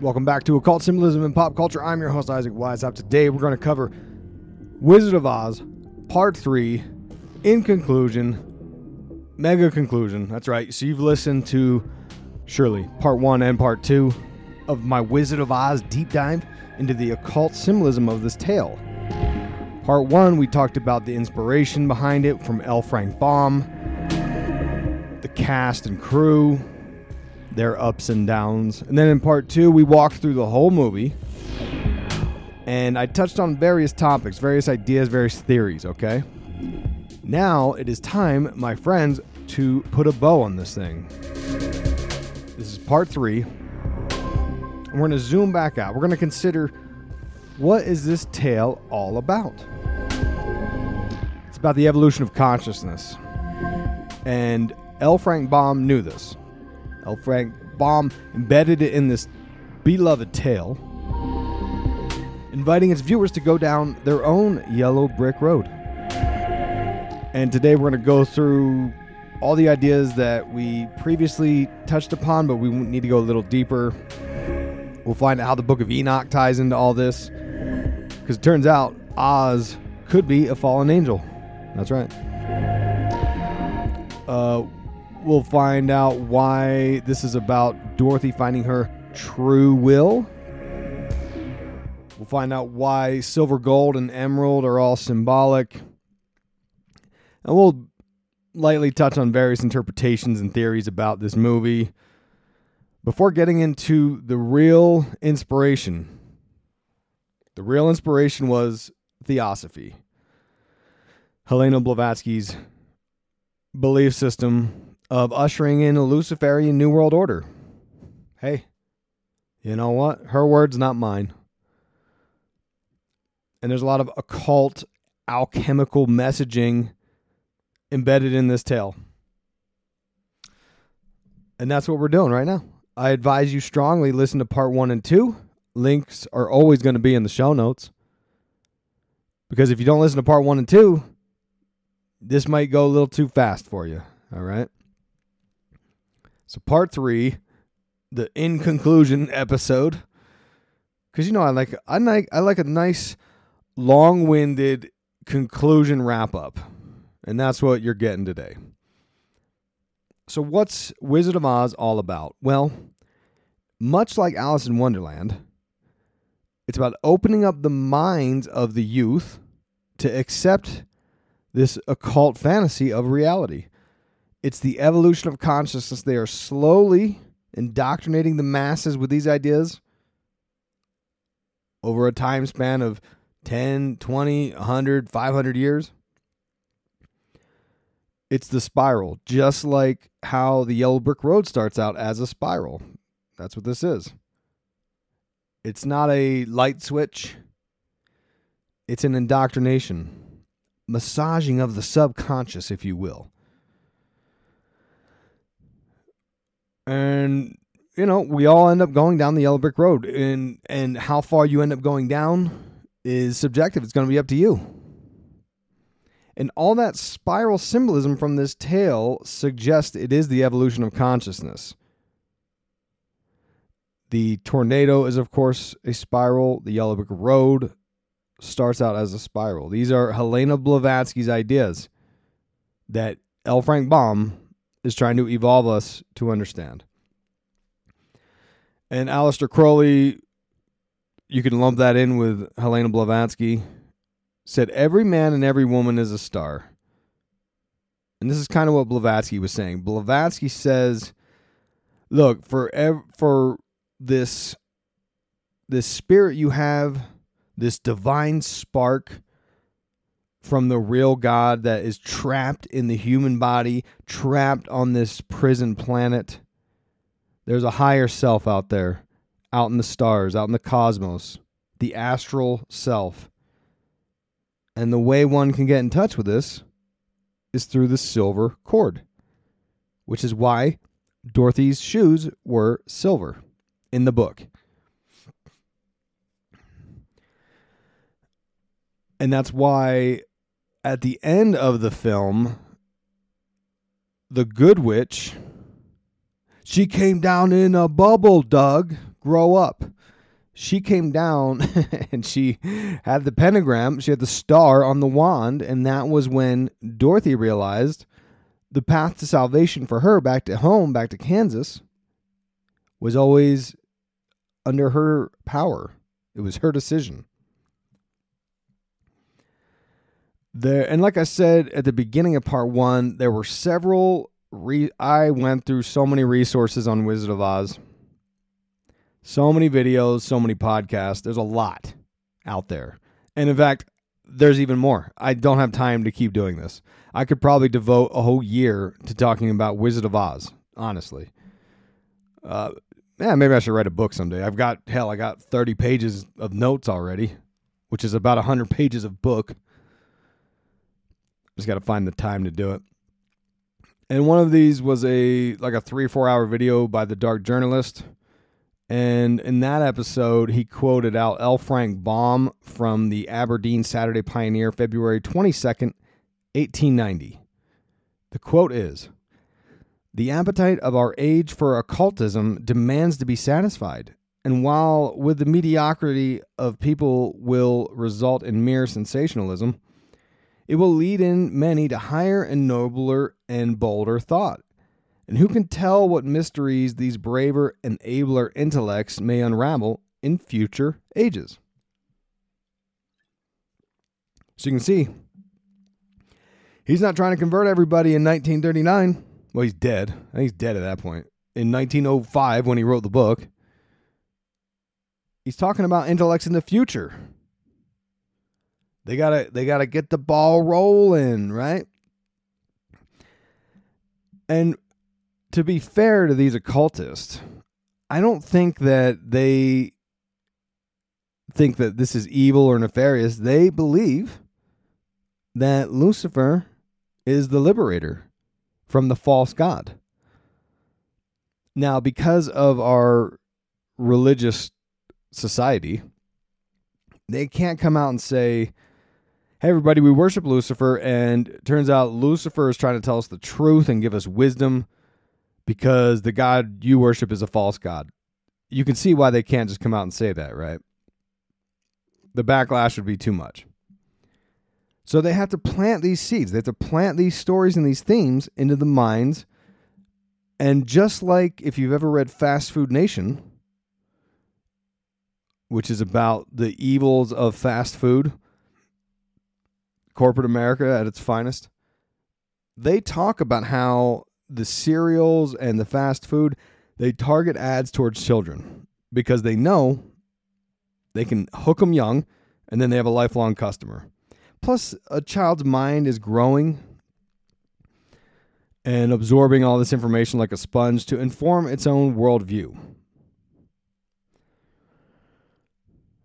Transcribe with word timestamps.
Welcome 0.00 0.24
back 0.24 0.44
to 0.44 0.54
Occult 0.54 0.84
Symbolism 0.84 1.24
and 1.24 1.34
Pop 1.34 1.56
Culture. 1.56 1.82
I'm 1.82 2.00
your 2.00 2.10
host, 2.10 2.30
Isaac 2.30 2.52
Weishaupt. 2.52 2.94
Today 2.94 3.30
we're 3.30 3.40
going 3.40 3.50
to 3.50 3.56
cover 3.56 3.90
Wizard 4.80 5.14
of 5.14 5.26
Oz, 5.26 5.60
Part 6.08 6.36
3, 6.36 6.84
in 7.42 7.64
conclusion, 7.64 9.26
mega 9.36 9.72
conclusion. 9.72 10.28
That's 10.28 10.46
right. 10.46 10.72
So 10.72 10.86
you've 10.86 11.00
listened 11.00 11.48
to, 11.48 11.82
surely, 12.46 12.88
Part 13.00 13.18
1 13.18 13.42
and 13.42 13.58
Part 13.58 13.82
2 13.82 14.14
of 14.68 14.84
my 14.84 15.00
Wizard 15.00 15.40
of 15.40 15.50
Oz 15.50 15.82
deep 15.90 16.12
dive 16.12 16.46
into 16.78 16.94
the 16.94 17.10
occult 17.10 17.56
symbolism 17.56 18.08
of 18.08 18.22
this 18.22 18.36
tale. 18.36 18.78
Part 19.82 20.06
1, 20.06 20.36
we 20.36 20.46
talked 20.46 20.76
about 20.76 21.06
the 21.06 21.14
inspiration 21.16 21.88
behind 21.88 22.24
it 22.24 22.40
from 22.46 22.60
L. 22.60 22.82
Frank 22.82 23.18
Baum, 23.18 23.62
the 25.22 25.30
cast 25.34 25.86
and 25.86 26.00
crew, 26.00 26.60
their 27.58 27.76
ups 27.80 28.08
and 28.08 28.24
downs. 28.24 28.82
And 28.82 28.96
then 28.96 29.08
in 29.08 29.18
part 29.18 29.48
two, 29.48 29.72
we 29.72 29.82
walked 29.82 30.18
through 30.18 30.34
the 30.34 30.46
whole 30.46 30.70
movie. 30.70 31.12
And 32.66 32.96
I 32.96 33.06
touched 33.06 33.40
on 33.40 33.56
various 33.56 33.92
topics, 33.92 34.38
various 34.38 34.68
ideas, 34.68 35.08
various 35.08 35.40
theories, 35.40 35.84
okay? 35.84 36.22
Now 37.24 37.72
it 37.72 37.88
is 37.88 37.98
time, 37.98 38.52
my 38.54 38.76
friends, 38.76 39.20
to 39.48 39.82
put 39.90 40.06
a 40.06 40.12
bow 40.12 40.40
on 40.42 40.54
this 40.54 40.72
thing. 40.72 41.08
This 42.56 42.72
is 42.72 42.78
part 42.78 43.08
three. 43.08 43.42
And 43.42 44.92
we're 44.92 45.08
going 45.08 45.10
to 45.10 45.18
zoom 45.18 45.50
back 45.50 45.78
out. 45.78 45.94
We're 45.94 46.00
going 46.00 46.10
to 46.12 46.16
consider 46.16 46.68
what 47.56 47.82
is 47.82 48.06
this 48.06 48.28
tale 48.30 48.80
all 48.88 49.18
about? 49.18 49.54
It's 51.48 51.58
about 51.58 51.74
the 51.74 51.88
evolution 51.88 52.22
of 52.22 52.34
consciousness. 52.34 53.16
And 54.24 54.72
L. 55.00 55.18
Frank 55.18 55.50
Baum 55.50 55.88
knew 55.88 56.02
this. 56.02 56.36
L. 57.08 57.16
Frank 57.16 57.54
Baum 57.78 58.12
embedded 58.34 58.82
it 58.82 58.92
in 58.92 59.08
this 59.08 59.28
beloved 59.82 60.30
tale, 60.34 60.76
inviting 62.52 62.90
its 62.90 63.00
viewers 63.00 63.30
to 63.30 63.40
go 63.40 63.56
down 63.56 63.96
their 64.04 64.26
own 64.26 64.62
yellow 64.70 65.08
brick 65.08 65.40
road. 65.40 65.66
And 67.32 67.50
today 67.50 67.76
we're 67.76 67.88
going 67.90 68.00
to 68.00 68.06
go 68.06 68.26
through 68.26 68.92
all 69.40 69.54
the 69.54 69.70
ideas 69.70 70.14
that 70.16 70.52
we 70.52 70.86
previously 71.00 71.70
touched 71.86 72.12
upon, 72.12 72.46
but 72.46 72.56
we 72.56 72.68
need 72.68 73.00
to 73.00 73.08
go 73.08 73.18
a 73.18 73.20
little 73.20 73.42
deeper. 73.42 73.94
We'll 75.06 75.14
find 75.14 75.40
out 75.40 75.46
how 75.46 75.54
the 75.54 75.62
Book 75.62 75.80
of 75.80 75.90
Enoch 75.90 76.28
ties 76.28 76.58
into 76.58 76.76
all 76.76 76.92
this. 76.92 77.30
Because 78.20 78.36
it 78.36 78.42
turns 78.42 78.66
out 78.66 78.94
Oz 79.16 79.78
could 80.08 80.28
be 80.28 80.48
a 80.48 80.54
fallen 80.54 80.90
angel. 80.90 81.24
That's 81.74 81.90
right. 81.90 82.12
Uh, 84.28 84.66
we'll 85.24 85.42
find 85.42 85.90
out 85.90 86.18
why 86.20 87.00
this 87.00 87.24
is 87.24 87.34
about 87.34 87.96
Dorothy 87.96 88.32
finding 88.32 88.64
her 88.64 88.90
true 89.14 89.74
will. 89.74 90.26
We'll 92.16 92.26
find 92.26 92.52
out 92.52 92.68
why 92.68 93.20
silver, 93.20 93.58
gold, 93.58 93.96
and 93.96 94.10
emerald 94.10 94.64
are 94.64 94.78
all 94.78 94.96
symbolic. 94.96 95.74
And 97.44 97.56
we'll 97.56 97.86
lightly 98.54 98.90
touch 98.90 99.16
on 99.16 99.30
various 99.30 99.62
interpretations 99.62 100.40
and 100.40 100.52
theories 100.52 100.88
about 100.88 101.20
this 101.20 101.36
movie 101.36 101.92
before 103.04 103.30
getting 103.30 103.60
into 103.60 104.20
the 104.24 104.36
real 104.36 105.06
inspiration. 105.22 106.18
The 107.54 107.62
real 107.62 107.88
inspiration 107.88 108.48
was 108.48 108.90
theosophy. 109.24 109.96
Helena 111.46 111.80
Blavatsky's 111.80 112.56
belief 113.78 114.14
system 114.14 114.87
of 115.10 115.32
ushering 115.32 115.80
in 115.80 115.96
a 115.96 116.02
Luciferian 116.02 116.76
New 116.76 116.90
World 116.90 117.14
Order. 117.14 117.44
Hey, 118.40 118.66
you 119.62 119.76
know 119.76 119.90
what? 119.90 120.26
Her 120.26 120.46
words, 120.46 120.78
not 120.78 120.96
mine. 120.96 121.32
And 123.62 123.70
there's 123.70 123.82
a 123.82 123.86
lot 123.86 124.00
of 124.00 124.10
occult, 124.16 124.84
alchemical 125.26 126.06
messaging 126.06 126.92
embedded 127.90 128.32
in 128.32 128.48
this 128.48 128.62
tale. 128.62 128.94
And 131.58 131.70
that's 131.70 131.88
what 131.88 131.98
we're 131.98 132.08
doing 132.08 132.30
right 132.30 132.46
now. 132.46 132.64
I 132.96 133.10
advise 133.10 133.52
you 133.52 133.60
strongly 133.60 134.12
listen 134.12 134.38
to 134.38 134.44
part 134.44 134.72
one 134.72 134.90
and 134.90 135.02
two. 135.02 135.36
Links 135.74 136.26
are 136.32 136.50
always 136.50 136.82
going 136.82 136.94
to 136.94 137.00
be 137.00 137.14
in 137.14 137.22
the 137.22 137.28
show 137.28 137.52
notes. 137.52 137.90
Because 139.48 139.70
if 139.70 139.80
you 139.80 139.86
don't 139.86 140.00
listen 140.00 140.16
to 140.16 140.22
part 140.22 140.44
one 140.44 140.58
and 140.58 140.68
two, 140.68 141.02
this 142.20 142.46
might 142.46 142.66
go 142.66 142.86
a 142.86 142.88
little 142.88 143.06
too 143.06 143.28
fast 143.28 143.66
for 143.66 143.86
you. 143.86 144.02
All 144.34 144.42
right. 144.42 144.68
So 146.48 146.62
part 146.64 146.90
three, 146.90 147.36
the 148.10 148.30
in 148.34 148.58
conclusion 148.58 149.28
episode, 149.30 150.02
because 151.12 151.26
you 151.26 151.32
know 151.34 151.42
I 151.42 151.50
like 151.50 151.74
I 151.86 151.98
like 151.98 152.26
I 152.32 152.38
like 152.38 152.58
a 152.58 152.64
nice 152.64 153.18
long 153.76 154.26
winded 154.26 154.90
conclusion 155.26 156.00
wrap 156.00 156.34
up, 156.34 156.58
and 157.26 157.38
that's 157.38 157.62
what 157.62 157.82
you're 157.82 157.92
getting 157.92 158.24
today. 158.24 158.56
So 160.26 160.40
what's 160.40 160.90
Wizard 161.02 161.36
of 161.36 161.44
Oz 161.44 161.74
all 161.74 161.98
about? 161.98 162.34
Well, 162.40 162.72
much 163.78 164.16
like 164.16 164.34
Alice 164.34 164.66
in 164.66 164.78
Wonderland, 164.78 165.36
it's 166.66 166.78
about 166.78 166.94
opening 167.04 167.44
up 167.44 167.60
the 167.60 167.68
minds 167.68 168.46
of 168.46 168.72
the 168.72 168.82
youth 168.82 169.38
to 169.98 170.08
accept 170.08 170.84
this 171.52 171.78
occult 171.86 172.38
fantasy 172.38 172.90
of 172.90 173.08
reality. 173.08 173.66
It's 174.42 174.60
the 174.60 174.80
evolution 174.80 175.28
of 175.28 175.38
consciousness. 175.38 176.02
They 176.02 176.16
are 176.16 176.26
slowly 176.26 177.20
indoctrinating 177.54 178.36
the 178.36 178.42
masses 178.42 178.96
with 178.96 179.10
these 179.10 179.26
ideas 179.26 179.80
over 181.82 182.06
a 182.06 182.12
time 182.12 182.46
span 182.46 182.82
of 182.82 183.00
10, 183.44 183.96
20, 183.96 184.52
100, 184.52 185.10
500 185.10 185.56
years. 185.56 185.90
It's 188.30 188.48
the 188.48 188.60
spiral, 188.60 189.18
just 189.24 189.64
like 189.64 190.10
how 190.22 190.64
the 190.64 190.74
Yellow 190.74 191.00
Brick 191.00 191.24
Road 191.24 191.46
starts 191.46 191.78
out 191.78 191.96
as 191.96 192.20
a 192.20 192.26
spiral. 192.26 192.82
That's 193.38 193.56
what 193.56 193.64
this 193.64 193.82
is. 193.82 194.12
It's 195.64 195.86
not 195.86 196.10
a 196.10 196.44
light 196.44 196.82
switch, 196.82 197.36
it's 198.86 199.04
an 199.04 199.14
indoctrination, 199.14 200.44
massaging 200.86 201.60
of 201.60 201.74
the 201.74 201.82
subconscious, 201.82 202.70
if 202.70 202.84
you 202.84 202.96
will. 202.96 203.30
And 206.88 207.58
you 207.96 208.06
know 208.06 208.20
we 208.20 208.46
all 208.46 208.70
end 208.70 208.80
up 208.80 208.92
going 208.92 209.18
down 209.18 209.34
the 209.34 209.42
yellow 209.42 209.58
brick 209.58 209.78
road. 209.78 210.06
And 210.06 210.58
and 210.66 210.96
how 210.96 211.20
far 211.20 211.44
you 211.44 211.60
end 211.60 211.72
up 211.72 211.82
going 211.82 212.08
down 212.08 212.50
is 213.04 213.36
subjective. 213.36 213.82
It's 213.82 213.92
going 213.92 214.06
to 214.06 214.10
be 214.10 214.18
up 214.18 214.26
to 214.28 214.36
you. 214.36 214.74
And 216.36 216.50
all 216.56 216.74
that 216.76 216.96
spiral 216.96 217.58
symbolism 217.58 218.16
from 218.16 218.36
this 218.36 218.54
tale 218.54 219.18
suggests 219.24 219.96
it 219.96 220.12
is 220.12 220.28
the 220.28 220.44
evolution 220.44 220.82
of 220.84 220.94
consciousness. 220.94 221.74
The 224.10 224.38
tornado 224.38 225.04
is 225.04 225.18
of 225.18 225.30
course 225.30 225.74
a 225.84 225.92
spiral. 225.92 226.60
The 226.60 226.72
yellow 226.72 226.96
brick 226.96 227.08
road 227.10 227.74
starts 228.40 228.80
out 228.80 228.96
as 228.96 229.12
a 229.12 229.18
spiral. 229.18 229.68
These 229.68 229.92
are 229.92 230.12
helena 230.12 230.56
blavatsky's 230.56 231.28
ideas 231.28 231.90
that 232.88 233.18
L. 233.44 233.60
Frank 233.60 233.90
Baum 233.90 234.47
is 234.84 234.94
trying 234.94 235.16
to 235.16 235.28
evolve 235.28 235.66
us 235.66 236.02
to 236.16 236.30
understand. 236.30 236.84
And 238.90 239.08
Aleister 239.08 239.48
Crowley, 239.48 240.20
you 241.28 241.42
can 241.42 241.60
lump 241.60 241.78
that 241.78 241.96
in 241.96 242.16
with 242.16 242.48
Helena 242.56 242.88
Blavatsky, 242.88 243.62
said 244.46 244.70
every 244.70 245.04
man 245.04 245.34
and 245.34 245.44
every 245.44 245.64
woman 245.64 245.98
is 245.98 246.10
a 246.10 246.18
star. 246.18 246.70
And 248.20 248.30
this 248.30 248.38
is 248.38 248.48
kind 248.48 248.68
of 248.68 248.74
what 248.74 248.88
Blavatsky 248.88 249.38
was 249.38 249.52
saying. 249.52 249.82
Blavatsky 249.82 250.48
says, 250.48 251.12
look, 252.10 252.46
for 252.46 252.74
ev- 252.74 253.02
for 253.16 253.58
this 254.00 254.56
this 255.68 255.86
spirit 255.86 256.34
you 256.36 256.50
have, 256.50 257.02
this 257.56 257.78
divine 257.78 258.40
spark 258.40 259.20
from 260.48 260.68
the 260.68 260.78
real 260.78 261.14
God 261.14 261.62
that 261.64 261.84
is 261.84 261.98
trapped 261.98 262.66
in 262.66 262.88
the 262.88 262.96
human 262.96 263.38
body, 263.38 263.84
trapped 264.06 264.68
on 264.68 264.94
this 264.94 265.20
prison 265.20 265.74
planet. 265.74 266.40
There's 267.44 267.64
a 267.64 267.72
higher 267.72 268.08
self 268.08 268.48
out 268.48 268.70
there, 268.70 269.04
out 269.52 269.70
in 269.70 269.76
the 269.76 269.82
stars, 269.82 270.34
out 270.34 270.48
in 270.48 270.52
the 270.52 270.58
cosmos, 270.58 271.38
the 271.78 271.94
astral 271.94 272.62
self. 272.68 273.30
And 274.74 274.92
the 274.92 274.98
way 274.98 275.24
one 275.24 275.52
can 275.52 275.66
get 275.66 275.80
in 275.80 275.90
touch 275.90 276.16
with 276.16 276.26
this 276.26 276.62
is 277.52 277.64
through 277.64 277.88
the 277.88 277.98
silver 277.98 278.56
cord, 278.64 279.02
which 280.06 280.24
is 280.24 280.34
why 280.34 280.78
Dorothy's 281.30 281.80
shoes 281.80 282.30
were 282.44 282.80
silver 282.86 283.42
in 283.92 284.04
the 284.04 284.12
book. 284.12 284.46
And 289.20 289.32
that's 289.32 289.52
why 289.52 290.20
at 290.84 291.00
the 291.00 291.18
end 291.22 291.56
of 291.56 291.80
the 291.80 291.90
film, 291.90 292.58
the 294.30 294.44
good 294.44 294.78
witch, 294.78 295.34
she 296.64 296.86
came 296.86 297.20
down 297.20 297.52
in 297.52 297.74
a 297.74 297.88
bubble, 297.88 298.42
Doug. 298.42 298.94
Grow 299.20 299.54
up. 299.56 299.84
She 300.52 300.80
came 300.80 301.12
down 301.12 301.62
and 302.12 302.26
she 302.26 302.58
had 303.04 303.24
the 303.24 303.32
pentagram, 303.32 304.00
she 304.00 304.10
had 304.10 304.20
the 304.20 304.26
star 304.26 304.82
on 304.82 305.00
the 305.00 305.06
wand, 305.06 305.62
and 305.62 305.86
that 305.86 306.08
was 306.08 306.28
when 306.28 306.70
Dorothy 306.96 307.34
realized 307.34 308.06
the 308.70 308.82
path 308.82 309.18
to 309.18 309.26
salvation 309.26 309.86
for 309.86 310.00
her 310.00 310.20
back 310.20 310.44
to 310.46 310.56
home, 310.56 310.92
back 310.92 311.10
to 311.10 311.16
Kansas, 311.16 311.80
was 313.00 313.16
always 313.16 313.76
under 314.66 314.90
her 314.90 315.30
power. 315.44 315.92
It 316.34 316.40
was 316.40 316.58
her 316.58 316.72
decision. 316.72 317.24
There 320.54 320.90
and 320.90 321.02
like 321.02 321.16
I 321.16 321.24
said 321.24 321.68
at 321.70 321.84
the 321.84 321.92
beginning 321.92 322.36
of 322.36 322.44
part 322.44 322.68
1, 322.68 323.18
there 323.18 323.30
were 323.30 323.44
several 323.44 324.30
re- 324.50 324.90
I 324.98 325.30
went 325.30 325.64
through 325.64 325.82
so 325.82 326.06
many 326.06 326.24
resources 326.24 326.88
on 326.88 327.04
Wizard 327.04 327.30
of 327.30 327.40
Oz. 327.40 327.78
So 329.22 329.52
many 329.52 329.68
videos, 329.68 330.22
so 330.22 330.40
many 330.40 330.54
podcasts. 330.54 331.22
There's 331.22 331.36
a 331.36 331.42
lot 331.42 331.94
out 332.46 332.68
there. 332.68 332.98
And 333.36 333.50
in 333.50 333.56
fact, 333.56 333.84
there's 334.24 334.60
even 334.60 334.78
more. 334.78 335.12
I 335.16 335.34
don't 335.34 335.58
have 335.58 335.72
time 335.72 336.04
to 336.04 336.10
keep 336.10 336.32
doing 336.32 336.56
this. 336.56 336.82
I 337.14 337.24
could 337.24 337.40
probably 337.40 337.68
devote 337.68 338.10
a 338.14 338.22
whole 338.22 338.42
year 338.42 338.94
to 339.06 339.14
talking 339.14 339.50
about 339.50 339.78
Wizard 339.78 340.04
of 340.04 340.14
Oz, 340.14 340.52
honestly. 340.76 341.30
Uh, 342.42 342.70
yeah, 343.18 343.34
maybe 343.34 343.54
I 343.54 343.58
should 343.58 343.72
write 343.72 343.86
a 343.86 343.90
book 343.90 344.12
someday. 344.12 344.42
I've 344.42 344.56
got, 344.56 344.80
hell, 344.86 345.10
I 345.10 345.16
got 345.16 345.42
30 345.42 345.74
pages 345.74 346.26
of 346.38 346.52
notes 346.52 346.88
already, 346.88 347.34
which 347.88 348.04
is 348.04 348.14
about 348.14 348.38
100 348.38 348.70
pages 348.70 349.04
of 349.04 349.20
book. 349.20 349.54
Just 351.58 351.66
got 351.66 351.74
to 351.74 351.80
find 351.80 352.06
the 352.06 352.12
time 352.12 352.44
to 352.44 352.52
do 352.52 352.70
it. 352.70 352.82
And 354.08 354.28
one 354.28 354.38
of 354.38 354.52
these 354.52 354.80
was 354.80 355.04
a 355.04 355.56
like 355.56 355.74
a 355.74 355.80
three 355.80 356.04
or 356.04 356.08
four 356.08 356.28
hour 356.28 356.46
video 356.46 356.86
by 356.86 357.04
the 357.04 357.16
Dark 357.16 357.42
Journalist. 357.42 358.04
And 358.88 359.40
in 359.40 359.58
that 359.58 359.82
episode, 359.82 360.50
he 360.50 360.64
quoted 360.64 361.16
out 361.16 361.40
L. 361.40 361.58
Frank 361.58 362.04
Baum 362.04 362.52
from 362.60 363.08
the 363.08 363.28
Aberdeen 363.28 363.82
Saturday 363.82 364.22
Pioneer, 364.22 364.70
February 364.70 365.20
22nd, 365.20 365.94
1890. 366.54 367.40
The 368.30 368.38
quote 368.38 368.70
is 368.70 369.08
The 370.14 370.30
appetite 370.30 370.78
of 370.78 370.94
our 370.94 371.12
age 371.18 371.52
for 371.52 371.76
occultism 371.76 372.60
demands 372.64 373.16
to 373.18 373.26
be 373.26 373.34
satisfied. 373.34 374.14
And 374.44 374.62
while 374.62 375.12
with 375.18 375.38
the 375.38 375.44
mediocrity 375.44 376.40
of 376.56 376.78
people 376.78 377.34
will 377.36 377.88
result 377.92 378.44
in 378.44 378.64
mere 378.64 378.86
sensationalism, 378.86 379.80
it 380.68 380.76
will 380.76 380.94
lead 380.94 381.20
in 381.20 381.58
many 381.58 381.88
to 381.88 381.98
higher 381.98 382.42
and 382.42 382.68
nobler 382.68 383.34
and 383.48 383.80
bolder 383.80 384.20
thought. 384.20 384.60
And 385.26 385.38
who 385.38 385.48
can 385.48 385.66
tell 385.66 386.08
what 386.08 386.24
mysteries 386.24 386.94
these 386.94 387.16
braver 387.16 387.74
and 387.82 387.98
abler 388.04 388.52
intellects 388.54 389.20
may 389.20 389.40
unravel 389.40 390.00
in 390.22 390.38
future 390.38 391.00
ages? 391.16 391.58
So 394.56 394.70
you 394.70 394.76
can 394.76 394.80
see, 394.80 395.08
he's 396.84 397.00
not 397.00 397.16
trying 397.16 397.32
to 397.32 397.38
convert 397.38 397.66
everybody 397.66 398.14
in 398.14 398.24
1939. 398.24 399.24
Well, 399.54 399.62
he's 399.62 399.74
dead. 399.74 400.10
I 400.10 400.36
think 400.36 400.42
he's 400.42 400.52
dead 400.52 400.76
at 400.76 400.80
that 400.80 400.98
point. 400.98 401.26
In 401.54 401.72
1905, 401.72 402.66
when 402.66 402.78
he 402.78 402.84
wrote 402.84 403.02
the 403.02 403.10
book, 403.10 403.48
he's 405.44 405.56
talking 405.56 405.84
about 405.84 406.08
intellects 406.08 406.46
in 406.46 406.52
the 406.52 406.60
future. 406.60 407.14
They 409.08 409.16
gotta 409.16 409.48
they 409.50 409.64
gotta 409.64 409.86
get 409.86 410.10
the 410.10 410.18
ball 410.18 410.60
rolling, 410.60 411.50
right? 411.50 411.86
And 414.50 414.76
to 415.52 415.64
be 415.64 415.78
fair 415.78 416.26
to 416.26 416.34
these 416.34 416.54
occultists, 416.54 417.40
I 418.10 418.20
don't 418.20 418.44
think 418.44 418.80
that 418.80 419.30
they 419.30 419.92
think 421.54 421.78
that 421.78 421.96
this 421.96 422.14
is 422.14 422.28
evil 422.28 422.66
or 422.66 422.78
nefarious. 422.78 423.38
They 423.38 423.70
believe 423.70 424.40
that 425.54 425.90
Lucifer 425.90 426.66
is 427.24 427.48
the 427.48 427.60
liberator 427.60 428.26
from 428.86 429.08
the 429.08 429.16
false 429.16 429.54
god. 429.54 429.98
Now, 431.74 431.98
because 431.98 432.50
of 432.50 432.78
our 432.78 433.40
religious 433.96 434.70
society, 435.32 436.02
they 437.26 437.46
can't 437.46 437.78
come 437.78 437.96
out 437.96 438.10
and 438.10 438.20
say, 438.20 438.74
hey 439.60 439.70
everybody 439.70 440.00
we 440.00 440.10
worship 440.10 440.44
lucifer 440.44 440.98
and 440.98 441.58
turns 441.64 441.90
out 441.90 442.12
lucifer 442.12 442.68
is 442.68 442.76
trying 442.76 442.94
to 442.94 443.04
tell 443.04 443.18
us 443.18 443.26
the 443.26 443.38
truth 443.38 443.88
and 443.88 444.02
give 444.02 444.14
us 444.14 444.26
wisdom 444.26 444.86
because 445.66 446.22
the 446.22 446.30
god 446.30 446.84
you 446.84 446.98
worship 446.98 447.30
is 447.30 447.42
a 447.42 447.46
false 447.46 447.76
god. 447.76 448.08
You 448.70 448.84
can 448.84 448.94
see 448.94 449.14
why 449.14 449.30
they 449.30 449.42
can't 449.42 449.68
just 449.68 449.80
come 449.80 449.92
out 449.92 450.02
and 450.02 450.14
say 450.14 450.32
that 450.32 450.56
right? 450.56 450.78
The 452.34 452.44
backlash 452.44 452.96
would 452.96 453.04
be 453.04 453.16
too 453.16 453.32
much. 453.32 453.66
So 455.04 455.20
they 455.20 455.32
have 455.32 455.48
to 455.50 455.58
plant 455.58 456.02
these 456.02 456.20
seeds. 456.20 456.52
They 456.52 456.58
have 456.58 456.64
to 456.64 456.72
plant 456.72 457.18
these 457.18 457.36
stories 457.36 457.76
and 457.76 457.84
these 457.84 458.02
themes 458.02 458.48
into 458.56 458.76
the 458.76 458.86
minds. 458.86 459.44
And 460.60 460.86
just 460.86 461.22
like 461.22 461.60
if 461.62 461.78
you've 461.78 461.92
ever 461.92 462.10
read 462.10 462.30
fast 462.30 462.72
food 462.72 462.90
nation 462.90 463.42
which 465.68 465.90
is 465.90 466.00
about 466.00 466.46
the 466.50 466.74
evils 466.82 467.30
of 467.30 467.54
fast 467.54 467.94
food 467.94 468.32
corporate 470.18 470.44
America 470.44 470.84
at 470.84 471.06
its 471.06 471.20
finest, 471.20 471.68
they 472.76 473.00
talk 473.00 473.40
about 473.40 473.64
how 473.64 474.24
the 474.50 474.64
cereals 474.64 475.54
and 475.54 475.78
the 475.78 475.84
fast 475.84 476.26
food 476.26 476.56
they 476.96 477.12
target 477.12 477.56
ads 477.56 477.92
towards 477.92 478.24
children 478.24 478.88
because 479.12 479.42
they 479.42 479.54
know 479.54 480.02
they 481.14 481.24
can 481.24 481.46
hook 481.54 481.78
them 481.78 481.92
young 481.92 482.26
and 482.68 482.80
then 482.80 482.90
they 482.90 482.96
have 482.96 483.06
a 483.06 483.10
lifelong 483.10 483.54
customer. 483.54 484.10
Plus, 484.60 484.92
a 485.08 485.20
child's 485.20 485.64
mind 485.64 486.08
is 486.08 486.18
growing 486.18 486.80
and 488.84 489.12
absorbing 489.12 489.62
all 489.62 489.78
this 489.78 489.92
information 489.92 490.40
like 490.40 490.50
a 490.50 490.56
sponge 490.56 491.06
to 491.06 491.20
inform 491.20 491.68
its 491.68 491.86
own 491.86 492.16
worldview. 492.16 492.76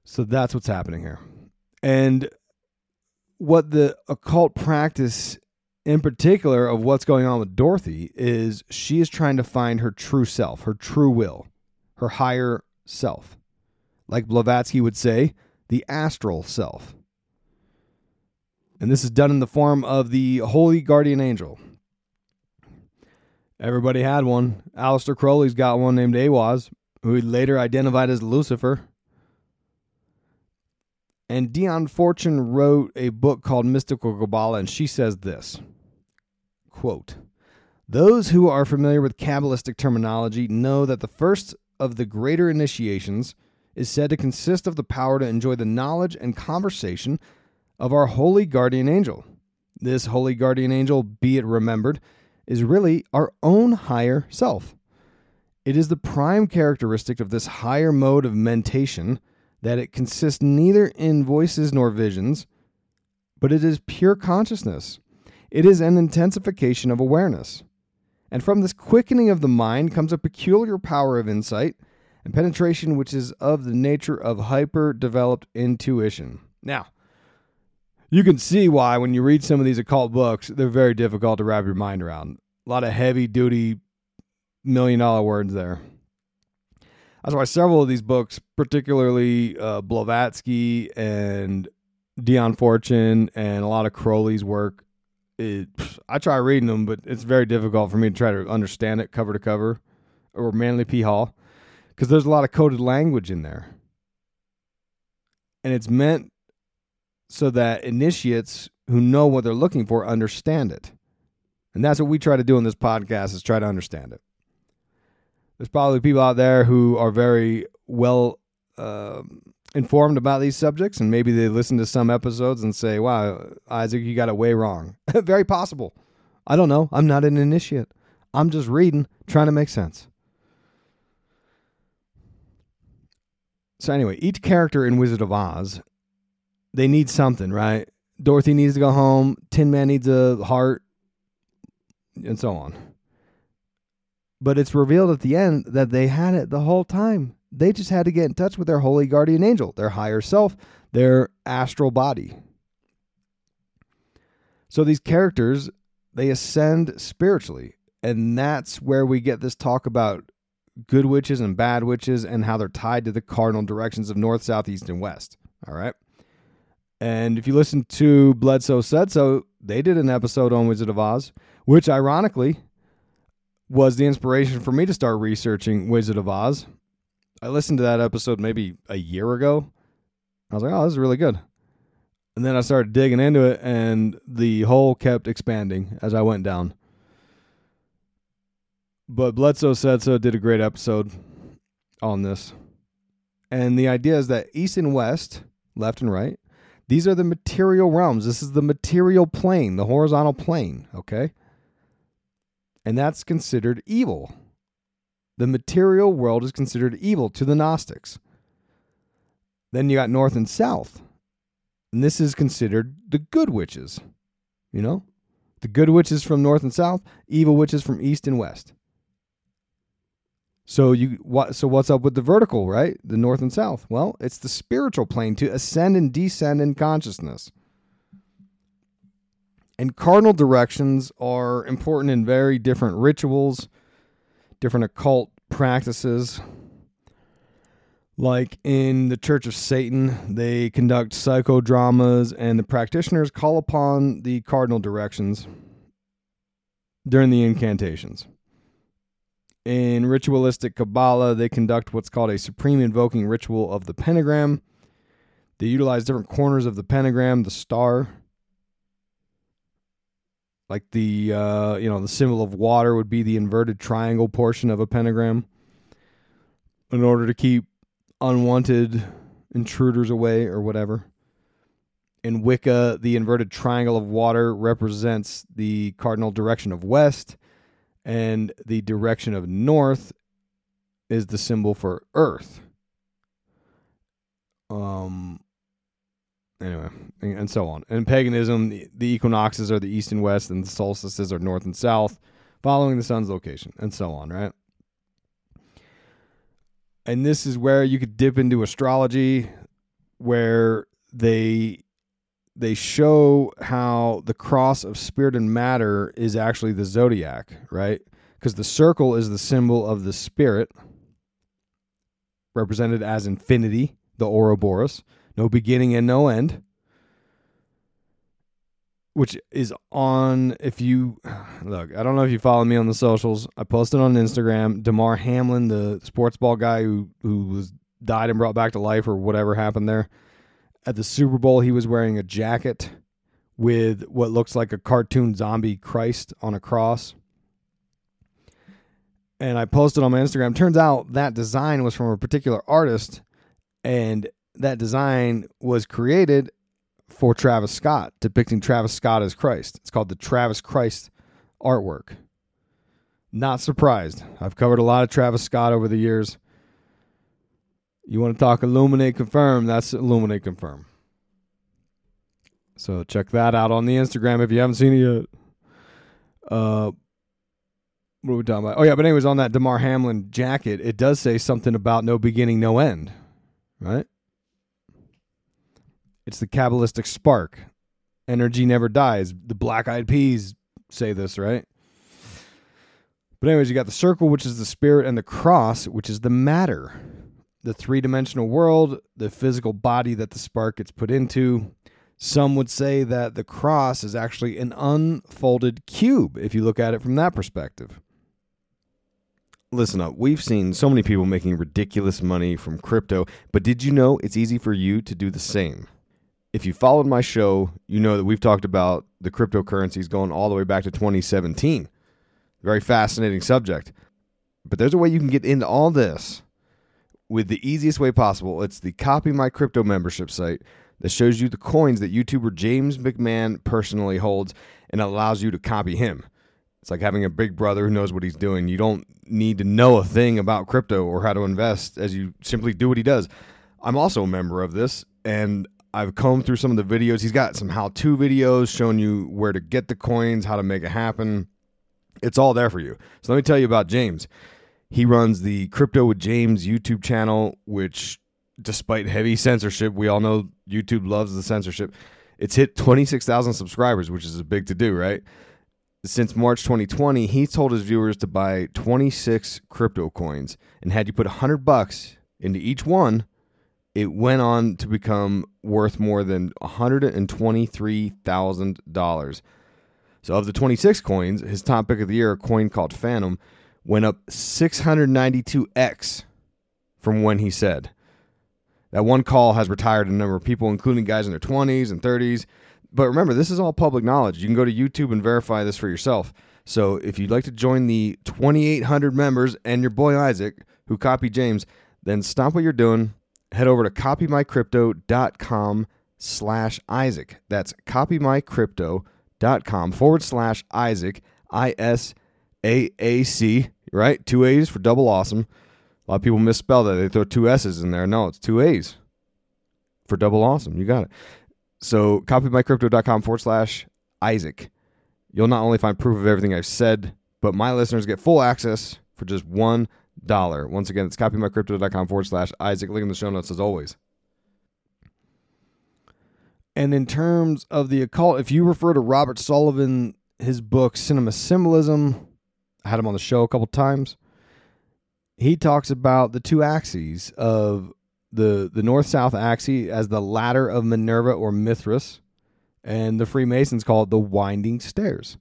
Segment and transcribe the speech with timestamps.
[0.04, 1.20] So that's what's happening here.
[1.84, 2.28] And
[3.38, 5.38] what the occult practice
[5.86, 9.92] in particular of what's going on with Dorothy is she is trying to find her
[9.92, 11.48] true self, her true will,
[11.96, 13.38] her higher self.
[14.08, 15.34] Like Blavatsky would say,
[15.70, 16.96] the astral self.
[18.80, 21.60] And this is done in the form of the holy guardian angel.
[23.60, 24.64] Everybody had one.
[24.78, 26.70] Aleister Crowley's got one named Aiwass,
[27.02, 28.82] who he later identified as Lucifer.
[31.34, 35.60] And Dion Fortune wrote a book called Mystical Kabbalah, and she says this
[36.70, 37.16] Quote
[37.90, 43.34] Those who are familiar with Kabbalistic terminology know that the first of the greater initiations
[43.74, 47.20] is said to consist of the power to enjoy the knowledge and conversation
[47.80, 49.26] of our holy guardian angel.
[49.80, 52.00] This holy guardian angel, be it remembered,
[52.46, 54.76] is really our own higher self.
[55.66, 59.20] It is the prime characteristic of this higher mode of mentation
[59.64, 62.46] that it consists neither in voices nor visions,
[63.40, 65.00] but it is pure consciousness.
[65.50, 67.64] It is an intensification of awareness.
[68.30, 71.76] And from this quickening of the mind comes a peculiar power of insight
[72.26, 76.42] and penetration, which is of the nature of hyper developed intuition.
[76.62, 76.88] Now,
[78.10, 81.38] you can see why when you read some of these occult books, they're very difficult
[81.38, 82.40] to wrap your mind around.
[82.68, 83.78] A lot of heavy duty
[84.66, 85.80] million dollar words there.
[87.24, 91.70] That's why several of these books, particularly uh, Blavatsky and
[92.22, 94.84] Dion Fortune and a lot of Crowley's work,
[95.38, 95.70] it,
[96.10, 99.12] I try reading them, but it's very difficult for me to try to understand it
[99.12, 99.80] cover to cover,
[100.34, 101.02] or Manly P.
[101.02, 101.34] Hall,
[101.90, 103.68] because there's a lot of coded language in there.
[105.64, 106.32] And it's meant
[107.30, 110.92] so that initiates who know what they're looking for understand it.
[111.74, 114.22] And that's what we try to do in this podcast is try to understand it.
[115.58, 118.40] There's probably people out there who are very well
[118.78, 119.22] uh,
[119.76, 124.04] informed about these subjects, and maybe they listen to some episodes and say, "Wow, Isaac,
[124.04, 125.94] you got it way wrong." very possible.
[126.46, 126.90] I don't know.
[126.92, 127.90] I'm not an initiate.
[128.34, 130.08] I'm just reading, trying to make sense.
[133.80, 135.82] So anyway, each character in Wizard of Oz,
[136.74, 137.88] they need something, right?
[138.22, 139.36] Dorothy needs to go home.
[139.52, 140.84] Tin Man needs a heart,
[142.16, 142.93] and so on.
[144.44, 147.38] But it's revealed at the end that they had it the whole time.
[147.50, 150.58] They just had to get in touch with their holy guardian angel, their higher self,
[150.92, 152.36] their astral body.
[154.68, 155.70] So these characters,
[156.14, 157.76] they ascend spiritually.
[158.04, 160.26] And that's where we get this talk about
[160.88, 164.44] good witches and bad witches and how they're tied to the cardinal directions of north,
[164.44, 165.38] south, east, and west.
[165.66, 165.94] All right.
[167.00, 171.00] And if you listen to Bledsoe Said So, they did an episode on Wizard of
[171.00, 171.32] Oz,
[171.64, 172.58] which ironically
[173.74, 176.68] was the inspiration for me to start researching Wizard of Oz.
[177.42, 179.72] I listened to that episode maybe a year ago.
[180.52, 181.40] I was like, oh, this is really good.
[182.36, 186.44] And then I started digging into it, and the hole kept expanding as I went
[186.44, 186.76] down.
[189.10, 191.12] But Bledsoe said so did a great episode
[192.00, 192.54] on this.
[193.50, 195.42] And the idea is that east and west,
[195.76, 196.40] left and right,
[196.90, 198.28] these are the material realms.
[198.28, 201.34] This is the material plane, the horizontal plane, okay?
[202.86, 204.36] And that's considered evil.
[205.38, 208.20] The material world is considered evil to the Gnostics.
[209.72, 211.02] Then you got north and south.
[211.92, 214.00] And this is considered the good witches.
[214.72, 215.04] You know?
[215.62, 218.74] The good witches from north and south, evil witches from east and west.
[220.66, 222.98] So you what so what's up with the vertical, right?
[223.04, 223.86] The north and south.
[223.90, 227.52] Well, it's the spiritual plane to ascend and descend in consciousness.
[229.80, 233.68] And cardinal directions are important in very different rituals,
[234.60, 236.42] different occult practices.
[238.16, 244.42] Like in the Church of Satan, they conduct psychodramas, and the practitioners call upon the
[244.42, 245.48] cardinal directions
[247.08, 248.28] during the incantations.
[249.66, 254.62] In ritualistic Kabbalah, they conduct what's called a supreme invoking ritual of the pentagram.
[255.58, 258.10] They utilize different corners of the pentagram, the star,
[260.74, 264.72] like the uh, you know the symbol of water would be the inverted triangle portion
[264.72, 265.46] of a pentagram
[266.92, 267.66] in order to keep
[268.20, 269.04] unwanted
[269.54, 271.06] intruders away or whatever.
[272.24, 277.38] In wicca the inverted triangle of water represents the cardinal direction of west
[278.04, 280.12] and the direction of north
[281.08, 282.62] is the symbol for earth.
[284.72, 285.40] Um
[286.64, 286.90] anyway,
[287.22, 287.84] and so on.
[287.90, 291.66] In paganism, the, the equinoxes are the east and west, and the solstices are north
[291.66, 292.20] and south,
[292.62, 294.54] following the sun's location, and so on, right?
[297.06, 299.50] And this is where you could dip into astrology,
[300.18, 301.80] where they
[302.56, 308.00] they show how the cross of spirit and matter is actually the zodiac, right?
[308.40, 310.70] Because the circle is the symbol of the spirit,
[312.54, 315.04] represented as infinity, the Ouroboros
[315.38, 316.62] no beginning and no end,
[319.14, 320.56] which is on.
[320.60, 321.20] If you
[321.64, 323.48] look, I don't know if you follow me on the socials.
[323.58, 324.84] I posted on Instagram.
[324.84, 327.74] Damar Hamlin, the sports ball guy who who was
[328.04, 330.10] died and brought back to life or whatever happened there.
[330.86, 332.90] At the Super Bowl, he was wearing a jacket
[333.58, 337.16] with what looks like a cartoon zombie Christ on a cross.
[339.40, 340.56] And I posted on my Instagram.
[340.56, 343.22] Turns out that design was from a particular artist,
[343.84, 346.52] and that design was created
[347.10, 349.78] for Travis Scott, depicting Travis Scott as Christ.
[349.78, 351.10] It's called the Travis Christ
[351.62, 352.18] artwork.
[353.32, 354.24] Not surprised.
[354.40, 356.38] I've covered a lot of Travis Scott over the years.
[358.06, 359.66] You want to talk Illuminate Confirm?
[359.66, 360.86] That's Illuminate Confirm.
[362.76, 365.26] So check that out on the Instagram if you haven't seen it yet.
[366.52, 366.92] Uh,
[368.22, 368.78] what are we talking about?
[368.78, 372.18] Oh yeah, but anyways, on that Damar Hamlin jacket, it does say something about no
[372.18, 373.12] beginning, no end,
[373.80, 374.06] right?
[376.26, 377.60] It's the Kabbalistic spark.
[378.28, 379.34] Energy never dies.
[379.46, 380.56] The Black Eyed Peas
[380.90, 381.66] say this, right?
[383.40, 386.22] But anyways, you got the circle, which is the spirit, and the cross, which is
[386.22, 386.94] the matter.
[387.64, 391.74] The three dimensional world, the physical body that the spark gets put into.
[392.16, 396.94] Some would say that the cross is actually an unfolded cube if you look at
[396.94, 398.00] it from that perspective.
[399.74, 403.92] Listen up, we've seen so many people making ridiculous money from crypto, but did you
[403.92, 405.88] know it's easy for you to do the same?
[406.54, 410.50] If you followed my show, you know that we've talked about the cryptocurrencies going all
[410.50, 411.90] the way back to 2017.
[412.62, 413.92] Very fascinating subject.
[414.64, 416.44] But there's a way you can get into all this
[417.28, 418.62] with the easiest way possible.
[418.62, 420.62] It's the Copy My Crypto membership site
[421.00, 424.54] that shows you the coins that YouTuber James McMahon personally holds
[424.92, 426.24] and allows you to copy him.
[426.84, 428.68] It's like having a big brother who knows what he's doing.
[428.68, 432.34] You don't need to know a thing about crypto or how to invest as you
[432.44, 433.28] simply do what he does.
[433.82, 437.22] I'm also a member of this and I've combed through some of the videos.
[437.22, 440.64] He's got some how to videos showing you where to get the coins, how to
[440.64, 441.48] make it happen.
[442.22, 442.98] It's all there for you.
[443.22, 444.28] So let me tell you about James.
[444.90, 448.20] He runs the Crypto with James YouTube channel, which,
[448.62, 451.94] despite heavy censorship, we all know YouTube loves the censorship.
[452.38, 455.22] It's hit 26,000 subscribers, which is a big to do, right?
[456.06, 461.14] Since March 2020, he told his viewers to buy 26 crypto coins, and had you
[461.14, 463.26] put 100 bucks into each one,
[463.96, 469.42] it went on to become worth more than $123,000.
[470.22, 473.38] So, of the 26 coins, his top pick of the year, a coin called Fantom,
[473.84, 476.24] went up 692x
[476.98, 477.90] from when he said.
[478.92, 482.02] That one call has retired a number of people, including guys in their 20s and
[482.02, 482.46] 30s.
[482.92, 484.38] But remember, this is all public knowledge.
[484.38, 486.32] You can go to YouTube and verify this for yourself.
[486.66, 491.34] So if you'd like to join the 2,800 members and your boy Isaac, who copied
[491.34, 491.66] James,
[492.04, 493.14] then stop what you're doing.
[493.54, 495.88] Head over to copymycrypto.com
[496.18, 497.38] slash Isaac.
[497.50, 502.16] That's copymycrypto.com forward slash Isaac, I S
[502.66, 504.26] A A C, right?
[504.26, 505.48] Two A's for double awesome.
[506.08, 506.96] A lot of people misspell that.
[506.96, 508.08] They throw two S's in there.
[508.08, 508.98] No, it's two A's
[510.08, 510.78] for double awesome.
[510.78, 511.12] You got it.
[511.80, 513.86] So copymycrypto.com forward slash
[514.22, 514.70] Isaac.
[515.32, 519.00] You'll not only find proof of everything I've said, but my listeners get full access
[519.16, 519.88] for just one
[520.26, 520.68] dollar.
[520.68, 522.90] Once again, it's copymycrypto.com forward slash Isaac.
[522.90, 523.96] Link in the show notes as always.
[526.76, 531.32] And in terms of the occult, if you refer to Robert Sullivan, his book Cinema
[531.32, 532.28] Symbolism,
[532.84, 534.18] I had him on the show a couple times.
[535.38, 537.92] He talks about the two axes of
[538.32, 542.22] the the north south axis as the ladder of Minerva or Mithras,
[542.84, 545.38] and the Freemasons call it the winding stairs.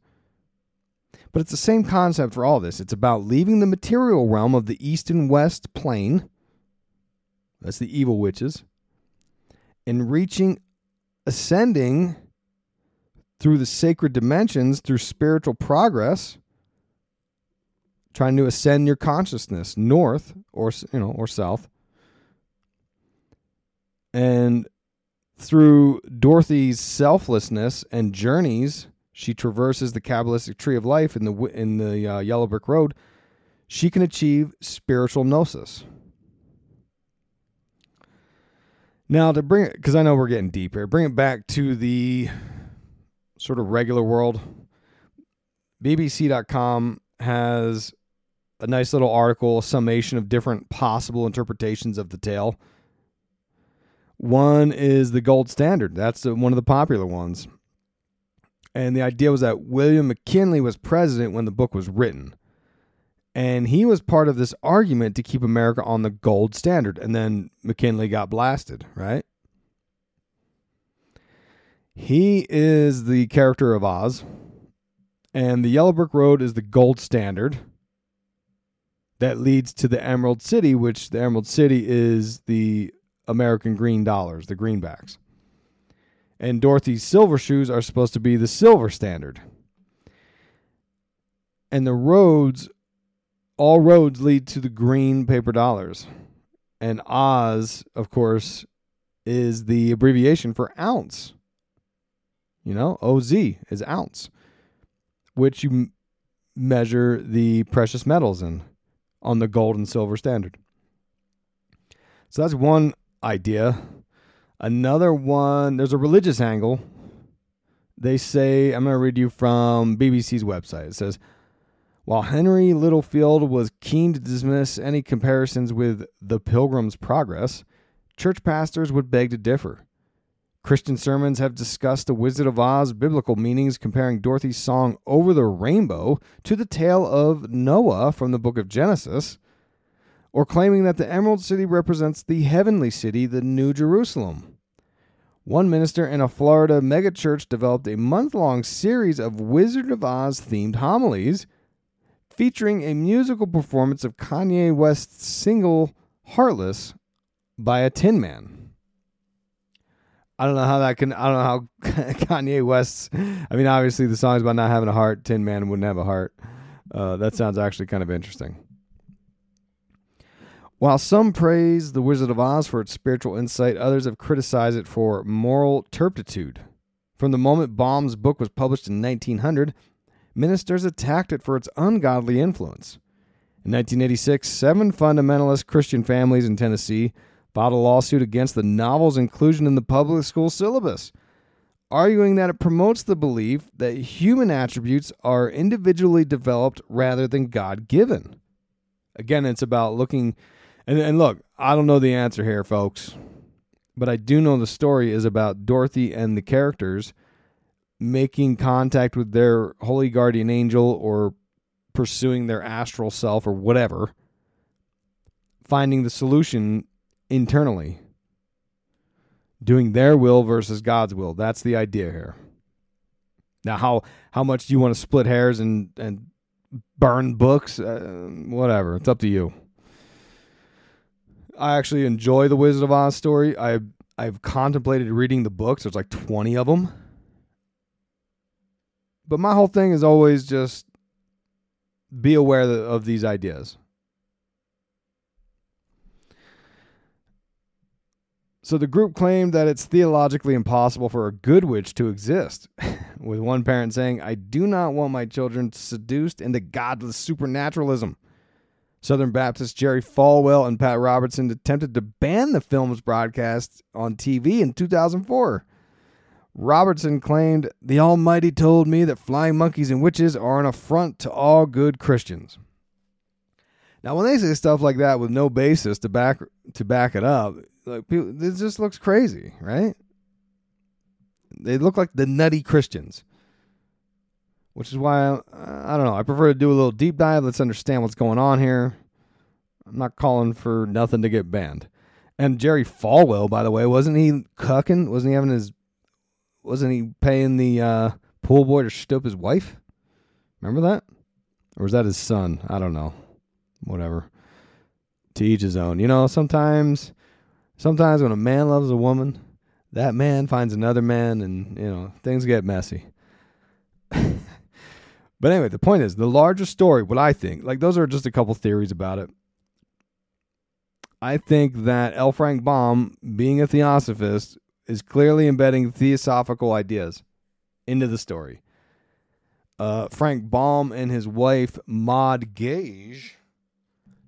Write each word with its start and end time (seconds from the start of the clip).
But 1.33 1.41
it's 1.41 1.51
the 1.51 1.57
same 1.57 1.83
concept 1.83 2.35
for 2.35 2.45
all 2.45 2.61
this. 2.61 2.79
It's 2.79 2.93
about 2.93 3.25
leaving 3.25 3.61
the 3.61 3.67
material 3.67 4.29
realm 4.29 4.55
of 4.55 4.67
the 4.67 4.87
east 4.87 5.09
and 5.09 5.31
west 5.31 5.73
plane. 5.73 6.29
That's 7.61 7.79
the 7.79 7.99
evil 7.99 8.19
witches. 8.19 8.65
And 9.87 10.11
reaching, 10.11 10.61
ascending 11.27 12.17
through 13.41 13.59
the 13.59 13.67
sacred 13.67 14.13
dimensions 14.13 14.81
through 14.81 14.99
spiritual 14.99 15.55
progress, 15.55 16.39
trying 18.13 18.37
to 18.37 18.47
ascend 18.47 18.87
your 18.87 18.97
consciousness 18.97 19.77
north 19.77 20.35
or 20.53 20.71
you 20.93 21.01
know 21.01 21.13
or 21.13 21.27
south. 21.27 21.69
And 24.13 24.69
through 25.39 26.03
Dorothy's 26.03 26.79
selflessness 26.79 27.85
and 27.91 28.13
journeys 28.13 28.87
she 29.23 29.35
traverses 29.35 29.93
the 29.93 30.01
Kabbalistic 30.01 30.59
tree 30.59 30.77
of 30.77 30.85
life 30.85 31.15
in 31.15 31.25
the 31.25 31.33
in 31.47 31.79
the 31.79 32.07
uh, 32.07 32.19
yellow 32.19 32.47
brick 32.47 32.67
road, 32.67 32.95
she 33.69 33.89
can 33.89 34.03
achieve 34.03 34.53
spiritual 34.61 35.25
gnosis. 35.25 35.85
Now 39.09 39.31
to 39.33 39.43
bring 39.43 39.67
it, 39.67 39.75
because 39.75 39.95
I 39.95 40.03
know 40.03 40.15
we're 40.15 40.29
getting 40.29 40.51
deep 40.51 40.75
here, 40.75 40.87
bring 40.87 41.07
it 41.07 41.15
back 41.15 41.47
to 41.49 41.77
the 41.77 42.29
sort 43.39 43.59
of 43.59 43.69
regular 43.69 44.03
world. 44.03 44.41
BBC.com 45.83 47.01
has 47.21 47.93
a 48.61 48.67
nice 48.67 48.93
little 48.93 49.11
article, 49.11 49.61
summation 49.63 50.19
of 50.19 50.29
different 50.29 50.69
possible 50.69 51.27
interpretations 51.27 51.99
of 51.99 52.09
the 52.09 52.19
tale. 52.19 52.57
One 54.17 54.73
is 54.73 55.13
the 55.13 55.21
gold 55.21 55.51
standard. 55.51 55.95
That's 55.95 56.25
one 56.25 56.53
of 56.53 56.57
the 56.57 56.63
popular 56.63 57.07
ones. 57.07 57.49
And 58.75 58.97
the 58.97 59.03
idea 59.03 59.31
was 59.31 59.43
that 59.43 59.61
William 59.61 60.09
McKinley 60.09 60.61
was 60.61 60.77
president 60.77 61.35
when 61.35 61.45
the 61.45 61.51
book 61.51 61.75
was 61.75 61.89
written. 61.89 62.35
And 63.35 63.69
he 63.69 63.85
was 63.85 64.01
part 64.01 64.29
of 64.29 64.37
this 64.37 64.55
argument 64.63 65.17
to 65.17 65.23
keep 65.23 65.43
America 65.43 65.83
on 65.83 66.03
the 66.03 66.11
gold 66.11 66.55
standard. 66.55 66.99
And 66.99 67.15
then 67.15 67.51
McKinley 67.63 68.09
got 68.09 68.31
blasted, 68.31 68.87
right? 68.95 69.25
He 71.95 72.47
is 72.49 73.05
the 73.05 73.27
character 73.27 73.75
of 73.75 73.85
Oz. 73.85 74.25
And 75.35 75.65
the 75.65 75.71
Yellow 75.71 75.93
Brick 75.93 76.13
Road 76.13 76.43
is 76.43 76.55
the 76.55 76.63
gold 76.63 77.01
standard 77.01 77.59
that 79.19 79.39
leads 79.39 79.73
to 79.75 79.89
the 79.89 80.03
Emerald 80.03 80.43
City, 80.43 80.75
which 80.75 81.11
the 81.11 81.21
Emerald 81.21 81.47
City 81.47 81.89
is 81.89 82.41
the 82.41 82.93
American 83.29 83.77
green 83.77 84.05
dollars, 84.05 84.47
the 84.47 84.57
greenbacks. 84.57 85.17
And 86.43 86.61
Dorothy's 86.61 87.05
silver 87.05 87.39
shoes 87.39 87.71
are 87.71 87.81
supposed 87.81 88.13
to 88.15 88.21
be 88.21 88.35
the 88.35 88.49
silver 88.49 88.91
standard. 88.91 89.41
And 91.71 91.87
the 91.87 91.95
roads, 91.95 92.69
all 93.57 93.79
roads 93.79 94.21
lead 94.21 94.49
to 94.49 94.61
the 94.61 94.69
green 94.69 95.25
paper 95.25 95.53
dollars. 95.53 96.09
And 96.81 97.01
Oz, 97.07 97.85
of 97.95 98.11
course, 98.11 98.67
is 99.25 99.67
the 99.67 99.93
abbreviation 99.93 100.53
for 100.53 100.73
ounce. 100.79 101.33
You 102.65 102.75
know, 102.75 102.99
OZ 103.01 103.33
is 103.33 103.85
ounce, 103.87 104.29
which 105.35 105.63
you 105.63 105.71
m- 105.71 105.93
measure 106.57 107.23
the 107.23 107.63
precious 107.65 108.05
metals 108.05 108.43
in 108.43 108.63
on 109.23 109.39
the 109.39 109.47
gold 109.47 109.77
and 109.77 109.89
silver 109.89 110.17
standard. 110.17 110.59
So 112.31 112.43
that's 112.43 112.55
one 112.55 112.95
idea. 113.23 113.81
Another 114.63 115.13
one, 115.13 115.77
there's 115.77 115.93
a 115.93 115.99
religious 115.99 116.41
angle. 116.41 116.81
They 117.99 118.17
say, 118.17 118.73
I'm 118.73 118.85
going 118.85 118.95
to 118.95 118.99
read 118.99 119.19
you 119.19 119.29
from 119.29 119.97
BBC's 119.97 120.45
website. 120.45 120.89
It 120.89 120.95
says, 120.95 121.19
while 122.05 122.23
Henry 122.23 122.73
Littlefield 122.73 123.49
was 123.51 123.73
keen 123.81 124.13
to 124.13 124.21
dismiss 124.21 124.79
any 124.79 125.03
comparisons 125.03 125.73
with 125.73 126.05
The 126.21 126.41
Pilgrim's 126.41 126.97
Progress, 126.97 127.65
church 128.17 128.43
pastors 128.45 128.93
would 128.93 129.11
beg 129.11 129.31
to 129.31 129.39
differ. 129.39 129.87
Christian 130.63 130.97
sermons 130.97 131.41
have 131.41 131.57
discussed 131.57 132.07
the 132.07 132.15
Wizard 132.15 132.47
of 132.47 132.59
Oz 132.59 132.93
biblical 132.93 133.35
meanings, 133.35 133.79
comparing 133.79 134.21
Dorothy's 134.21 134.57
song 134.57 134.97
Over 135.07 135.35
the 135.35 135.45
Rainbow 135.45 136.21
to 136.45 136.55
the 136.55 136.67
tale 136.67 137.05
of 137.05 137.51
Noah 137.51 138.13
from 138.13 138.31
the 138.31 138.39
book 138.39 138.59
of 138.59 138.69
Genesis, 138.69 139.39
or 140.33 140.47
claiming 140.47 140.85
that 140.85 140.99
the 140.99 141.13
Emerald 141.13 141.41
City 141.41 141.65
represents 141.65 142.23
the 142.23 142.45
heavenly 142.45 142.91
city, 142.91 143.27
the 143.27 143.43
New 143.43 143.73
Jerusalem. 143.73 144.52
One 145.45 145.69
minister 145.69 146.07
in 146.07 146.21
a 146.21 146.29
Florida 146.29 146.81
megachurch 146.81 147.49
developed 147.49 147.89
a 147.89 147.97
month 147.97 148.33
long 148.33 148.63
series 148.63 149.19
of 149.19 149.41
Wizard 149.41 149.91
of 149.91 150.05
Oz 150.05 150.41
themed 150.41 150.77
homilies 150.77 151.47
featuring 152.31 152.85
a 152.85 152.95
musical 152.95 153.49
performance 153.49 154.05
of 154.05 154.17
Kanye 154.17 154.75
West's 154.75 155.27
single 155.27 155.93
Heartless 156.25 156.95
by 157.59 157.81
a 157.81 157.91
Tin 157.91 158.21
Man. 158.21 158.71
I 160.39 160.47
don't 160.47 160.55
know 160.55 160.65
how 160.65 160.79
that 160.79 160.97
can. 160.97 161.13
I 161.13 161.25
don't 161.27 161.35
know 161.35 161.43
how 161.43 161.93
Kanye 162.27 162.65
West's. 162.65 163.11
I 163.13 163.57
mean, 163.57 163.67
obviously 163.67 164.07
the 164.07 164.17
song's 164.17 164.43
about 164.43 164.57
not 164.57 164.71
having 164.71 164.89
a 164.89 164.93
heart. 164.93 165.25
Tin 165.25 165.45
Man 165.45 165.69
wouldn't 165.69 165.85
have 165.85 165.99
a 165.99 166.05
heart. 166.05 166.35
Uh, 166.95 167.17
that 167.17 167.35
sounds 167.35 167.59
actually 167.59 167.87
kind 167.87 168.03
of 168.03 168.11
interesting. 168.11 168.57
While 170.83 170.99
some 170.99 171.33
praise 171.33 171.93
The 171.93 172.03
Wizard 172.03 172.29
of 172.29 172.41
Oz 172.41 172.67
for 172.67 172.81
its 172.81 172.91
spiritual 172.91 173.37
insight, 173.37 173.77
others 173.77 174.05
have 174.05 174.19
criticized 174.19 174.77
it 174.77 174.89
for 174.89 175.23
moral 175.23 175.87
turpitude. 175.93 176.59
From 177.17 177.31
the 177.31 177.39
moment 177.39 177.77
Baum's 177.77 178.17
book 178.17 178.41
was 178.41 178.49
published 178.49 178.89
in 178.89 179.01
1900, 179.01 179.75
ministers 180.35 180.85
attacked 180.85 181.33
it 181.33 181.41
for 181.41 181.57
its 181.57 181.69
ungodly 181.77 182.41
influence. 182.41 182.99
In 183.65 183.71
1986, 183.71 184.49
seven 184.49 184.93
fundamentalist 184.93 185.67
Christian 185.67 186.03
families 186.03 186.47
in 186.47 186.57
Tennessee 186.57 187.13
filed 187.55 187.75
a 187.75 187.77
lawsuit 187.77 188.21
against 188.21 188.57
the 188.57 188.65
novel's 188.65 189.17
inclusion 189.17 189.69
in 189.69 189.77
the 189.77 189.83
public 189.83 190.25
school 190.25 190.51
syllabus, 190.51 191.13
arguing 191.93 192.35
that 192.35 192.51
it 192.51 192.59
promotes 192.59 193.05
the 193.05 193.15
belief 193.15 193.71
that 193.77 193.99
human 193.99 194.51
attributes 194.51 195.13
are 195.23 195.49
individually 195.49 196.25
developed 196.25 196.81
rather 196.89 197.29
than 197.29 197.47
God 197.47 197.87
given. 197.87 198.41
Again, 199.15 199.47
it's 199.47 199.63
about 199.63 199.95
looking, 199.95 200.35
and, 200.87 200.99
and 200.99 201.19
look, 201.19 201.39
I 201.59 201.75
don't 201.75 201.87
know 201.87 201.99
the 201.99 202.15
answer 202.15 202.45
here, 202.45 202.65
folks, 202.65 203.15
but 203.97 204.09
I 204.09 204.17
do 204.17 204.41
know 204.41 204.57
the 204.57 204.67
story 204.67 205.13
is 205.13 205.25
about 205.25 205.67
Dorothy 205.67 206.13
and 206.13 206.37
the 206.37 206.43
characters 206.43 207.13
making 208.01 208.57
contact 208.57 209.17
with 209.17 209.33
their 209.33 209.75
holy 209.81 210.11
guardian 210.11 210.51
angel 210.51 210.99
or 211.01 211.35
pursuing 211.93 212.47
their 212.47 212.63
astral 212.63 213.11
self 213.11 213.47
or 213.47 213.53
whatever, 213.53 214.13
finding 215.65 216.03
the 216.03 216.11
solution 216.11 216.85
internally. 217.31 217.99
Doing 219.63 219.93
their 219.93 220.17
will 220.17 220.43
versus 220.43 220.83
God's 220.83 221.15
will. 221.15 221.35
That's 221.35 221.63
the 221.63 221.77
idea 221.77 222.11
here. 222.11 222.35
Now, 223.65 223.77
how 223.77 224.03
how 224.33 224.43
much 224.43 224.67
do 224.67 224.73
you 224.73 224.81
want 224.81 224.93
to 224.93 225.01
split 225.01 225.27
hairs 225.27 225.61
and 225.61 225.91
and 225.97 226.27
burn 226.99 227.35
books? 227.35 227.79
Uh, 227.79 228.29
whatever. 228.49 228.97
It's 228.97 229.07
up 229.07 229.21
to 229.21 229.29
you. 229.29 229.53
I 231.59 231.77
actually 231.77 232.07
enjoy 232.07 232.49
the 232.49 232.57
Wizard 232.57 232.83
of 232.83 232.93
Oz 232.93 233.17
story. 233.17 233.57
I 233.59 233.81
I've 234.19 234.43
contemplated 234.43 235.09
reading 235.11 235.43
the 235.43 235.51
books. 235.51 235.83
There's 235.83 235.95
like 235.95 236.11
20 236.11 236.57
of 236.57 236.67
them. 236.67 236.93
But 239.27 239.41
my 239.41 239.55
whole 239.55 239.67
thing 239.67 239.93
is 239.93 240.05
always 240.05 240.47
just 240.47 240.87
be 242.21 242.35
aware 242.35 242.63
of 242.63 243.05
these 243.05 243.25
ideas. 243.25 243.79
So 248.65 248.79
the 248.79 248.87
group 248.87 249.15
claimed 249.15 249.53
that 249.55 249.67
it's 249.67 249.87
theologically 249.87 250.55
impossible 250.55 251.09
for 251.09 251.27
a 251.27 251.33
good 251.33 251.65
witch 251.65 251.95
to 251.95 252.09
exist, 252.09 252.69
with 253.19 253.41
one 253.41 253.65
parent 253.65 253.93
saying, 253.93 254.21
I 254.21 254.37
do 254.37 254.69
not 254.69 254.95
want 254.95 255.13
my 255.13 255.25
children 255.25 255.73
seduced 255.73 256.41
into 256.41 256.61
godless 256.61 257.17
supernaturalism. 257.17 258.17
Southern 259.03 259.33
Baptist 259.33 259.77
Jerry 259.77 260.01
Falwell 260.01 260.67
and 260.67 260.79
Pat 260.79 260.99
Robertson 260.99 261.51
attempted 261.51 261.93
to 261.95 262.01
ban 262.01 262.53
the 262.53 262.61
film's 262.61 263.01
broadcast 263.01 263.83
on 263.95 264.15
TV 264.15 264.61
in 264.61 264.73
2004. 264.73 265.67
Robertson 266.55 267.21
claimed, 267.21 267.69
The 267.83 267.99
Almighty 267.99 268.53
told 268.53 268.87
me 268.87 269.05
that 269.05 269.19
flying 269.19 269.59
monkeys 269.59 269.91
and 269.91 270.01
witches 270.01 270.37
are 270.37 270.61
an 270.61 270.67
affront 270.67 271.19
to 271.21 271.31
all 271.31 271.67
good 271.67 271.99
Christians. 271.99 272.59
Now, 274.05 274.15
when 274.15 274.27
they 274.27 274.39
say 274.39 274.55
stuff 274.55 274.81
like 274.81 274.99
that 274.99 275.19
with 275.19 275.31
no 275.31 275.51
basis 275.51 275.99
to 276.01 276.09
back 276.09 276.39
to 276.75 276.85
back 276.85 277.17
it 277.17 277.25
up, 277.25 277.57
like 277.85 278.09
just 278.09 278.79
looks 278.79 278.99
crazy, 278.99 279.53
right? 279.61 279.95
They 281.59 281.79
look 281.79 281.97
like 281.97 282.11
the 282.15 282.27
nutty 282.27 282.63
Christians, 282.63 283.25
which 284.75 284.89
is 284.89 284.99
why 284.99 285.29
I, 285.29 285.95
I 285.95 285.97
don't 285.97 286.07
know. 286.07 286.15
I 286.15 286.23
prefer 286.23 286.49
to 286.49 286.59
do 286.59 286.71
a 286.71 286.75
little 286.75 286.93
deep 286.93 287.17
dive. 287.17 287.45
Let's 287.45 287.61
understand 287.61 288.03
what's 288.03 288.15
going 288.15 288.39
on 288.39 288.59
here. 288.59 288.97
I'm 289.87 289.99
not 289.99 290.17
calling 290.17 290.53
for 290.53 290.87
nothing 290.87 291.23
to 291.23 291.29
get 291.29 291.51
banned. 291.51 291.89
And 292.39 292.59
Jerry 292.59 292.85
Falwell, 292.85 293.51
by 293.51 293.63
the 293.63 293.71
way, 293.71 293.87
wasn't 293.87 294.17
he 294.17 294.45
cucking? 294.57 295.09
Wasn't 295.09 295.31
he 295.31 295.35
having 295.35 295.51
his? 295.51 295.73
Wasn't 296.63 296.93
he 296.93 297.11
paying 297.21 297.57
the 297.57 297.81
uh, 297.81 298.11
pool 298.43 298.65
boy 298.65 298.85
to 298.85 298.91
stoop 298.91 299.25
his 299.25 299.37
wife? 299.37 299.77
Remember 300.61 300.81
that? 300.89 301.05
Or 301.77 301.85
was 301.85 301.93
that 301.93 302.05
his 302.05 302.17
son? 302.17 302.61
I 302.69 302.79
don't 302.79 302.93
know. 302.93 303.13
Whatever. 303.81 304.31
To 305.35 305.45
each 305.45 305.63
his 305.63 305.77
own. 305.77 305.99
You 305.99 306.07
know, 306.07 306.27
sometimes 306.27 307.13
Sometimes 307.83 308.23
when 308.23 308.31
a 308.31 308.37
man 308.37 308.69
loves 308.69 308.91
a 308.91 308.97
woman, 308.97 309.41
that 309.93 310.15
man 310.15 310.47
finds 310.47 310.73
another 310.73 311.03
man 311.03 311.41
and, 311.41 311.77
you 311.77 311.91
know, 311.91 312.13
things 312.23 312.45
get 312.45 312.65
messy. 312.65 313.07
but 315.43 315.51
anyway, 315.51 315.69
the 315.69 315.79
point 315.79 316.05
is 316.05 316.15
the 316.15 316.27
larger 316.27 316.65
story, 316.65 317.03
what 317.03 317.19
I 317.19 317.33
think, 317.33 317.65
like 317.65 317.81
those 317.81 317.99
are 317.99 318.07
just 318.07 318.27
a 318.27 318.31
couple 318.31 318.55
theories 318.55 318.93
about 318.93 319.19
it. 319.19 319.29
I 321.21 321.37
think 321.37 321.85
that 321.85 322.15
L. 322.15 322.31
Frank 322.31 322.63
Baum, 322.63 323.17
being 323.35 323.61
a 323.61 323.67
theosophist, 323.67 324.57
is 324.87 325.03
clearly 325.03 325.49
embedding 325.49 325.91
theosophical 325.91 326.73
ideas 326.73 327.25
into 327.89 328.07
the 328.07 328.19
story. 328.19 328.63
Uh, 329.81 330.07
Frank 330.13 330.49
Baum 330.49 330.93
and 330.93 331.11
his 331.11 331.27
wife, 331.27 331.77
Maud 331.87 332.55
Gage, 332.55 333.37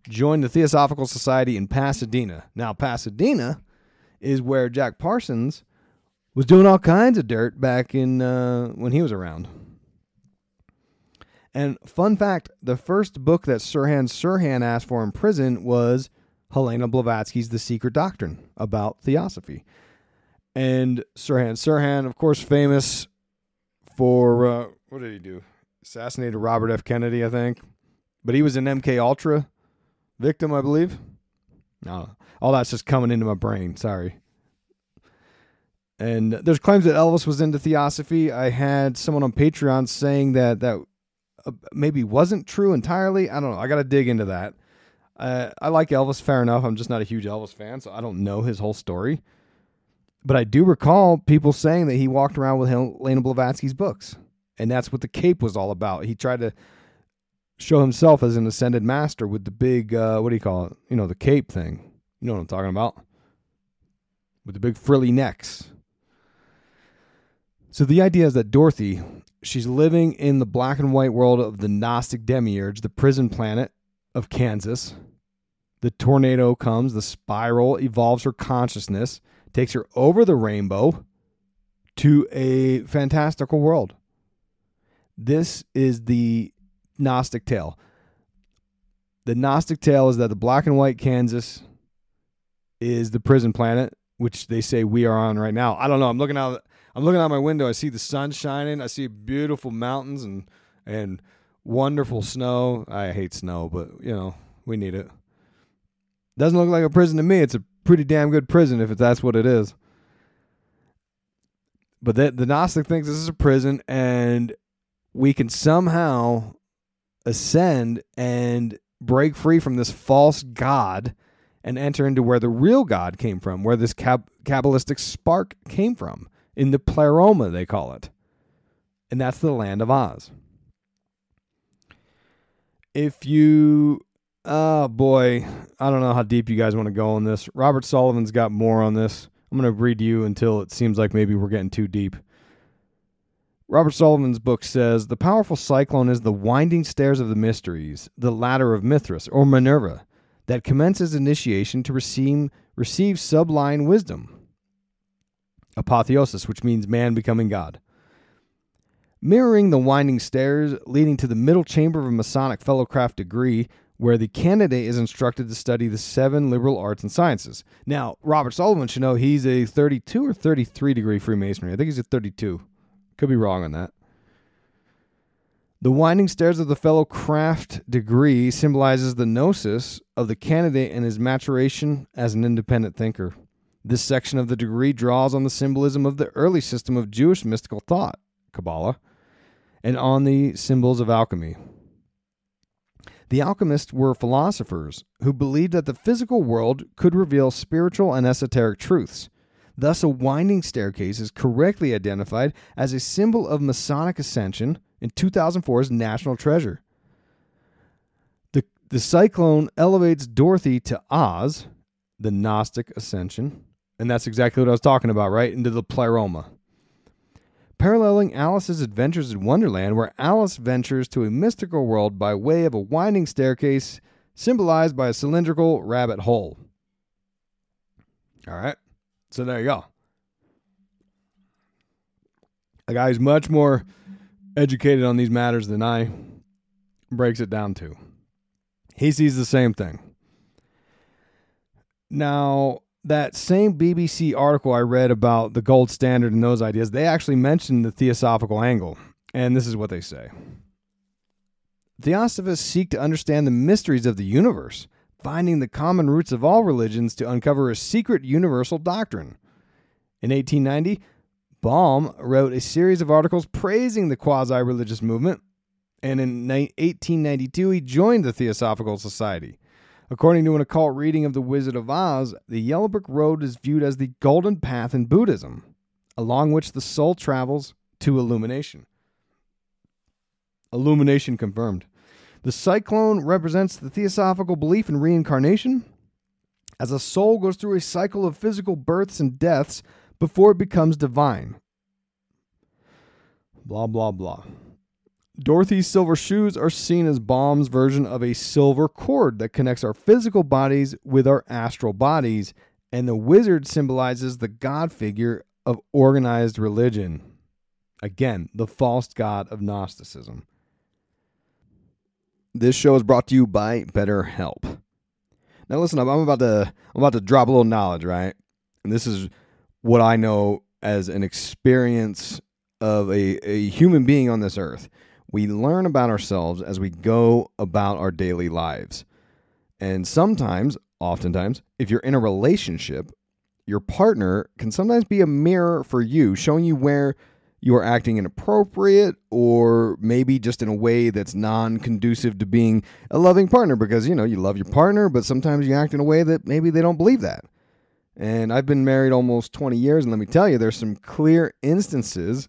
joined 0.09 0.43
the 0.43 0.49
Theosophical 0.49 1.07
Society 1.07 1.57
in 1.57 1.69
Pasadena. 1.69 2.45
Now, 2.57 2.73
Pasadena 2.73 3.61
is 4.21 4.43
where 4.43 4.69
Jack 4.69 4.99
Parsons 4.99 5.63
was 6.35 6.45
doing 6.45 6.67
all 6.67 6.81
kinds 6.81 7.19
of 7.19 7.29
dirt 7.29 7.61
back 7.61 7.95
in 7.95 8.21
uh, 8.21 8.71
when 8.71 8.91
he 8.91 9.01
was 9.01 9.13
around. 9.13 9.47
And 11.55 11.79
fun 11.87 12.17
fact: 12.17 12.51
the 12.63 12.77
first 12.77 13.25
book 13.25 13.47
that 13.47 13.61
Sirhan 13.61 14.09
Sirhan 14.09 14.63
asked 14.63 14.89
for 14.89 15.03
in 15.05 15.13
prison 15.13 15.63
was 15.63 16.11
Helena 16.53 16.89
Blavatsky's 16.89 17.51
*The 17.51 17.59
Secret 17.59 17.95
Doctrine* 17.95 18.39
about 18.57 19.01
theosophy. 19.01 19.65
And 20.55 21.05
Sirhan 21.17 21.53
Sirhan, 21.53 22.07
of 22.07 22.17
course, 22.17 22.41
famous 22.41 23.07
for 23.97 24.47
uh, 24.47 24.67
what 24.89 25.01
did 25.01 25.13
he 25.13 25.19
do? 25.19 25.43
Assassinated 25.85 26.37
Robert 26.37 26.71
F. 26.71 26.83
Kennedy, 26.83 27.25
I 27.25 27.29
think. 27.29 27.61
But 28.25 28.35
he 28.35 28.43
was 28.43 28.57
an 28.57 28.65
MK 28.65 28.99
Ultra 28.99 29.49
victim, 30.19 30.53
I 30.53 30.61
believe. 30.61 30.99
No, 31.85 32.17
all 32.41 32.53
that's 32.53 32.71
just 32.71 32.87
coming 32.87 33.11
into 33.11 33.27
my 33.27 33.35
brain. 33.35 33.77
Sorry. 33.77 34.19
And 35.99 36.33
there's 36.33 36.59
claims 36.59 36.85
that 36.87 36.97
Elvis 36.97 37.27
was 37.27 37.41
into 37.41 37.59
theosophy. 37.59 38.33
I 38.33 38.51
had 38.51 38.97
someone 38.97 39.23
on 39.23 39.33
Patreon 39.33 39.89
saying 39.89 40.33
that 40.33 40.59
that 40.61 40.85
uh, 41.47 41.53
maybe 41.73 42.05
wasn't 42.05 42.47
true 42.47 42.73
entirely. 42.73 43.31
I 43.31 43.41
don't 43.41 43.53
know. 43.53 43.59
I 43.59 43.67
got 43.67 43.77
to 43.77 43.85
dig 43.85 44.09
into 44.09 44.27
that. 44.27 44.55
Uh, 45.17 45.51
I 45.61 45.69
like 45.69 45.91
Elvis, 45.91 46.21
fair 46.21 46.43
enough. 46.43 46.65
I'm 46.65 46.77
just 46.77 46.91
not 46.91 47.01
a 47.01 47.05
huge 47.05 47.25
Elvis 47.25 47.55
fan, 47.55 47.81
so 47.81 47.93
I 47.93 48.01
don't 48.01 48.25
know 48.25 48.43
his 48.43 48.59
whole 48.59 48.75
story. 48.75 49.23
But 50.25 50.37
I 50.37 50.45
do 50.45 50.65
recall 50.65 51.19
people 51.19 51.53
saying 51.53 51.87
that 51.87 51.97
he 51.97 52.09
walked 52.09 52.39
around 52.39 52.59
with 52.59 52.69
Helena 52.69 53.21
Blavatsky's 53.21 53.75
books, 53.75 54.17
and 54.59 54.71
that's 54.71 54.91
what 54.91 55.03
the 55.03 55.09
cape 55.09 55.43
was 55.43 55.57
all 55.57 55.71
about. 55.71 56.07
He 56.07 56.15
tried 56.15 56.41
to 56.41 56.53
show 57.59 57.81
himself 57.81 58.23
as 58.23 58.37
an 58.37 58.47
ascended 58.47 58.83
master 58.83 59.27
with 59.27 59.45
the 59.45 59.51
big, 59.51 59.95
uh, 59.95 60.21
what 60.21 60.31
do 60.31 60.35
you 60.35 60.41
call 60.41 60.67
it? 60.67 60.77
You 60.89 60.97
know, 60.97 61.07
the 61.07 61.15
cape 61.15 61.53
thing. 61.53 61.93
You 62.21 62.29
know 62.29 62.35
what 62.35 62.41
I'm 62.41 62.47
talking 62.47 62.71
about? 62.71 62.97
With 64.45 64.55
the 64.55 64.61
big 64.61 64.77
frilly 64.77 65.13
necks. 65.13 65.69
So 67.71 67.85
the 67.85 68.03
idea 68.03 68.27
is 68.27 68.35
that 68.35 68.51
Dorothy, 68.51 69.03
she's 69.45 69.67
living 69.67 70.13
in 70.15 70.39
the 70.39 70.47
black 70.47 70.79
and 70.79 70.93
white 70.93 71.13
world 71.13 71.41
of 71.41 71.59
the 71.59 71.69
Gnostic 71.69 72.25
demiurge, 72.25 72.81
the 72.81 72.89
prison 72.89 73.29
planet 73.29 73.73
of 74.15 74.29
Kansas. 74.29 74.95
The 75.81 75.91
tornado 75.91 76.55
comes, 76.55 76.95
the 76.95 77.03
spiral 77.03 77.77
evolves 77.77 78.25
her 78.25 78.33
consciousness, 78.33 79.21
takes 79.53 79.73
her 79.73 79.87
over 79.95 80.25
the 80.25 80.35
rainbow 80.35 81.05
to 81.97 82.27
a 82.33 82.81
fantastical 82.81 83.61
world. 83.61 83.95
This 85.17 85.65
is 85.75 86.07
the 86.07 86.53
Gnostic 86.99 87.45
tale. 87.45 87.79
The 89.27 89.35
Gnostic 89.35 89.81
tale 89.81 90.09
is 90.09 90.17
that 90.17 90.29
the 90.29 90.37
black 90.37 90.67
and 90.67 90.77
white 90.77 90.99
Kansas 90.99 91.63
is 92.81 93.11
the 93.11 93.21
prison 93.21 93.53
planet, 93.53 93.97
which 94.17 94.49
they 94.49 94.61
say 94.61 94.85
we 94.85 95.07
are 95.07 95.17
on 95.17 95.39
right 95.39 95.55
now. 95.55 95.77
I 95.77 95.89
don't 95.89 96.01
know. 96.01 96.09
I'm 96.09 96.19
looking 96.19 96.37
out. 96.37 96.65
I'm 96.95 97.05
looking 97.05 97.21
out 97.21 97.29
my 97.29 97.39
window. 97.39 97.69
I 97.69 97.73
see 97.73 97.89
the 97.89 97.99
sun 97.99 98.31
shining. 98.31 98.81
I 98.81 98.87
see 98.87 99.07
beautiful 99.07 99.71
mountains 99.71 100.25
and 100.25 100.49
and 100.87 101.21
wonderful 101.65 102.23
snow. 102.23 102.85
I 102.89 103.13
hate 103.13 103.35
snow, 103.35 103.69
but 103.73 103.91
you 104.01 104.13
know 104.13 104.35
we 104.67 104.77
need 104.77 104.95
it. 104.95 105.09
Doesn't 106.37 106.59
look 106.59 106.69
like 106.69 106.85
a 106.85 106.91
prison 106.91 107.17
to 107.17 107.23
me. 107.23 107.41
It's 107.41 107.55
a 107.55 107.63
pretty 107.85 108.05
damn 108.05 108.31
good 108.31 108.49
prison 108.49 108.81
if 108.81 108.91
that's 108.91 109.23
what 109.23 109.37
it 109.37 109.47
is. 109.47 109.75
But 112.03 112.17
the, 112.17 112.31
the 112.33 112.47
Gnostic 112.47 112.87
thinks 112.87 113.09
this 113.09 113.17
is 113.17 113.29
a 113.29 113.33
prison, 113.33 113.81
and 113.89 114.55
we 115.15 115.33
can 115.33 115.49
somehow 115.49 116.55
ascend 117.25 118.03
and 118.17 118.79
break 119.01 119.35
free 119.35 119.59
from 119.59 119.77
this 119.77 119.91
false 119.91 120.43
god 120.43 121.15
and 121.63 121.79
enter 121.79 122.07
into 122.07 122.23
where 122.23 122.39
the 122.39 122.49
real 122.51 122.85
God 122.85 123.17
came 123.17 123.41
from, 123.41 123.65
where 123.65 123.77
this 123.77 123.95
cab- 123.95 124.29
Kabbalistic 124.45 124.99
spark 124.99 125.55
came 125.67 125.95
from, 125.95 126.29
in 126.57 126.71
the 126.71 126.79
pleroma, 126.79 127.51
they 127.51 127.67
call 127.67 127.93
it. 127.93 128.11
And 129.11 129.21
that's 129.21 129.39
the 129.39 129.53
land 129.53 129.83
of 129.83 129.91
Oz. 129.91 130.31
If 132.95 133.27
you, 133.27 134.01
oh 134.45 134.89
boy, 134.89 135.47
I 135.79 135.91
don't 135.91 136.01
know 136.01 136.15
how 136.15 136.23
deep 136.23 136.49
you 136.49 136.57
guys 136.57 136.77
want 136.77 136.87
to 136.87 136.93
go 136.93 137.11
on 137.11 137.25
this. 137.25 137.49
Robert 137.55 137.85
Sullivan's 137.85 138.31
got 138.31 138.53
more 138.53 138.83
on 138.83 138.95
this. 138.95 139.29
I'm 139.51 139.59
going 139.59 139.73
to 139.73 139.81
read 139.81 140.01
you 140.01 140.25
until 140.25 140.61
it 140.63 140.73
seems 140.73 140.99
like 140.99 141.15
maybe 141.15 141.35
we're 141.35 141.49
getting 141.49 141.71
too 141.71 141.89
deep. 141.89 142.17
Robert 143.69 143.93
Sullivan's 143.93 144.39
book 144.39 144.63
says 144.63 145.07
the 145.07 145.17
powerful 145.17 145.57
cyclone 145.57 146.09
is 146.09 146.21
the 146.21 146.33
winding 146.33 146.85
stairs 146.85 147.19
of 147.19 147.29
the 147.29 147.37
mysteries, 147.37 148.11
the 148.19 148.31
ladder 148.31 148.75
of 148.75 148.85
Mithras 148.85 149.27
or 149.29 149.47
Minerva, 149.47 150.07
that 150.47 150.65
commences 150.65 151.15
initiation 151.15 151.83
to 151.85 151.93
receive, 151.93 152.51
receive 152.77 153.17
subline 153.17 153.87
wisdom. 153.87 154.34
Apotheosis, 155.77 156.49
which 156.49 156.65
means 156.65 156.89
man 156.89 157.15
becoming 157.15 157.49
God. 157.49 157.81
Mirroring 159.21 159.71
the 159.71 159.79
winding 159.79 160.21
stairs 160.21 160.75
leading 160.87 161.17
to 161.17 161.27
the 161.27 161.35
middle 161.35 161.65
chamber 161.65 162.01
of 162.01 162.07
a 162.07 162.11
Masonic 162.11 162.61
Fellowcraft 162.61 163.17
degree, 163.17 163.69
where 163.97 164.19
the 164.19 164.29
candidate 164.29 164.85
is 164.85 164.99
instructed 164.99 165.49
to 165.49 165.55
study 165.55 165.89
the 165.89 165.99
seven 165.99 166.51
liberal 166.51 166.79
arts 166.79 167.03
and 167.03 167.13
sciences. 167.13 167.65
Now, 167.87 168.17
Robert 168.23 168.53
Sullivan 168.53 168.89
should 168.89 169.03
know 169.03 169.15
he's 169.15 169.47
a 169.47 169.65
32 169.65 170.27
or 170.27 170.35
33 170.35 170.95
degree 170.95 171.19
Freemasonry. 171.19 171.73
I 171.73 171.77
think 171.77 171.87
he's 171.87 171.99
a 171.99 172.03
32. 172.03 172.61
Could 173.17 173.29
be 173.29 173.37
wrong 173.37 173.65
on 173.65 173.73
that. 173.73 173.93
The 175.81 175.93
winding 175.93 176.29
stairs 176.29 176.59
of 176.59 176.69
the 176.69 176.77
fellow 176.77 177.05
craft 177.05 177.89
degree 177.89 178.51
symbolizes 178.51 179.15
the 179.15 179.27
gnosis 179.27 180.01
of 180.17 180.29
the 180.29 180.37
candidate 180.37 180.93
and 180.93 181.05
his 181.05 181.19
maturation 181.19 182.07
as 182.17 182.33
an 182.33 182.43
independent 182.43 182.97
thinker. 182.97 183.35
This 183.87 184.01
section 184.01 184.39
of 184.39 184.49
the 184.49 184.57
degree 184.57 184.95
draws 184.95 185.35
on 185.35 185.45
the 185.45 185.51
symbolism 185.51 186.07
of 186.07 186.17
the 186.17 186.29
early 186.29 186.63
system 186.63 186.97
of 186.97 187.11
Jewish 187.11 187.45
mystical 187.45 187.81
thought, 187.81 188.19
Kabbalah, 188.53 188.99
and 189.83 189.99
on 189.99 190.25
the 190.25 190.57
symbols 190.57 191.01
of 191.01 191.11
alchemy. 191.11 191.57
The 193.29 193.43
alchemists 193.43 193.93
were 193.93 194.15
philosophers 194.15 195.05
who 195.23 195.35
believed 195.35 195.73
that 195.75 195.85
the 195.85 195.93
physical 195.93 196.43
world 196.43 196.85
could 196.97 197.15
reveal 197.15 197.51
spiritual 197.51 198.15
and 198.15 198.27
esoteric 198.27 198.79
truths. 198.79 199.29
Thus, 199.77 200.03
a 200.03 200.09
winding 200.09 200.63
staircase 200.63 201.21
is 201.21 201.31
correctly 201.31 201.95
identified 201.95 202.55
as 202.79 202.95
a 202.95 203.01
symbol 203.01 203.47
of 203.47 203.61
Masonic 203.61 204.19
ascension 204.19 204.79
in 205.01 205.11
2004's 205.11 205.91
National 205.91 206.37
Treasure. 206.37 206.81
The, 208.53 208.65
the 208.89 209.01
cyclone 209.01 209.69
elevates 209.77 210.27
Dorothy 210.27 210.81
to 210.81 211.03
Oz, 211.11 211.67
the 212.19 212.31
Gnostic 212.31 212.93
ascension, 212.97 213.65
and 213.99 214.11
that's 214.11 214.27
exactly 214.27 214.63
what 214.63 214.69
I 214.69 214.73
was 214.73 214.81
talking 214.81 215.11
about, 215.11 215.31
right? 215.31 215.53
Into 215.53 215.71
the 215.71 215.83
pleroma. 215.83 216.51
Paralleling 217.79 218.35
Alice's 218.35 218.81
adventures 218.81 219.33
in 219.33 219.45
Wonderland, 219.45 219.97
where 219.97 220.13
Alice 220.19 220.57
ventures 220.57 221.09
to 221.09 221.25
a 221.25 221.31
mystical 221.31 221.87
world 221.87 222.19
by 222.19 222.35
way 222.35 222.65
of 222.65 222.75
a 222.75 222.81
winding 222.81 223.27
staircase 223.27 224.01
symbolized 224.35 224.97
by 224.97 225.09
a 225.09 225.13
cylindrical 225.13 225.83
rabbit 225.83 226.21
hole. 226.21 226.57
All 228.49 228.55
right. 228.55 228.77
So 229.31 229.45
there 229.45 229.59
you 229.59 229.65
go. 229.65 229.85
A 232.87 232.95
guy 232.95 233.09
who's 233.09 233.21
much 233.21 233.49
more 233.49 233.85
educated 234.57 235.05
on 235.05 235.17
these 235.17 235.31
matters 235.31 235.69
than 235.69 235.83
I 235.83 236.11
breaks 237.11 237.41
it 237.41 237.51
down 237.51 237.75
to. 237.75 237.97
He 238.97 239.11
sees 239.11 239.37
the 239.37 239.45
same 239.45 239.75
thing. 239.75 239.99
Now, 242.11 242.81
that 243.05 243.35
same 243.35 243.75
BBC 243.79 244.35
article 244.37 244.73
I 244.73 244.81
read 244.81 245.11
about 245.11 245.55
the 245.55 245.63
gold 245.63 245.91
standard 245.91 246.33
and 246.33 246.43
those 246.43 246.63
ideas, 246.63 246.91
they 246.91 247.07
actually 247.07 247.37
mentioned 247.37 247.85
the 247.85 247.93
theosophical 247.93 248.63
angle. 248.63 248.99
And 249.33 249.57
this 249.57 249.67
is 249.67 249.77
what 249.77 249.91
they 249.91 250.01
say 250.01 250.31
Theosophists 252.01 252.65
seek 252.65 252.91
to 252.91 253.01
understand 253.01 253.47
the 253.47 253.53
mysteries 253.53 254.07
of 254.07 254.17
the 254.17 254.25
universe 254.25 254.87
finding 255.25 255.59
the 255.59 255.67
common 255.67 256.11
roots 256.11 256.31
of 256.31 256.45
all 256.45 256.63
religions 256.63 257.15
to 257.15 257.29
uncover 257.29 257.71
a 257.71 257.77
secret 257.77 258.25
universal 258.25 258.79
doctrine. 258.79 259.39
In 260.21 260.31
1890, 260.31 261.01
Baum 261.63 262.15
wrote 262.19 262.53
a 262.53 262.61
series 262.61 263.01
of 263.01 263.11
articles 263.11 263.47
praising 263.47 264.11
the 264.11 264.17
quasi 264.17 264.55
religious 264.55 265.01
movement, 265.01 265.41
and 266.03 266.21
in 266.21 266.47
1892 266.47 267.71
he 267.71 267.81
joined 267.81 268.23
the 268.23 268.35
Theosophical 268.35 268.99
Society. 268.99 269.59
According 270.15 270.45
to 270.45 270.55
an 270.55 270.61
occult 270.61 270.95
reading 270.95 271.25
of 271.25 271.33
The 271.33 271.41
Wizard 271.41 271.75
of 271.75 271.91
Oz, 271.91 272.37
the 272.49 272.61
Yellow 272.61 272.87
Brick 272.87 273.09
Road 273.09 273.43
is 273.43 273.57
viewed 273.57 273.83
as 273.83 273.97
the 273.97 274.13
golden 274.21 274.61
path 274.61 274.95
in 274.95 275.07
Buddhism, 275.07 275.65
along 276.17 276.53
which 276.53 276.71
the 276.71 276.81
soul 276.81 277.17
travels 277.17 277.75
to 277.99 278.21
illumination. 278.21 278.87
Illumination 280.73 281.37
confirmed. 281.37 281.87
The 282.45 282.53
cyclone 282.53 283.25
represents 283.25 283.75
the 283.75 283.91
theosophical 283.91 284.55
belief 284.55 284.89
in 284.89 284.99
reincarnation. 284.99 285.85
As 286.79 286.93
a 286.93 287.01
soul 287.01 287.41
goes 287.41 287.57
through 287.57 287.77
a 287.77 287.81
cycle 287.81 288.25
of 288.25 288.39
physical 288.39 288.77
births 288.77 289.19
and 289.19 289.37
deaths 289.37 289.83
before 290.21 290.53
it 290.53 290.59
becomes 290.59 290.97
divine. 290.97 291.57
Blah, 293.65 293.89
blah, 293.89 294.13
blah. 294.13 294.45
Dorothy's 295.39 295.89
silver 295.89 296.15
shoes 296.15 296.57
are 296.57 296.71
seen 296.71 297.07
as 297.07 297.19
Baum's 297.19 297.69
version 297.69 298.07
of 298.07 298.23
a 298.23 298.35
silver 298.35 298.89
cord 298.89 299.39
that 299.41 299.49
connects 299.49 299.83
our 299.83 299.95
physical 299.95 300.45
bodies 300.45 300.95
with 301.05 301.27
our 301.27 301.45
astral 301.49 301.93
bodies, 301.93 302.55
and 302.93 303.09
the 303.09 303.17
wizard 303.17 303.67
symbolizes 303.67 304.39
the 304.39 304.49
god 304.49 304.93
figure 304.93 305.45
of 305.67 305.81
organized 305.93 306.59
religion. 306.59 307.23
Again, 308.03 308.49
the 308.55 308.67
false 308.67 309.09
god 309.09 309.49
of 309.49 309.61
Gnosticism. 309.61 310.47
This 312.55 312.77
show 312.77 312.95
is 312.95 313.03
brought 313.03 313.27
to 313.29 313.35
you 313.35 313.49
by 313.49 313.83
BetterHelp. 313.83 314.79
Now 315.69 315.79
listen 315.79 315.99
up, 315.99 316.07
I'm 316.07 316.21
about 316.21 316.39
to 316.39 316.73
I'm 316.95 317.03
about 317.03 317.15
to 317.15 317.21
drop 317.21 317.49
a 317.49 317.51
little 317.51 317.65
knowledge, 317.65 318.05
right? 318.05 318.35
And 318.85 318.93
this 318.93 319.07
is 319.07 319.29
what 319.81 320.01
I 320.01 320.15
know 320.15 320.63
as 320.83 321.09
an 321.09 321.25
experience 321.25 322.41
of 322.81 323.11
a, 323.11 323.39
a 323.49 323.69
human 323.69 324.05
being 324.05 324.29
on 324.29 324.41
this 324.41 324.59
earth. 324.59 324.89
We 325.31 325.47
learn 325.47 325.87
about 325.87 326.11
ourselves 326.11 326.63
as 326.63 326.79
we 326.79 326.91
go 326.91 327.51
about 327.59 327.99
our 327.99 328.11
daily 328.11 328.49
lives. 328.49 329.05
And 329.81 330.07
sometimes, 330.07 330.77
oftentimes, 331.01 331.63
if 331.79 331.91
you're 331.91 332.01
in 332.01 332.15
a 332.15 332.21
relationship, 332.21 333.11
your 333.67 333.81
partner 333.81 334.49
can 334.59 334.71
sometimes 334.71 335.05
be 335.05 335.21
a 335.21 335.27
mirror 335.27 335.83
for 335.83 336.01
you, 336.01 336.35
showing 336.35 336.65
you 336.65 336.77
where 336.77 337.15
you 337.61 337.75
are 337.75 337.83
acting 337.83 338.19
inappropriate 338.19 339.17
or 339.31 339.97
maybe 339.99 340.39
just 340.39 340.61
in 340.61 340.69
a 340.69 340.75
way 340.75 341.09
that's 341.09 341.35
non 341.35 341.79
conducive 341.79 342.39
to 342.39 342.47
being 342.47 342.83
a 343.11 343.19
loving 343.19 343.49
partner 343.49 343.75
because, 343.75 344.07
you 344.07 344.15
know, 344.15 344.25
you 344.25 344.37
love 344.37 344.59
your 344.59 344.67
partner, 344.67 345.09
but 345.09 345.25
sometimes 345.25 345.67
you 345.67 345.75
act 345.75 345.95
in 345.95 346.01
a 346.01 346.05
way 346.05 346.23
that 346.23 346.47
maybe 346.47 346.69
they 346.69 346.83
don't 346.83 346.99
believe 346.99 347.23
that. 347.23 347.45
And 348.17 348.53
I've 348.53 348.67
been 348.67 348.85
married 348.85 349.13
almost 349.13 349.53
20 349.55 349.77
years, 349.77 350.05
and 350.05 350.13
let 350.13 350.19
me 350.19 350.27
tell 350.27 350.49
you, 350.49 350.59
there's 350.59 350.77
some 350.77 350.95
clear 350.95 351.55
instances 351.63 352.49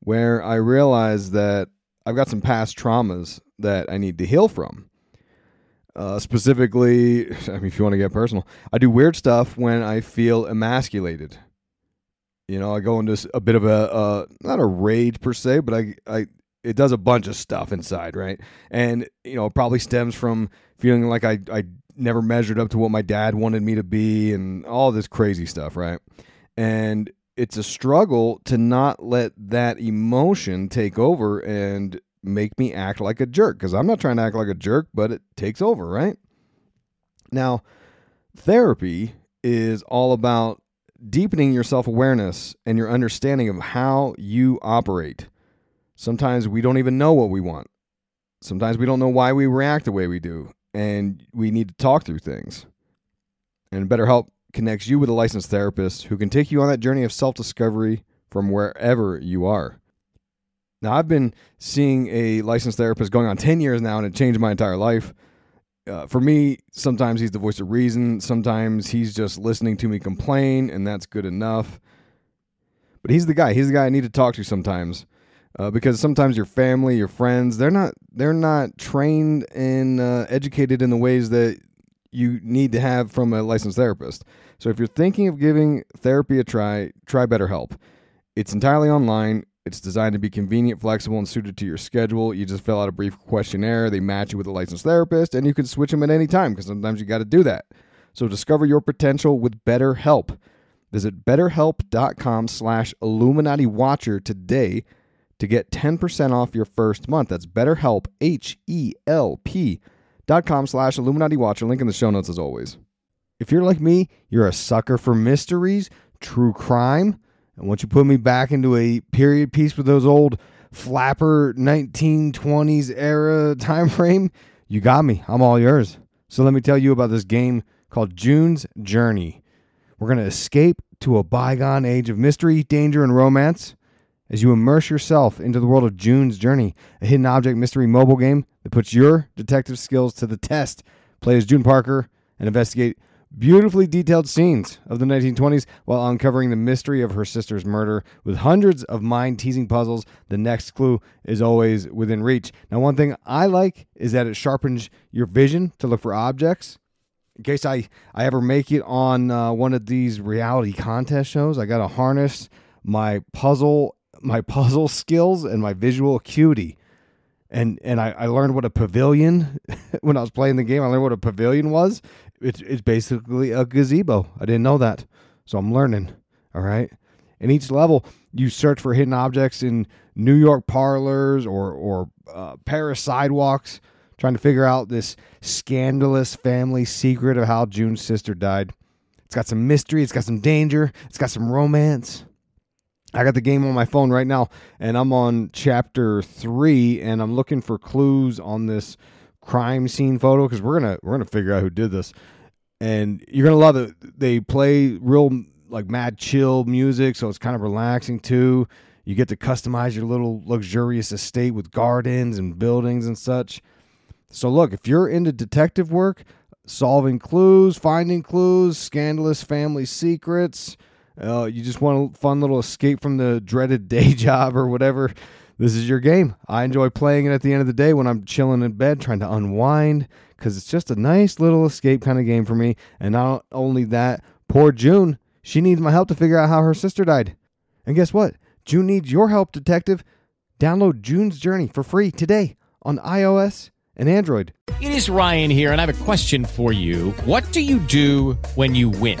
where 0.00 0.42
I 0.42 0.56
realize 0.56 1.30
that 1.30 1.68
I've 2.06 2.16
got 2.16 2.28
some 2.28 2.40
past 2.40 2.78
traumas 2.78 3.40
that 3.58 3.90
I 3.90 3.98
need 3.98 4.18
to 4.18 4.26
heal 4.26 4.48
from. 4.48 4.88
Uh, 5.96 6.18
specifically, 6.18 7.26
I 7.48 7.52
mean, 7.52 7.66
if 7.66 7.78
you 7.78 7.84
want 7.84 7.94
to 7.94 7.98
get 7.98 8.12
personal, 8.12 8.46
I 8.72 8.78
do 8.78 8.88
weird 8.88 9.16
stuff 9.16 9.56
when 9.56 9.82
I 9.82 10.00
feel 10.00 10.46
emasculated. 10.46 11.36
You 12.48 12.60
know, 12.60 12.76
I 12.76 12.80
go 12.80 13.00
into 13.00 13.28
a 13.34 13.40
bit 13.40 13.56
of 13.56 13.64
a 13.64 13.92
uh, 13.92 14.26
not 14.42 14.60
a 14.60 14.64
rage 14.64 15.20
per 15.20 15.32
se, 15.32 15.60
but 15.60 15.74
I 15.74 15.94
I 16.06 16.26
it 16.62 16.76
does 16.76 16.92
a 16.92 16.98
bunch 16.98 17.26
of 17.26 17.34
stuff 17.34 17.72
inside, 17.72 18.14
right? 18.14 18.40
And 18.70 19.08
you 19.24 19.34
know, 19.34 19.50
probably 19.50 19.80
stems 19.80 20.14
from 20.14 20.50
feeling 20.78 21.08
like 21.08 21.24
I 21.24 21.40
I 21.52 21.64
never 21.96 22.22
measured 22.22 22.60
up 22.60 22.68
to 22.70 22.78
what 22.78 22.90
my 22.90 23.02
dad 23.02 23.34
wanted 23.34 23.62
me 23.62 23.74
to 23.74 23.82
be, 23.82 24.32
and 24.32 24.64
all 24.64 24.92
this 24.92 25.08
crazy 25.08 25.46
stuff, 25.46 25.76
right? 25.76 25.98
And 26.56 27.10
it's 27.36 27.56
a 27.56 27.62
struggle 27.62 28.40
to 28.44 28.56
not 28.56 29.02
let 29.02 29.32
that 29.36 29.78
emotion 29.78 30.68
take 30.68 30.98
over 30.98 31.38
and 31.40 32.00
make 32.22 32.58
me 32.58 32.72
act 32.72 33.00
like 33.00 33.20
a 33.20 33.26
jerk 33.26 33.58
because 33.58 33.74
I'm 33.74 33.86
not 33.86 34.00
trying 34.00 34.16
to 34.16 34.22
act 34.22 34.34
like 34.34 34.48
a 34.48 34.54
jerk, 34.54 34.88
but 34.94 35.12
it 35.12 35.22
takes 35.36 35.62
over, 35.62 35.86
right? 35.86 36.16
Now, 37.30 37.62
therapy 38.36 39.14
is 39.42 39.82
all 39.82 40.12
about 40.12 40.62
deepening 41.08 41.52
your 41.52 41.64
self 41.64 41.86
awareness 41.86 42.54
and 42.64 42.78
your 42.78 42.90
understanding 42.90 43.48
of 43.48 43.58
how 43.58 44.14
you 44.18 44.58
operate. 44.62 45.28
Sometimes 45.94 46.48
we 46.48 46.60
don't 46.60 46.78
even 46.78 46.98
know 46.98 47.12
what 47.12 47.30
we 47.30 47.40
want. 47.40 47.68
Sometimes 48.40 48.78
we 48.78 48.86
don't 48.86 48.98
know 48.98 49.08
why 49.08 49.32
we 49.32 49.46
react 49.46 49.86
the 49.86 49.92
way 49.92 50.06
we 50.06 50.20
do, 50.20 50.52
and 50.74 51.24
we 51.32 51.50
need 51.50 51.68
to 51.68 51.74
talk 51.74 52.04
through 52.04 52.18
things. 52.18 52.66
And 53.72 53.88
BetterHelp 53.88 54.28
connects 54.56 54.88
you 54.88 54.98
with 54.98 55.10
a 55.10 55.12
licensed 55.12 55.50
therapist 55.50 56.04
who 56.04 56.16
can 56.16 56.30
take 56.30 56.50
you 56.50 56.62
on 56.62 56.68
that 56.68 56.80
journey 56.80 57.04
of 57.04 57.12
self 57.12 57.34
discovery 57.34 58.02
from 58.30 58.50
wherever 58.50 59.18
you 59.18 59.44
are. 59.44 59.78
Now, 60.80 60.94
I've 60.94 61.08
been 61.08 61.34
seeing 61.58 62.08
a 62.08 62.42
licensed 62.42 62.78
therapist 62.78 63.12
going 63.12 63.26
on 63.26 63.36
10 63.36 63.60
years 63.60 63.82
now, 63.82 63.98
and 63.98 64.06
it 64.06 64.14
changed 64.14 64.40
my 64.40 64.50
entire 64.50 64.76
life. 64.76 65.12
Uh, 65.86 66.06
for 66.06 66.20
me, 66.20 66.58
sometimes 66.72 67.20
he's 67.20 67.30
the 67.30 67.38
voice 67.38 67.60
of 67.60 67.70
reason. 67.70 68.20
Sometimes 68.20 68.88
he's 68.88 69.14
just 69.14 69.38
listening 69.38 69.76
to 69.76 69.88
me 69.88 69.98
complain, 69.98 70.70
and 70.70 70.86
that's 70.86 71.06
good 71.06 71.26
enough. 71.26 71.78
But 73.02 73.10
he's 73.10 73.26
the 73.26 73.34
guy. 73.34 73.52
He's 73.52 73.68
the 73.68 73.74
guy 73.74 73.86
I 73.86 73.90
need 73.90 74.04
to 74.04 74.10
talk 74.10 74.34
to 74.34 74.42
sometimes, 74.42 75.06
uh, 75.58 75.70
because 75.70 76.00
sometimes 76.00 76.36
your 76.36 76.46
family, 76.46 76.96
your 76.96 77.08
friends, 77.08 77.58
they're 77.58 77.70
not 77.70 77.94
they're 78.10 78.32
not 78.32 78.76
trained 78.78 79.46
and 79.54 80.00
uh, 80.00 80.26
educated 80.28 80.82
in 80.82 80.90
the 80.90 80.96
ways 80.96 81.30
that 81.30 81.60
you 82.10 82.40
need 82.42 82.72
to 82.72 82.80
have 82.80 83.12
from 83.12 83.32
a 83.32 83.42
licensed 83.42 83.76
therapist. 83.76 84.24
So 84.58 84.70
if 84.70 84.78
you're 84.78 84.86
thinking 84.86 85.28
of 85.28 85.38
giving 85.38 85.84
therapy 85.96 86.38
a 86.38 86.44
try, 86.44 86.90
try 87.06 87.26
BetterHelp. 87.26 87.76
It's 88.34 88.52
entirely 88.52 88.88
online. 88.88 89.44
It's 89.64 89.80
designed 89.80 90.12
to 90.12 90.18
be 90.18 90.30
convenient, 90.30 90.80
flexible, 90.80 91.18
and 91.18 91.28
suited 91.28 91.56
to 91.56 91.66
your 91.66 91.76
schedule. 91.76 92.32
You 92.32 92.46
just 92.46 92.64
fill 92.64 92.80
out 92.80 92.88
a 92.88 92.92
brief 92.92 93.18
questionnaire. 93.18 93.90
They 93.90 94.00
match 94.00 94.32
you 94.32 94.38
with 94.38 94.46
a 94.46 94.52
licensed 94.52 94.84
therapist, 94.84 95.34
and 95.34 95.46
you 95.46 95.54
can 95.54 95.66
switch 95.66 95.90
them 95.90 96.02
at 96.02 96.10
any 96.10 96.26
time 96.26 96.52
because 96.52 96.66
sometimes 96.66 97.00
you 97.00 97.06
got 97.06 97.18
to 97.18 97.24
do 97.24 97.42
that. 97.42 97.66
So 98.14 98.28
discover 98.28 98.64
your 98.64 98.80
potential 98.80 99.38
with 99.40 99.64
BetterHelp. 99.64 100.38
Visit 100.92 101.24
betterhelp.com 101.24 102.48
slash 102.48 102.94
Illuminati 103.02 103.66
Watcher 103.66 104.20
today 104.20 104.84
to 105.38 105.46
get 105.46 105.70
10% 105.70 106.32
off 106.32 106.54
your 106.54 106.64
first 106.64 107.08
month. 107.08 107.28
That's 107.28 107.44
BetterHelp, 107.44 108.06
H-E-L-P 108.20 109.80
dot 110.26 110.46
com 110.46 110.66
slash 110.66 110.98
Illuminati 110.98 111.36
Watcher. 111.36 111.66
Link 111.66 111.80
in 111.80 111.86
the 111.86 111.92
show 111.92 112.10
notes 112.10 112.28
as 112.28 112.38
always. 112.38 112.78
If 113.38 113.52
you're 113.52 113.62
like 113.62 113.80
me, 113.80 114.08
you're 114.30 114.46
a 114.46 114.52
sucker 114.52 114.96
for 114.96 115.14
mysteries, 115.14 115.90
true 116.20 116.54
crime, 116.54 117.20
and 117.56 117.68
once 117.68 117.82
you 117.82 117.88
put 117.88 118.06
me 118.06 118.16
back 118.16 118.50
into 118.50 118.76
a 118.76 119.00
period 119.12 119.52
piece 119.52 119.76
with 119.76 119.84
those 119.84 120.06
old 120.06 120.38
flapper 120.72 121.54
1920s 121.54 122.92
era 122.96 123.54
time 123.58 123.88
frame, 123.88 124.30
you 124.68 124.80
got 124.80 125.04
me. 125.04 125.22
I'm 125.28 125.42
all 125.42 125.58
yours. 125.58 125.98
So 126.28 126.44
let 126.44 126.54
me 126.54 126.60
tell 126.60 126.78
you 126.78 126.92
about 126.92 127.10
this 127.10 127.24
game 127.24 127.62
called 127.90 128.16
June's 128.16 128.66
Journey. 128.82 129.42
We're 129.98 130.08
going 130.08 130.18
to 130.18 130.24
escape 130.24 130.80
to 131.00 131.18
a 131.18 131.24
bygone 131.24 131.84
age 131.84 132.08
of 132.08 132.18
mystery, 132.18 132.62
danger, 132.62 133.04
and 133.04 133.14
romance 133.14 133.76
as 134.30 134.42
you 134.42 134.52
immerse 134.52 134.90
yourself 134.90 135.38
into 135.38 135.60
the 135.60 135.66
world 135.66 135.84
of 135.84 135.96
June's 135.96 136.38
Journey, 136.38 136.74
a 137.00 137.06
hidden 137.06 137.26
object 137.26 137.56
mystery 137.56 137.86
mobile 137.86 138.16
game 138.16 138.44
that 138.62 138.72
puts 138.72 138.92
your 138.92 139.28
detective 139.36 139.78
skills 139.78 140.14
to 140.14 140.26
the 140.26 140.36
test. 140.36 140.82
Play 141.20 141.36
as 141.36 141.46
June 141.46 141.62
Parker 141.62 142.08
and 142.38 142.46
investigate 142.46 142.98
beautifully 143.38 143.86
detailed 143.86 144.28
scenes 144.28 144.78
of 144.86 144.98
the 144.98 145.04
1920s 145.04 145.66
while 145.84 146.06
uncovering 146.06 146.50
the 146.50 146.56
mystery 146.56 147.02
of 147.02 147.12
her 147.12 147.24
sister's 147.24 147.64
murder 147.64 148.02
with 148.24 148.38
hundreds 148.38 148.84
of 148.84 149.02
mind 149.02 149.38
teasing 149.38 149.68
puzzles. 149.68 150.04
The 150.28 150.38
next 150.38 150.72
clue 150.72 151.00
is 151.24 151.42
always 151.42 151.88
within 151.88 152.22
reach. 152.22 152.52
Now, 152.70 152.80
one 152.80 152.96
thing 152.96 153.14
I 153.24 153.46
like 153.46 153.86
is 153.94 154.12
that 154.12 154.26
it 154.26 154.34
sharpens 154.34 154.90
your 155.10 155.26
vision 155.26 155.72
to 155.78 155.86
look 155.86 156.00
for 156.00 156.14
objects. 156.14 156.78
In 157.36 157.44
case 157.44 157.66
I, 157.66 157.88
I 158.14 158.24
ever 158.24 158.40
make 158.40 158.72
it 158.72 158.82
on 158.82 159.30
uh, 159.30 159.52
one 159.52 159.74
of 159.74 159.86
these 159.86 160.20
reality 160.20 160.72
contest 160.72 161.30
shows, 161.30 161.58
I 161.58 161.66
got 161.66 161.78
to 161.78 161.88
harness 161.88 162.48
my 162.82 163.20
puzzle 163.32 163.96
my 164.22 164.40
puzzle 164.56 164.88
skills 164.88 165.44
and 165.44 165.60
my 165.60 165.72
visual 165.72 166.16
acuity. 166.16 166.76
And 167.50 167.78
and 167.84 168.00
I, 168.00 168.10
I 168.12 168.26
learned 168.26 168.54
what 168.54 168.64
a 168.64 168.70
pavilion 168.70 169.60
when 170.02 170.16
I 170.16 170.20
was 170.20 170.30
playing 170.30 170.56
the 170.56 170.64
game. 170.64 170.82
I 170.82 170.86
learned 170.86 171.02
what 171.02 171.12
a 171.12 171.16
pavilion 171.16 171.70
was. 171.70 172.02
It's 172.40 172.60
it's 172.60 172.82
basically 172.82 173.52
a 173.52 173.64
gazebo. 173.64 174.26
I 174.40 174.44
didn't 174.44 174.62
know 174.62 174.78
that, 174.78 175.06
so 175.44 175.58
I'm 175.58 175.72
learning. 175.72 176.12
All 176.54 176.62
right. 176.62 176.90
In 177.38 177.50
each 177.50 177.70
level, 177.70 178.04
you 178.32 178.48
search 178.48 178.80
for 178.80 178.94
hidden 178.94 179.12
objects 179.12 179.62
in 179.62 179.86
New 180.14 180.34
York 180.34 180.66
parlors 180.66 181.46
or 181.46 181.72
or 181.72 182.10
uh, 182.32 182.56
Paris 182.64 183.00
sidewalks, 183.00 183.80
trying 184.18 184.34
to 184.34 184.38
figure 184.38 184.64
out 184.64 184.88
this 184.88 185.16
scandalous 185.40 186.34
family 186.34 186.84
secret 186.84 187.36
of 187.36 187.46
how 187.46 187.66
June's 187.66 188.02
sister 188.02 188.34
died. 188.34 188.72
It's 189.24 189.34
got 189.34 189.46
some 189.46 189.66
mystery. 189.66 190.02
It's 190.02 190.12
got 190.12 190.24
some 190.24 190.40
danger. 190.40 190.92
It's 191.06 191.18
got 191.18 191.30
some 191.30 191.50
romance. 191.50 192.24
I 193.14 193.24
got 193.24 193.34
the 193.34 193.40
game 193.40 193.64
on 193.64 193.72
my 193.72 193.84
phone 193.84 194.10
right 194.10 194.26
now, 194.26 194.48
and 194.78 194.96
I'm 194.96 195.12
on 195.12 195.50
chapter 195.52 196.22
three, 196.22 197.00
and 197.00 197.22
I'm 197.22 197.34
looking 197.34 197.62
for 197.62 197.78
clues 197.78 198.38
on 198.38 198.66
this 198.66 198.96
crime 199.46 199.88
scene 199.88 200.18
photo 200.18 200.46
because 200.46 200.60
we're 200.60 200.80
gonna 200.80 200.98
we're 201.02 201.12
gonna 201.12 201.24
figure 201.24 201.52
out 201.52 201.62
who 201.62 201.70
did 201.70 201.90
this, 201.90 202.12
and 202.80 203.24
you're 203.28 203.44
gonna 203.44 203.56
love 203.56 203.76
it. 203.76 203.94
They 204.18 204.40
play 204.40 204.98
real 205.00 205.44
like 205.68 205.88
mad 205.88 206.18
chill 206.18 206.64
music, 206.64 207.16
so 207.16 207.28
it's 207.28 207.38
kind 207.38 207.56
of 207.56 207.62
relaxing 207.62 208.20
too. 208.20 208.68
You 209.04 209.14
get 209.14 209.28
to 209.28 209.36
customize 209.36 209.94
your 209.94 210.04
little 210.04 210.42
luxurious 210.44 211.12
estate 211.12 211.52
with 211.52 211.70
gardens 211.70 212.38
and 212.38 212.58
buildings 212.58 213.06
and 213.06 213.16
such. 213.16 213.62
So 214.30 214.48
look, 214.48 214.72
if 214.72 214.88
you're 214.88 215.08
into 215.08 215.32
detective 215.32 215.92
work, 215.92 216.24
solving 216.66 217.18
clues, 217.20 217.78
finding 217.78 218.22
clues, 218.22 218.76
scandalous 218.76 219.42
family 219.42 219.84
secrets 219.84 220.76
uh, 221.20 221.44
you 221.44 221.62
just 221.62 221.80
want 221.80 222.14
a 222.14 222.18
fun 222.18 222.40
little 222.40 222.58
escape 222.58 223.00
from 223.00 223.16
the 223.16 223.40
dreaded 223.40 223.88
day 223.88 224.14
job 224.14 224.56
or 224.56 224.66
whatever, 224.68 225.12
this 225.58 225.74
is 225.74 225.88
your 225.88 226.00
game. 226.00 226.36
I 226.48 226.64
enjoy 226.64 226.90
playing 226.90 227.26
it 227.26 227.32
at 227.32 227.42
the 227.42 227.52
end 227.52 227.60
of 227.60 227.66
the 227.66 227.72
day 227.72 227.94
when 227.94 228.06
I'm 228.06 228.24
chilling 228.24 228.62
in 228.62 228.72
bed 228.72 229.00
trying 229.00 229.20
to 229.20 229.32
unwind 229.32 230.08
because 230.36 230.56
it's 230.56 230.70
just 230.70 230.90
a 230.90 231.00
nice 231.00 231.40
little 231.40 231.64
escape 231.64 232.02
kind 232.02 232.18
of 232.18 232.26
game 232.26 232.44
for 232.44 232.54
me. 232.54 232.76
And 233.00 233.12
not 233.12 233.44
only 233.52 233.84
that, 233.84 234.22
poor 234.48 234.72
June, 234.72 235.18
she 235.42 235.60
needs 235.60 235.80
my 235.80 235.90
help 235.90 236.08
to 236.08 236.14
figure 236.14 236.38
out 236.38 236.48
how 236.48 236.62
her 236.62 236.74
sister 236.74 237.04
died. 237.04 237.36
And 237.86 237.96
guess 237.96 238.12
what? 238.12 238.34
June 238.64 238.86
needs 238.86 239.10
your 239.10 239.28
help, 239.28 239.52
detective. 239.52 240.04
Download 240.58 241.00
June's 241.00 241.38
Journey 241.38 241.68
for 241.68 241.82
free 241.82 242.10
today 242.10 242.56
on 242.82 242.98
iOS 242.98 243.70
and 243.96 244.08
Android. 244.08 244.52
It 244.80 244.90
is 244.92 245.08
Ryan 245.08 245.50
here, 245.50 245.72
and 245.72 245.80
I 245.80 245.86
have 245.86 246.00
a 246.00 246.04
question 246.04 246.44
for 246.44 246.72
you. 246.72 247.12
What 247.24 247.50
do 247.52 247.60
you 247.60 247.78
do 247.78 248.32
when 248.54 248.74
you 248.74 248.90
win? 248.90 249.20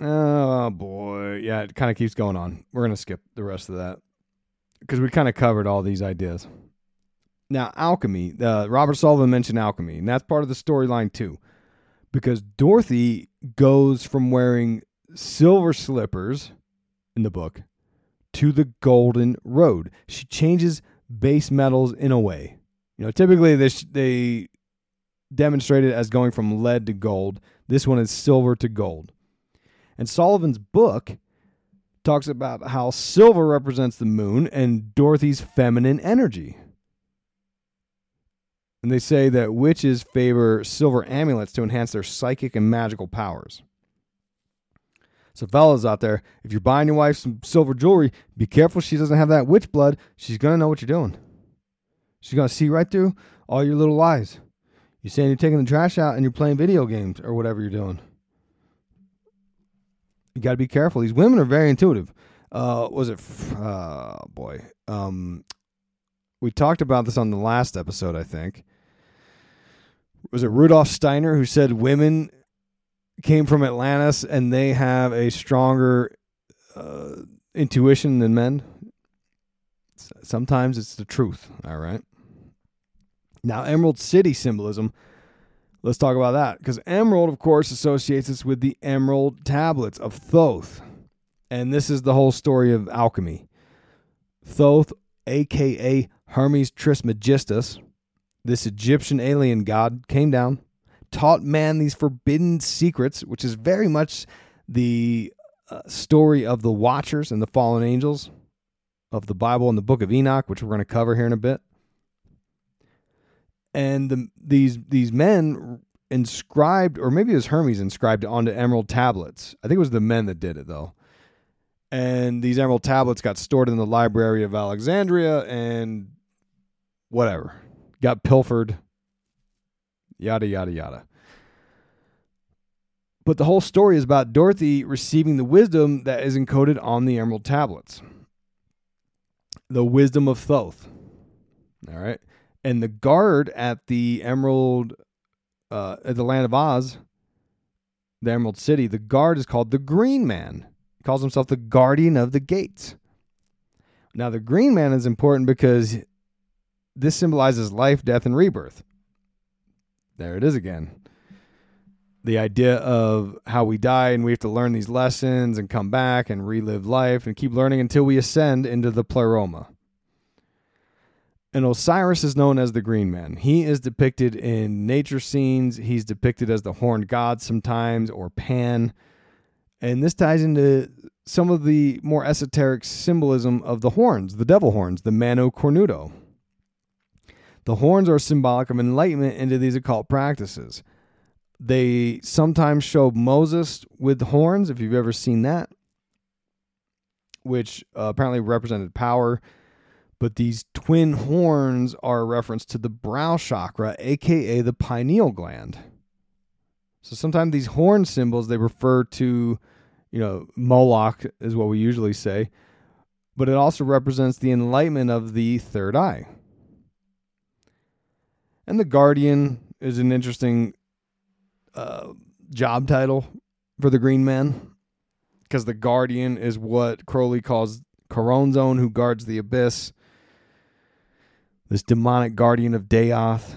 Oh 0.00 0.70
boy, 0.70 1.36
yeah, 1.36 1.62
it 1.62 1.74
kind 1.74 1.90
of 1.90 1.96
keeps 1.96 2.14
going 2.14 2.36
on. 2.36 2.64
We're 2.72 2.82
gonna 2.82 2.96
skip 2.96 3.20
the 3.34 3.44
rest 3.44 3.68
of 3.68 3.76
that 3.76 3.98
because 4.80 5.00
we 5.00 5.08
kind 5.08 5.28
of 5.28 5.34
covered 5.34 5.66
all 5.66 5.82
these 5.82 6.02
ideas. 6.02 6.46
Now, 7.50 7.72
alchemy. 7.76 8.34
Uh, 8.40 8.66
Robert 8.68 8.94
Sullivan 8.94 9.30
mentioned 9.30 9.58
alchemy, 9.58 9.98
and 9.98 10.08
that's 10.08 10.24
part 10.24 10.42
of 10.42 10.48
the 10.48 10.54
storyline 10.54 11.12
too, 11.12 11.38
because 12.12 12.42
Dorothy 12.42 13.28
goes 13.56 14.04
from 14.04 14.30
wearing 14.30 14.82
silver 15.14 15.72
slippers 15.72 16.52
in 17.14 17.22
the 17.22 17.30
book 17.30 17.62
to 18.34 18.52
the 18.52 18.72
golden 18.80 19.36
road. 19.44 19.90
She 20.08 20.24
changes 20.26 20.82
base 21.16 21.50
metals 21.50 21.92
in 21.92 22.10
a 22.12 22.20
way. 22.20 22.58
You 22.98 23.06
know, 23.06 23.10
typically 23.10 23.56
this 23.56 23.84
they 23.90 24.48
demonstrate 25.34 25.84
it 25.84 25.92
as 25.92 26.10
going 26.10 26.30
from 26.30 26.62
lead 26.62 26.86
to 26.86 26.92
gold. 26.92 27.40
This 27.68 27.86
one 27.86 27.98
is 27.98 28.10
silver 28.10 28.54
to 28.56 28.68
gold. 28.68 29.12
And 29.96 30.08
Sullivan's 30.08 30.58
book 30.58 31.16
talks 32.02 32.28
about 32.28 32.68
how 32.68 32.90
silver 32.90 33.46
represents 33.46 33.96
the 33.96 34.04
moon 34.04 34.46
and 34.48 34.94
Dorothy's 34.94 35.40
feminine 35.40 36.00
energy. 36.00 36.56
And 38.82 38.90
they 38.90 38.98
say 38.98 39.30
that 39.30 39.54
witches 39.54 40.02
favor 40.02 40.62
silver 40.62 41.08
amulets 41.08 41.52
to 41.54 41.62
enhance 41.62 41.92
their 41.92 42.02
psychic 42.02 42.54
and 42.54 42.70
magical 42.70 43.08
powers. 43.08 43.62
So, 45.32 45.46
fellas 45.46 45.84
out 45.84 46.00
there, 46.00 46.22
if 46.44 46.52
you're 46.52 46.60
buying 46.60 46.86
your 46.86 46.96
wife 46.96 47.16
some 47.16 47.40
silver 47.42 47.74
jewelry, 47.74 48.12
be 48.36 48.46
careful 48.46 48.80
she 48.80 48.96
doesn't 48.96 49.16
have 49.16 49.30
that 49.30 49.46
witch 49.46 49.72
blood. 49.72 49.96
She's 50.16 50.38
going 50.38 50.52
to 50.52 50.58
know 50.58 50.68
what 50.68 50.80
you're 50.80 50.86
doing. 50.86 51.16
She's 52.20 52.34
going 52.34 52.48
to 52.48 52.54
see 52.54 52.68
right 52.68 52.88
through 52.88 53.16
all 53.48 53.64
your 53.64 53.74
little 53.74 53.96
lies. 53.96 54.38
You're 55.02 55.10
saying 55.10 55.28
you're 55.28 55.36
taking 55.36 55.58
the 55.58 55.68
trash 55.68 55.98
out 55.98 56.14
and 56.14 56.22
you're 56.22 56.30
playing 56.30 56.56
video 56.56 56.86
games 56.86 57.20
or 57.20 57.34
whatever 57.34 57.60
you're 57.60 57.70
doing 57.70 58.00
you 60.34 60.42
got 60.42 60.52
to 60.52 60.56
be 60.56 60.68
careful. 60.68 61.02
These 61.02 61.12
women 61.12 61.38
are 61.38 61.44
very 61.44 61.70
intuitive. 61.70 62.12
Uh, 62.50 62.88
was 62.90 63.08
it? 63.08 63.20
Uh, 63.56 64.18
boy, 64.28 64.64
um, 64.88 65.44
we 66.40 66.50
talked 66.50 66.82
about 66.82 67.04
this 67.04 67.16
on 67.16 67.30
the 67.30 67.36
last 67.36 67.76
episode. 67.76 68.14
I 68.14 68.22
think 68.22 68.64
was 70.30 70.42
it 70.42 70.48
Rudolf 70.48 70.88
Steiner 70.88 71.36
who 71.36 71.44
said 71.44 71.72
women 71.72 72.30
came 73.22 73.46
from 73.46 73.62
Atlantis 73.62 74.24
and 74.24 74.52
they 74.52 74.72
have 74.72 75.12
a 75.12 75.30
stronger 75.30 76.16
uh, 76.74 77.16
intuition 77.54 78.18
than 78.18 78.34
men. 78.34 78.62
Sometimes 80.22 80.76
it's 80.76 80.94
the 80.96 81.04
truth. 81.04 81.48
All 81.64 81.78
right. 81.78 82.00
Now, 83.42 83.62
Emerald 83.62 83.98
City 83.98 84.32
symbolism 84.32 84.92
Let's 85.84 85.98
talk 85.98 86.16
about 86.16 86.32
that 86.32 86.60
because 86.60 86.80
emerald, 86.86 87.28
of 87.28 87.38
course, 87.38 87.70
associates 87.70 88.30
us 88.30 88.42
with 88.42 88.60
the 88.62 88.78
emerald 88.82 89.44
tablets 89.44 89.98
of 89.98 90.14
Thoth. 90.14 90.80
And 91.50 91.74
this 91.74 91.90
is 91.90 92.00
the 92.00 92.14
whole 92.14 92.32
story 92.32 92.72
of 92.72 92.88
alchemy. 92.88 93.46
Thoth, 94.42 94.94
aka 95.26 96.08
Hermes 96.28 96.70
Trismegistus, 96.70 97.78
this 98.46 98.64
Egyptian 98.64 99.20
alien 99.20 99.64
god, 99.64 100.08
came 100.08 100.30
down, 100.30 100.60
taught 101.10 101.42
man 101.42 101.76
these 101.76 101.94
forbidden 101.94 102.60
secrets, 102.60 103.22
which 103.22 103.44
is 103.44 103.52
very 103.52 103.86
much 103.86 104.24
the 104.66 105.34
uh, 105.68 105.82
story 105.86 106.46
of 106.46 106.62
the 106.62 106.72
Watchers 106.72 107.30
and 107.30 107.42
the 107.42 107.46
fallen 107.48 107.82
angels 107.82 108.30
of 109.12 109.26
the 109.26 109.34
Bible 109.34 109.68
and 109.68 109.76
the 109.76 109.82
book 109.82 110.00
of 110.00 110.10
Enoch, 110.10 110.48
which 110.48 110.62
we're 110.62 110.70
going 110.70 110.78
to 110.78 110.86
cover 110.86 111.14
here 111.14 111.26
in 111.26 111.34
a 111.34 111.36
bit 111.36 111.60
and 113.74 114.08
the, 114.08 114.28
these 114.40 114.78
these 114.88 115.12
men 115.12 115.80
inscribed, 116.10 116.98
or 116.98 117.10
maybe 117.10 117.32
it 117.32 117.36
was 117.36 117.46
Hermes 117.46 117.80
inscribed 117.80 118.24
onto 118.24 118.52
emerald 118.52 118.88
tablets. 118.88 119.56
I 119.62 119.68
think 119.68 119.76
it 119.76 119.80
was 119.80 119.90
the 119.90 120.00
men 120.00 120.26
that 120.26 120.38
did 120.38 120.56
it 120.56 120.66
though. 120.66 120.94
And 121.90 122.42
these 122.42 122.58
emerald 122.58 122.82
tablets 122.82 123.20
got 123.20 123.36
stored 123.36 123.68
in 123.68 123.76
the 123.76 123.86
library 123.86 124.42
of 124.42 124.54
Alexandria, 124.54 125.44
and 125.44 126.08
whatever 127.08 127.54
got 128.00 128.22
pilfered. 128.22 128.78
Yada 130.18 130.46
yada 130.46 130.70
yada. 130.70 131.06
But 133.24 133.38
the 133.38 133.44
whole 133.44 133.60
story 133.60 133.96
is 133.96 134.04
about 134.04 134.32
Dorothy 134.32 134.84
receiving 134.84 135.36
the 135.38 135.44
wisdom 135.44 136.04
that 136.04 136.22
is 136.22 136.36
encoded 136.36 136.78
on 136.82 137.06
the 137.06 137.18
emerald 137.18 137.44
tablets. 137.44 138.02
The 139.70 139.84
wisdom 139.84 140.28
of 140.28 140.38
Thoth. 140.38 140.88
All 141.88 141.98
right 141.98 142.20
and 142.64 142.82
the 142.82 142.88
guard 142.88 143.50
at 143.50 143.86
the 143.86 144.22
Emerald, 144.24 144.94
uh, 145.70 145.96
at 146.04 146.16
the 146.16 146.24
Land 146.24 146.46
of 146.46 146.54
Oz, 146.54 146.98
the 148.22 148.32
Emerald 148.32 148.56
City, 148.56 148.86
the 148.86 148.98
guard 148.98 149.36
is 149.36 149.46
called 149.46 149.70
the 149.70 149.78
Green 149.78 150.26
Man. 150.26 150.66
He 150.96 151.02
calls 151.04 151.20
himself 151.20 151.46
the 151.46 151.56
Guardian 151.56 152.16
of 152.16 152.32
the 152.32 152.40
Gates. 152.40 152.96
Now, 154.14 154.30
the 154.30 154.40
Green 154.40 154.74
Man 154.74 154.92
is 154.92 155.06
important 155.06 155.46
because 155.46 155.98
this 156.96 157.16
symbolizes 157.16 157.72
life, 157.72 158.02
death, 158.04 158.24
and 158.24 158.36
rebirth. 158.36 158.82
There 160.16 160.36
it 160.36 160.44
is 160.44 160.54
again. 160.54 161.00
The 162.22 162.38
idea 162.38 162.76
of 162.76 163.36
how 163.46 163.64
we 163.64 163.76
die 163.76 164.10
and 164.10 164.24
we 164.24 164.32
have 164.32 164.38
to 164.40 164.48
learn 164.48 164.72
these 164.72 164.88
lessons 164.88 165.58
and 165.58 165.68
come 165.68 165.90
back 165.90 166.30
and 166.30 166.46
relive 166.46 166.86
life 166.86 167.26
and 167.26 167.36
keep 167.36 167.52
learning 167.52 167.80
until 167.80 168.04
we 168.04 168.16
ascend 168.16 168.64
into 168.64 168.90
the 168.90 169.04
pleroma. 169.04 169.68
And 171.54 171.64
Osiris 171.64 172.24
is 172.24 172.34
known 172.36 172.58
as 172.58 172.72
the 172.72 172.82
Green 172.82 173.12
Man. 173.12 173.36
He 173.36 173.62
is 173.62 173.78
depicted 173.78 174.34
in 174.34 174.86
nature 174.86 175.20
scenes. 175.20 175.76
He's 175.76 176.04
depicted 176.04 176.50
as 176.50 176.62
the 176.62 176.72
horned 176.72 177.06
god 177.06 177.40
sometimes, 177.40 178.10
or 178.10 178.28
Pan. 178.28 178.92
And 179.80 180.02
this 180.02 180.14
ties 180.14 180.42
into 180.42 180.90
some 181.24 181.50
of 181.50 181.62
the 181.62 182.00
more 182.02 182.24
esoteric 182.24 182.82
symbolism 182.84 183.62
of 183.62 183.82
the 183.82 183.90
horns, 183.90 184.34
the 184.34 184.44
devil 184.44 184.72
horns, 184.72 185.02
the 185.02 185.12
Mano 185.12 185.48
Cornuto. 185.48 186.10
The 187.66 187.76
horns 187.76 188.08
are 188.08 188.18
symbolic 188.18 188.68
of 188.68 188.80
enlightenment 188.80 189.36
into 189.36 189.56
these 189.56 189.76
occult 189.76 190.08
practices. 190.08 190.82
They 191.60 192.20
sometimes 192.24 192.82
show 192.82 193.12
Moses 193.12 193.84
with 193.96 194.20
horns, 194.22 194.70
if 194.70 194.80
you've 194.80 194.92
ever 194.92 195.12
seen 195.12 195.42
that, 195.42 195.70
which 197.44 197.84
uh, 197.96 198.06
apparently 198.06 198.40
represented 198.40 198.92
power 198.92 199.40
but 200.24 200.36
these 200.36 200.64
twin 200.72 201.12
horns 201.12 201.94
are 202.02 202.20
a 202.20 202.24
reference 202.24 202.64
to 202.64 202.78
the 202.78 202.88
brow 202.88 203.36
chakra, 203.36 203.94
aka 203.98 204.62
the 204.62 204.72
pineal 204.72 205.30
gland. 205.30 205.78
So 207.02 207.14
sometimes 207.14 207.52
these 207.52 207.66
horn 207.66 208.06
symbols 208.06 208.48
they 208.48 208.56
refer 208.56 209.04
to, 209.04 209.58
you 210.10 210.18
know, 210.18 210.46
Moloch 210.56 211.26
is 211.42 211.54
what 211.54 211.68
we 211.68 211.78
usually 211.78 212.14
say, 212.14 212.48
but 213.36 213.50
it 213.50 213.54
also 213.54 213.84
represents 213.84 214.38
the 214.38 214.50
enlightenment 214.50 215.10
of 215.10 215.34
the 215.34 215.58
third 215.58 215.94
eye. 215.94 216.26
And 218.66 218.80
the 218.80 218.86
guardian 218.86 219.74
is 219.78 219.98
an 219.98 220.10
interesting 220.10 220.72
uh, 221.74 222.14
job 222.48 222.88
title 222.88 223.26
for 223.78 223.90
the 223.90 223.98
Green 223.98 224.24
Man 224.24 224.70
because 225.42 225.66
the 225.66 225.74
guardian 225.74 226.38
is 226.38 226.58
what 226.58 227.04
Crowley 227.04 227.42
calls 227.42 227.82
Choronzon, 228.08 228.78
who 228.78 228.88
guards 228.88 229.26
the 229.26 229.36
abyss 229.36 229.92
this 231.68 231.82
demonic 231.82 232.34
guardian 232.34 232.74
of 232.74 232.84
Daath, 232.84 233.54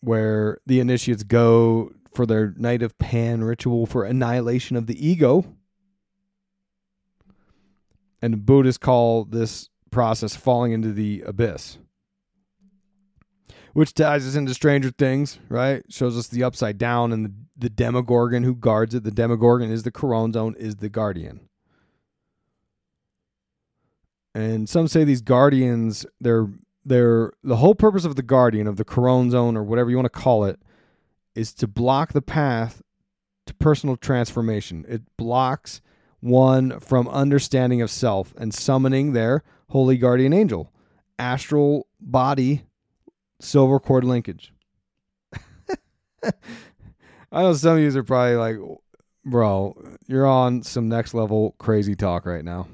where 0.00 0.58
the 0.66 0.80
initiates 0.80 1.22
go 1.22 1.92
for 2.14 2.26
their 2.26 2.54
Night 2.56 2.82
of 2.82 2.98
Pan 2.98 3.44
ritual 3.44 3.86
for 3.86 4.04
annihilation 4.04 4.76
of 4.76 4.86
the 4.86 5.06
ego. 5.06 5.56
And 8.20 8.32
the 8.32 8.38
Buddhists 8.38 8.78
call 8.78 9.24
this 9.24 9.68
process 9.90 10.34
falling 10.34 10.72
into 10.72 10.92
the 10.92 11.22
abyss. 11.24 11.78
Which 13.72 13.94
ties 13.94 14.26
us 14.26 14.34
into 14.34 14.54
Stranger 14.54 14.90
Things, 14.90 15.38
right? 15.48 15.84
Shows 15.88 16.18
us 16.18 16.26
the 16.26 16.42
upside 16.42 16.78
down 16.78 17.12
and 17.12 17.26
the, 17.26 17.32
the 17.56 17.70
Demogorgon 17.70 18.42
who 18.42 18.56
guards 18.56 18.94
it. 18.94 19.04
The 19.04 19.12
Demogorgon 19.12 19.70
is 19.70 19.84
the 19.84 19.92
Choronzon, 19.92 20.56
is 20.56 20.76
the 20.76 20.88
guardian. 20.88 21.48
And 24.34 24.68
some 24.68 24.88
say 24.88 25.04
these 25.04 25.20
guardians, 25.22 26.06
they're 26.20 26.48
they're 26.84 27.32
the 27.42 27.56
whole 27.56 27.74
purpose 27.74 28.04
of 28.04 28.16
the 28.16 28.22
guardian 28.22 28.66
of 28.66 28.76
the 28.76 28.84
Choronzon 28.84 29.56
or 29.56 29.62
whatever 29.62 29.90
you 29.90 29.96
want 29.96 30.06
to 30.06 30.20
call 30.20 30.44
it 30.44 30.58
is 31.34 31.52
to 31.54 31.66
block 31.66 32.12
the 32.12 32.22
path 32.22 32.82
to 33.46 33.54
personal 33.54 33.96
transformation. 33.96 34.84
It 34.88 35.02
blocks 35.16 35.80
one 36.20 36.80
from 36.80 37.08
understanding 37.08 37.80
of 37.82 37.90
self 37.90 38.34
and 38.36 38.52
summoning 38.54 39.12
their 39.12 39.44
holy 39.70 39.98
guardian 39.98 40.32
angel, 40.32 40.72
astral 41.18 41.86
body, 42.00 42.64
silver 43.40 43.78
cord 43.78 44.04
linkage. 44.04 44.52
I 47.30 47.42
know 47.42 47.52
some 47.52 47.76
of 47.76 47.82
you 47.82 47.98
are 47.98 48.02
probably 48.02 48.36
like, 48.36 48.56
bro, 49.24 49.76
you're 50.06 50.26
on 50.26 50.62
some 50.62 50.88
next 50.88 51.14
level 51.14 51.54
crazy 51.58 51.94
talk 51.94 52.26
right 52.26 52.44
now. 52.44 52.66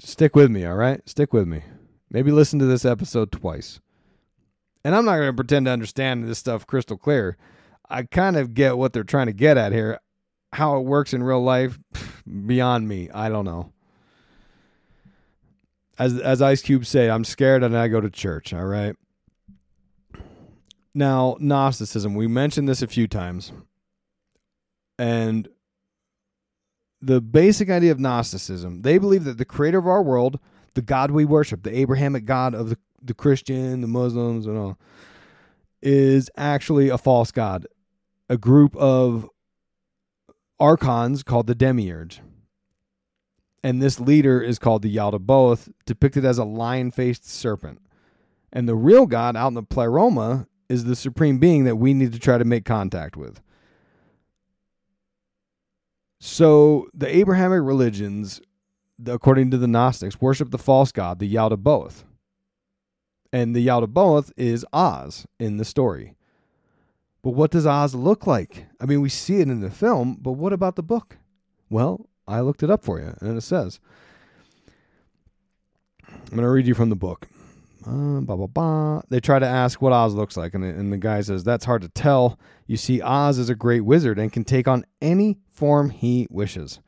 Stick 0.00 0.36
with 0.36 0.50
me, 0.50 0.64
all 0.64 0.76
right? 0.76 1.06
Stick 1.08 1.32
with 1.32 1.48
me. 1.48 1.62
Maybe 2.10 2.30
listen 2.30 2.58
to 2.60 2.64
this 2.64 2.84
episode 2.84 3.32
twice. 3.32 3.80
And 4.84 4.94
I'm 4.94 5.04
not 5.04 5.16
going 5.16 5.28
to 5.28 5.34
pretend 5.34 5.66
to 5.66 5.72
understand 5.72 6.28
this 6.28 6.38
stuff 6.38 6.66
crystal 6.66 6.96
clear. 6.96 7.36
I 7.90 8.04
kind 8.04 8.36
of 8.36 8.54
get 8.54 8.78
what 8.78 8.92
they're 8.92 9.02
trying 9.02 9.26
to 9.26 9.32
get 9.32 9.56
at 9.56 9.72
here. 9.72 9.98
How 10.52 10.76
it 10.76 10.84
works 10.84 11.12
in 11.12 11.22
real 11.22 11.42
life, 11.42 11.78
beyond 12.46 12.88
me. 12.88 13.10
I 13.10 13.28
don't 13.28 13.44
know. 13.44 13.72
As 15.98 16.18
as 16.20 16.40
Ice 16.40 16.62
Cube 16.62 16.86
say, 16.86 17.10
I'm 17.10 17.24
scared 17.24 17.64
and 17.64 17.76
I 17.76 17.88
go 17.88 18.00
to 18.00 18.08
church, 18.08 18.54
all 18.54 18.64
right? 18.64 18.94
Now, 20.94 21.36
Gnosticism, 21.40 22.14
we 22.14 22.28
mentioned 22.28 22.68
this 22.68 22.82
a 22.82 22.86
few 22.86 23.08
times. 23.08 23.52
And 24.96 25.48
the 27.00 27.20
basic 27.20 27.70
idea 27.70 27.92
of 27.92 28.00
Gnosticism, 28.00 28.82
they 28.82 28.98
believe 28.98 29.24
that 29.24 29.38
the 29.38 29.44
creator 29.44 29.78
of 29.78 29.86
our 29.86 30.02
world, 30.02 30.38
the 30.74 30.82
God 30.82 31.10
we 31.10 31.24
worship, 31.24 31.62
the 31.62 31.76
Abrahamic 31.76 32.24
God 32.24 32.54
of 32.54 32.70
the, 32.70 32.78
the 33.02 33.14
Christian, 33.14 33.80
the 33.80 33.86
Muslims, 33.86 34.46
and 34.46 34.58
all, 34.58 34.78
is 35.80 36.30
actually 36.36 36.88
a 36.88 36.98
false 36.98 37.30
God. 37.30 37.66
A 38.28 38.36
group 38.36 38.76
of 38.76 39.28
archons 40.60 41.22
called 41.22 41.46
the 41.46 41.54
Demiurge. 41.54 42.20
And 43.62 43.82
this 43.82 43.98
leader 43.98 44.40
is 44.40 44.58
called 44.58 44.82
the 44.82 44.94
Yaldabaoth, 44.94 45.72
depicted 45.86 46.24
as 46.24 46.38
a 46.38 46.44
lion 46.44 46.90
faced 46.90 47.28
serpent. 47.28 47.80
And 48.52 48.68
the 48.68 48.74
real 48.74 49.06
God 49.06 49.36
out 49.36 49.48
in 49.48 49.54
the 49.54 49.62
pleroma 49.62 50.46
is 50.68 50.84
the 50.84 50.96
supreme 50.96 51.38
being 51.38 51.64
that 51.64 51.76
we 51.76 51.94
need 51.94 52.12
to 52.12 52.18
try 52.18 52.38
to 52.38 52.44
make 52.44 52.64
contact 52.64 53.16
with. 53.16 53.40
So 56.38 56.86
the 56.94 57.08
Abrahamic 57.16 57.62
religions, 57.64 58.40
according 59.04 59.50
to 59.50 59.58
the 59.58 59.66
Gnostics, 59.66 60.20
worship 60.20 60.52
the 60.52 60.56
false 60.56 60.92
god, 60.92 61.18
the 61.18 61.34
Yaldabaoth. 61.34 62.04
And 63.32 63.56
the 63.56 63.66
Yaldabaoth 63.66 64.30
is 64.36 64.64
Oz 64.72 65.26
in 65.40 65.56
the 65.56 65.64
story. 65.64 66.14
But 67.24 67.30
what 67.30 67.50
does 67.50 67.66
Oz 67.66 67.96
look 67.96 68.24
like? 68.24 68.66
I 68.80 68.86
mean, 68.86 69.00
we 69.00 69.08
see 69.08 69.40
it 69.40 69.48
in 69.48 69.62
the 69.62 69.68
film, 69.68 70.16
but 70.20 70.34
what 70.34 70.52
about 70.52 70.76
the 70.76 70.82
book? 70.84 71.16
Well, 71.70 72.06
I 72.28 72.38
looked 72.38 72.62
it 72.62 72.70
up 72.70 72.84
for 72.84 73.00
you, 73.00 73.16
and 73.20 73.36
it 73.36 73.40
says 73.40 73.80
I'm 76.06 76.36
going 76.36 76.42
to 76.42 76.50
read 76.50 76.68
you 76.68 76.74
from 76.74 76.90
the 76.90 76.94
book. 76.94 77.26
Uh, 77.88 78.20
blah, 78.20 78.36
blah, 78.36 78.46
blah. 78.46 79.00
They 79.08 79.18
try 79.18 79.38
to 79.38 79.46
ask 79.46 79.80
what 79.80 79.94
Oz 79.94 80.12
looks 80.12 80.36
like, 80.36 80.52
and 80.52 80.62
the, 80.62 80.68
and 80.68 80.92
the 80.92 80.98
guy 80.98 81.22
says, 81.22 81.42
That's 81.42 81.64
hard 81.64 81.80
to 81.82 81.88
tell. 81.88 82.38
You 82.66 82.76
see, 82.76 83.00
Oz 83.00 83.38
is 83.38 83.48
a 83.48 83.54
great 83.54 83.80
wizard 83.80 84.18
and 84.18 84.32
can 84.32 84.44
take 84.44 84.68
on 84.68 84.84
any 85.00 85.38
form 85.50 85.88
he 85.90 86.26
wishes. 86.30 86.80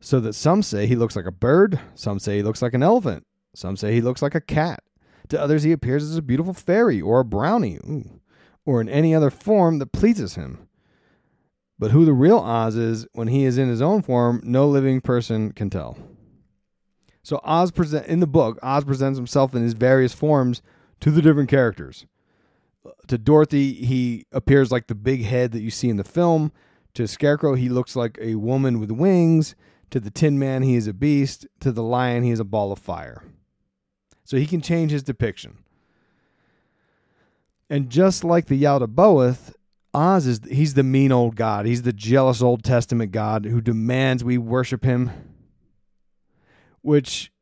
So 0.00 0.18
that 0.20 0.32
some 0.32 0.62
say 0.62 0.86
he 0.86 0.96
looks 0.96 1.14
like 1.14 1.26
a 1.26 1.32
bird, 1.32 1.78
some 1.94 2.18
say 2.18 2.36
he 2.36 2.42
looks 2.42 2.62
like 2.62 2.74
an 2.74 2.82
elephant, 2.82 3.26
some 3.54 3.76
say 3.76 3.92
he 3.94 4.00
looks 4.00 4.22
like 4.22 4.34
a 4.34 4.40
cat. 4.40 4.82
To 5.28 5.40
others, 5.40 5.62
he 5.62 5.72
appears 5.72 6.02
as 6.02 6.16
a 6.16 6.22
beautiful 6.22 6.54
fairy 6.54 7.00
or 7.00 7.20
a 7.20 7.24
brownie, 7.24 7.78
ooh, 7.88 8.20
or 8.64 8.80
in 8.80 8.88
any 8.88 9.14
other 9.14 9.30
form 9.30 9.78
that 9.78 9.92
pleases 9.92 10.34
him. 10.34 10.68
But 11.78 11.92
who 11.92 12.04
the 12.04 12.12
real 12.12 12.38
Oz 12.38 12.74
is 12.74 13.06
when 13.12 13.28
he 13.28 13.44
is 13.44 13.56
in 13.56 13.68
his 13.68 13.82
own 13.82 14.02
form, 14.02 14.40
no 14.42 14.66
living 14.66 15.00
person 15.00 15.52
can 15.52 15.70
tell. 15.70 15.96
So 17.28 17.42
Oz 17.44 17.70
present 17.72 18.06
in 18.06 18.20
the 18.20 18.26
book, 18.26 18.58
Oz 18.62 18.84
presents 18.84 19.18
himself 19.18 19.54
in 19.54 19.62
his 19.62 19.74
various 19.74 20.14
forms 20.14 20.62
to 21.00 21.10
the 21.10 21.20
different 21.20 21.50
characters. 21.50 22.06
To 23.08 23.18
Dorothy, 23.18 23.74
he 23.74 24.24
appears 24.32 24.72
like 24.72 24.86
the 24.86 24.94
big 24.94 25.24
head 25.24 25.52
that 25.52 25.60
you 25.60 25.70
see 25.70 25.90
in 25.90 25.98
the 25.98 26.04
film. 26.04 26.52
To 26.94 27.06
Scarecrow, 27.06 27.52
he 27.52 27.68
looks 27.68 27.94
like 27.94 28.16
a 28.18 28.36
woman 28.36 28.80
with 28.80 28.90
wings. 28.90 29.54
To 29.90 30.00
the 30.00 30.10
Tin 30.10 30.38
Man, 30.38 30.62
he 30.62 30.74
is 30.74 30.86
a 30.86 30.94
beast. 30.94 31.46
To 31.60 31.70
the 31.70 31.82
Lion, 31.82 32.22
he 32.22 32.30
is 32.30 32.40
a 32.40 32.44
ball 32.44 32.72
of 32.72 32.78
fire. 32.78 33.22
So 34.24 34.38
he 34.38 34.46
can 34.46 34.62
change 34.62 34.90
his 34.90 35.02
depiction. 35.02 35.58
And 37.68 37.90
just 37.90 38.24
like 38.24 38.46
the 38.46 38.62
Yaldabaoth, 38.62 39.52
Oz 39.92 40.26
is 40.26 40.40
he's 40.50 40.72
the 40.72 40.82
mean 40.82 41.12
old 41.12 41.36
god. 41.36 41.66
He's 41.66 41.82
the 41.82 41.92
jealous 41.92 42.40
Old 42.40 42.64
Testament 42.64 43.12
god 43.12 43.44
who 43.44 43.60
demands 43.60 44.24
we 44.24 44.38
worship 44.38 44.82
him. 44.82 45.27
Which 46.82 47.32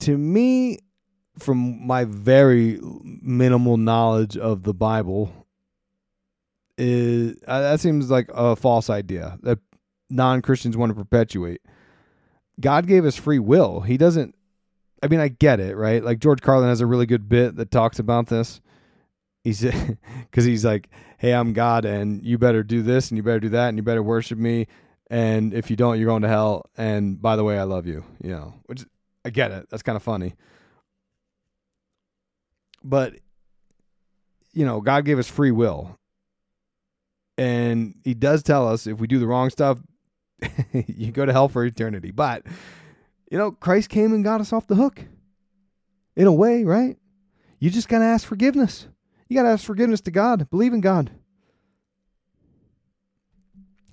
to 0.00 0.18
me 0.18 0.78
from 1.38 1.86
my 1.86 2.04
very 2.04 2.78
minimal 2.82 3.76
knowledge 3.76 4.36
of 4.36 4.64
the 4.64 4.74
Bible 4.74 5.46
is 6.76 7.36
uh, 7.46 7.60
that 7.60 7.80
seems 7.80 8.10
like 8.10 8.28
a 8.34 8.56
false 8.56 8.90
idea 8.90 9.38
that 9.42 9.58
non-Christians 10.10 10.76
want 10.76 10.90
to 10.90 10.94
perpetuate. 10.94 11.62
God 12.60 12.86
gave 12.86 13.04
us 13.04 13.16
free 13.16 13.38
will. 13.38 13.80
He 13.80 13.96
doesn't 13.96 14.34
I 15.02 15.08
mean 15.08 15.20
I 15.20 15.28
get 15.28 15.60
it, 15.60 15.76
right? 15.76 16.04
Like 16.04 16.18
George 16.18 16.42
Carlin 16.42 16.68
has 16.68 16.80
a 16.80 16.86
really 16.86 17.06
good 17.06 17.28
bit 17.28 17.56
that 17.56 17.70
talks 17.70 17.98
about 17.98 18.26
this. 18.26 18.60
He's 19.42 19.64
cuz 20.32 20.44
he's 20.44 20.64
like, 20.64 20.88
"Hey, 21.18 21.32
I'm 21.32 21.52
God 21.52 21.84
and 21.84 22.24
you 22.24 22.38
better 22.38 22.62
do 22.62 22.82
this 22.82 23.10
and 23.10 23.16
you 23.16 23.22
better 23.22 23.40
do 23.40 23.48
that 23.50 23.68
and 23.68 23.76
you 23.76 23.82
better 23.82 24.02
worship 24.02 24.38
me 24.38 24.66
and 25.12 25.52
if 25.52 25.70
you 25.70 25.76
don't 25.76 25.98
you're 25.98 26.06
going 26.06 26.22
to 26.22 26.28
hell 26.28 26.70
and 26.76 27.20
by 27.20 27.36
the 27.36 27.44
way, 27.44 27.58
I 27.58 27.64
love 27.64 27.86
you." 27.86 28.04
You 28.22 28.30
know, 28.30 28.54
which 28.66 28.84
I 29.24 29.30
get 29.30 29.52
it. 29.52 29.68
That's 29.70 29.82
kind 29.82 29.96
of 29.96 30.02
funny. 30.02 30.34
But 32.82 33.14
you 34.52 34.64
know, 34.64 34.80
God 34.80 35.04
gave 35.04 35.18
us 35.18 35.28
free 35.28 35.50
will. 35.50 35.98
And 37.38 37.94
he 38.04 38.14
does 38.14 38.42
tell 38.42 38.68
us 38.68 38.86
if 38.86 38.98
we 38.98 39.06
do 39.06 39.18
the 39.18 39.26
wrong 39.26 39.50
stuff, 39.50 39.78
you 40.72 41.12
go 41.12 41.24
to 41.24 41.32
hell 41.32 41.48
for 41.48 41.64
eternity. 41.64 42.10
But 42.10 42.44
you 43.30 43.38
know, 43.38 43.50
Christ 43.50 43.88
came 43.88 44.12
and 44.12 44.24
got 44.24 44.40
us 44.40 44.52
off 44.52 44.66
the 44.66 44.74
hook. 44.74 45.04
In 46.14 46.26
a 46.26 46.32
way, 46.32 46.64
right? 46.64 46.98
You 47.58 47.70
just 47.70 47.88
got 47.88 48.00
to 48.00 48.04
ask 48.04 48.26
forgiveness. 48.26 48.86
You 49.28 49.36
got 49.36 49.44
to 49.44 49.48
ask 49.48 49.64
forgiveness 49.64 50.02
to 50.02 50.10
God. 50.10 50.50
Believe 50.50 50.74
in 50.74 50.82
God. 50.82 51.10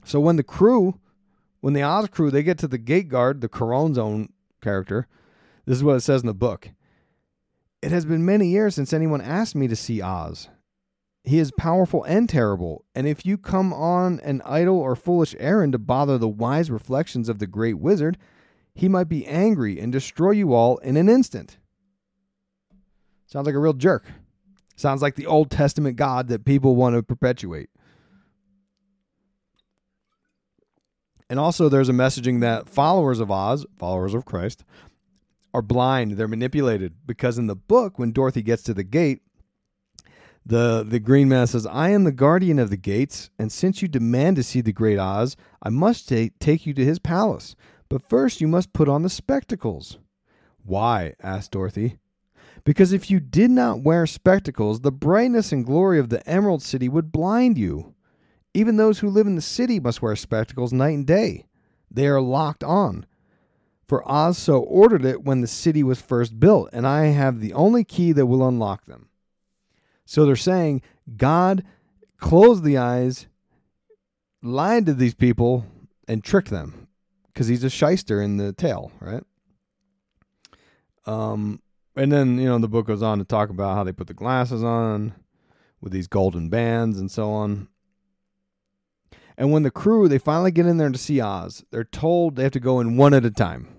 So 0.04 0.20
when 0.20 0.36
the 0.36 0.44
crew, 0.44 1.00
when 1.62 1.74
the 1.74 1.84
Oz 1.84 2.08
crew, 2.10 2.32
they 2.32 2.44
get 2.44 2.58
to 2.60 2.68
the 2.68 2.78
gate 2.78 3.10
guard, 3.10 3.42
the 3.42 3.50
Choronzon 3.50 4.30
character, 4.62 5.08
this 5.66 5.78
is 5.78 5.84
what 5.84 5.98
it 5.98 6.02
says 6.02 6.22
in 6.22 6.28
the 6.28 6.34
book. 6.34 6.70
It 7.82 7.92
has 7.92 8.06
been 8.06 8.26
many 8.26 8.48
years 8.48 8.76
since 8.76 8.92
anyone 8.92 9.22
asked 9.22 9.56
me 9.56 9.68
to 9.68 9.76
see 9.76 10.02
Oz. 10.02 10.50
He 11.24 11.38
is 11.38 11.52
powerful 11.58 12.04
and 12.06 12.28
terrible, 12.28 12.86
and 12.96 13.08
if 13.08 13.26
you 13.26 13.38
come 13.38 13.74
on 13.74 14.20
an 14.22 14.42
idle 14.46 14.80
or 14.80 14.96
foolish 14.96 15.36
errand 15.38 15.74
to 15.74 15.78
bother 15.78 16.18
the 16.18 16.28
wise 16.28 16.72
reflections 16.72 17.30
of 17.30 17.40
the 17.40 17.48
great 17.48 17.78
wizard, 17.78 18.18
he 18.74 18.88
might 18.88 19.10
be 19.10 19.28
angry 19.28 19.80
and 19.80 19.92
destroy 19.92 20.32
you 20.32 20.54
all 20.54 20.78
in 20.78 20.98
an 20.98 21.10
instant. 21.10 21.58
Sounds 23.28 23.46
like 23.46 23.56
a 23.56 23.60
real 23.60 23.74
jerk. 23.74 24.06
Sounds 24.76 25.02
like 25.02 25.16
the 25.16 25.28
Old 25.28 25.52
Testament 25.52 25.98
God 25.98 26.30
that 26.30 26.46
people 26.46 26.76
want 26.76 26.96
to 26.96 27.04
perpetuate. 27.04 27.70
And 31.30 31.40
also, 31.40 31.70
there's 31.70 31.90
a 31.90 31.94
messaging 31.94 32.42
that 32.42 32.68
followers 32.68 33.20
of 33.20 33.30
Oz, 33.30 33.66
followers 33.78 34.14
of 34.14 34.26
Christ, 34.26 34.64
are 35.54 35.62
blind. 35.62 36.14
They're 36.14 36.28
manipulated 36.28 36.96
because 37.06 37.38
in 37.38 37.48
the 37.48 37.56
book, 37.56 38.00
when 38.00 38.12
Dorothy 38.12 38.42
gets 38.42 38.64
to 38.64 38.74
the 38.74 38.84
gate, 38.84 39.22
the 40.46 40.84
the 40.88 41.00
Green 41.00 41.30
Man 41.30 41.46
says, 41.46 41.68
"I 41.68 41.90
am 41.90 42.04
the 42.04 42.12
guardian 42.12 42.58
of 42.58 42.72
the 42.72 42.78
gates, 42.78 43.30
and 43.38 43.52
since 43.52 43.82
you 43.82 43.88
demand 43.88 44.38
to 44.38 44.44
see 44.44 44.62
the 44.62 44.74
great 44.74 44.98
Oz, 44.98 45.36
I 45.62 45.70
must 45.70 46.10
take 46.10 46.40
take 46.40 46.66
you 46.66 46.74
to 46.74 46.86
his 46.86 46.98
palace. 46.98 47.56
But 47.90 48.08
first, 48.08 48.42
you 48.42 48.48
must 48.48 48.74
put 48.74 48.90
on 48.90 49.04
the 49.04 49.10
spectacles." 49.10 50.00
Why? 50.64 51.14
asked 51.22 51.52
Dorothy. 51.52 51.98
Because 52.64 52.92
if 52.94 53.10
you 53.10 53.20
did 53.20 53.52
not 53.52 53.82
wear 53.82 54.06
spectacles, 54.06 54.82
the 54.82 54.92
brightness 54.92 55.52
and 55.52 55.66
glory 55.66 55.98
of 56.00 56.10
the 56.10 56.28
Emerald 56.30 56.62
City 56.62 56.90
would 56.90 57.12
blind 57.12 57.58
you. 57.58 57.96
Even 58.54 58.78
those 58.78 59.00
who 59.00 59.10
live 59.10 59.28
in 59.28 59.36
the 59.36 59.42
city 59.42 59.80
must 59.80 60.02
wear 60.02 60.16
spectacles 60.16 60.74
night 60.74 60.96
and 60.96 61.06
day. 61.06 61.46
They 61.92 62.08
are 62.08 62.22
locked 62.22 62.64
on. 62.64 63.06
For 63.88 64.08
Oz 64.10 64.38
so 64.38 64.60
ordered 64.60 65.04
it 65.04 65.24
when 65.24 65.42
the 65.42 65.48
city 65.48 65.82
was 65.82 66.00
first 66.00 66.40
built, 66.40 66.70
and 66.72 66.86
I 66.86 67.06
have 67.06 67.40
the 67.40 67.54
only 67.54 67.84
key 67.84 68.12
that 68.12 68.28
will 68.28 68.48
unlock 68.48 68.86
them. 68.86 69.10
So 70.06 70.26
they're 70.26 70.36
saying 70.36 70.82
God 71.18 71.64
closed 72.18 72.64
the 72.64 72.78
eyes, 72.78 73.28
lied 74.44 74.86
to 74.86 74.94
these 74.94 75.16
people, 75.16 75.66
and 76.08 76.24
tricked 76.24 76.50
them 76.50 76.88
because 77.28 77.48
he's 77.48 77.64
a 77.64 77.70
shyster 77.70 78.22
in 78.22 78.38
the 78.38 78.54
tale, 78.54 78.92
right? 79.00 79.24
Um, 81.06 81.62
and 81.96 82.12
then 82.12 82.38
you 82.38 82.46
know 82.46 82.60
the 82.60 82.68
book 82.68 82.88
goes 82.88 83.02
on 83.02 83.18
to 83.20 83.26
talk 83.26 83.50
about 83.50 83.76
how 83.76 83.84
they 83.84 83.92
put 83.92 84.08
the 84.08 84.14
glasses 84.14 84.64
on 84.64 85.14
with 85.82 85.92
these 85.92 86.08
golden 86.08 86.50
bands 86.50 87.00
and 87.00 87.10
so 87.10 87.32
on. 87.32 87.68
And 89.40 89.54
when 89.54 89.64
the 89.64 89.72
crew 89.72 90.10
they 90.10 90.18
finally 90.18 90.52
get 90.52 90.66
in 90.66 90.78
there 90.78 90.90
to 90.90 90.98
see 90.98 91.22
Oz, 91.22 91.64
they're 91.72 91.86
told 91.86 92.36
they 92.36 92.44
have 92.44 92.52
to 92.52 92.60
go 92.60 92.82
in 92.82 92.98
one 92.98 93.14
at 93.14 93.24
a 93.24 93.32
time. 93.32 93.70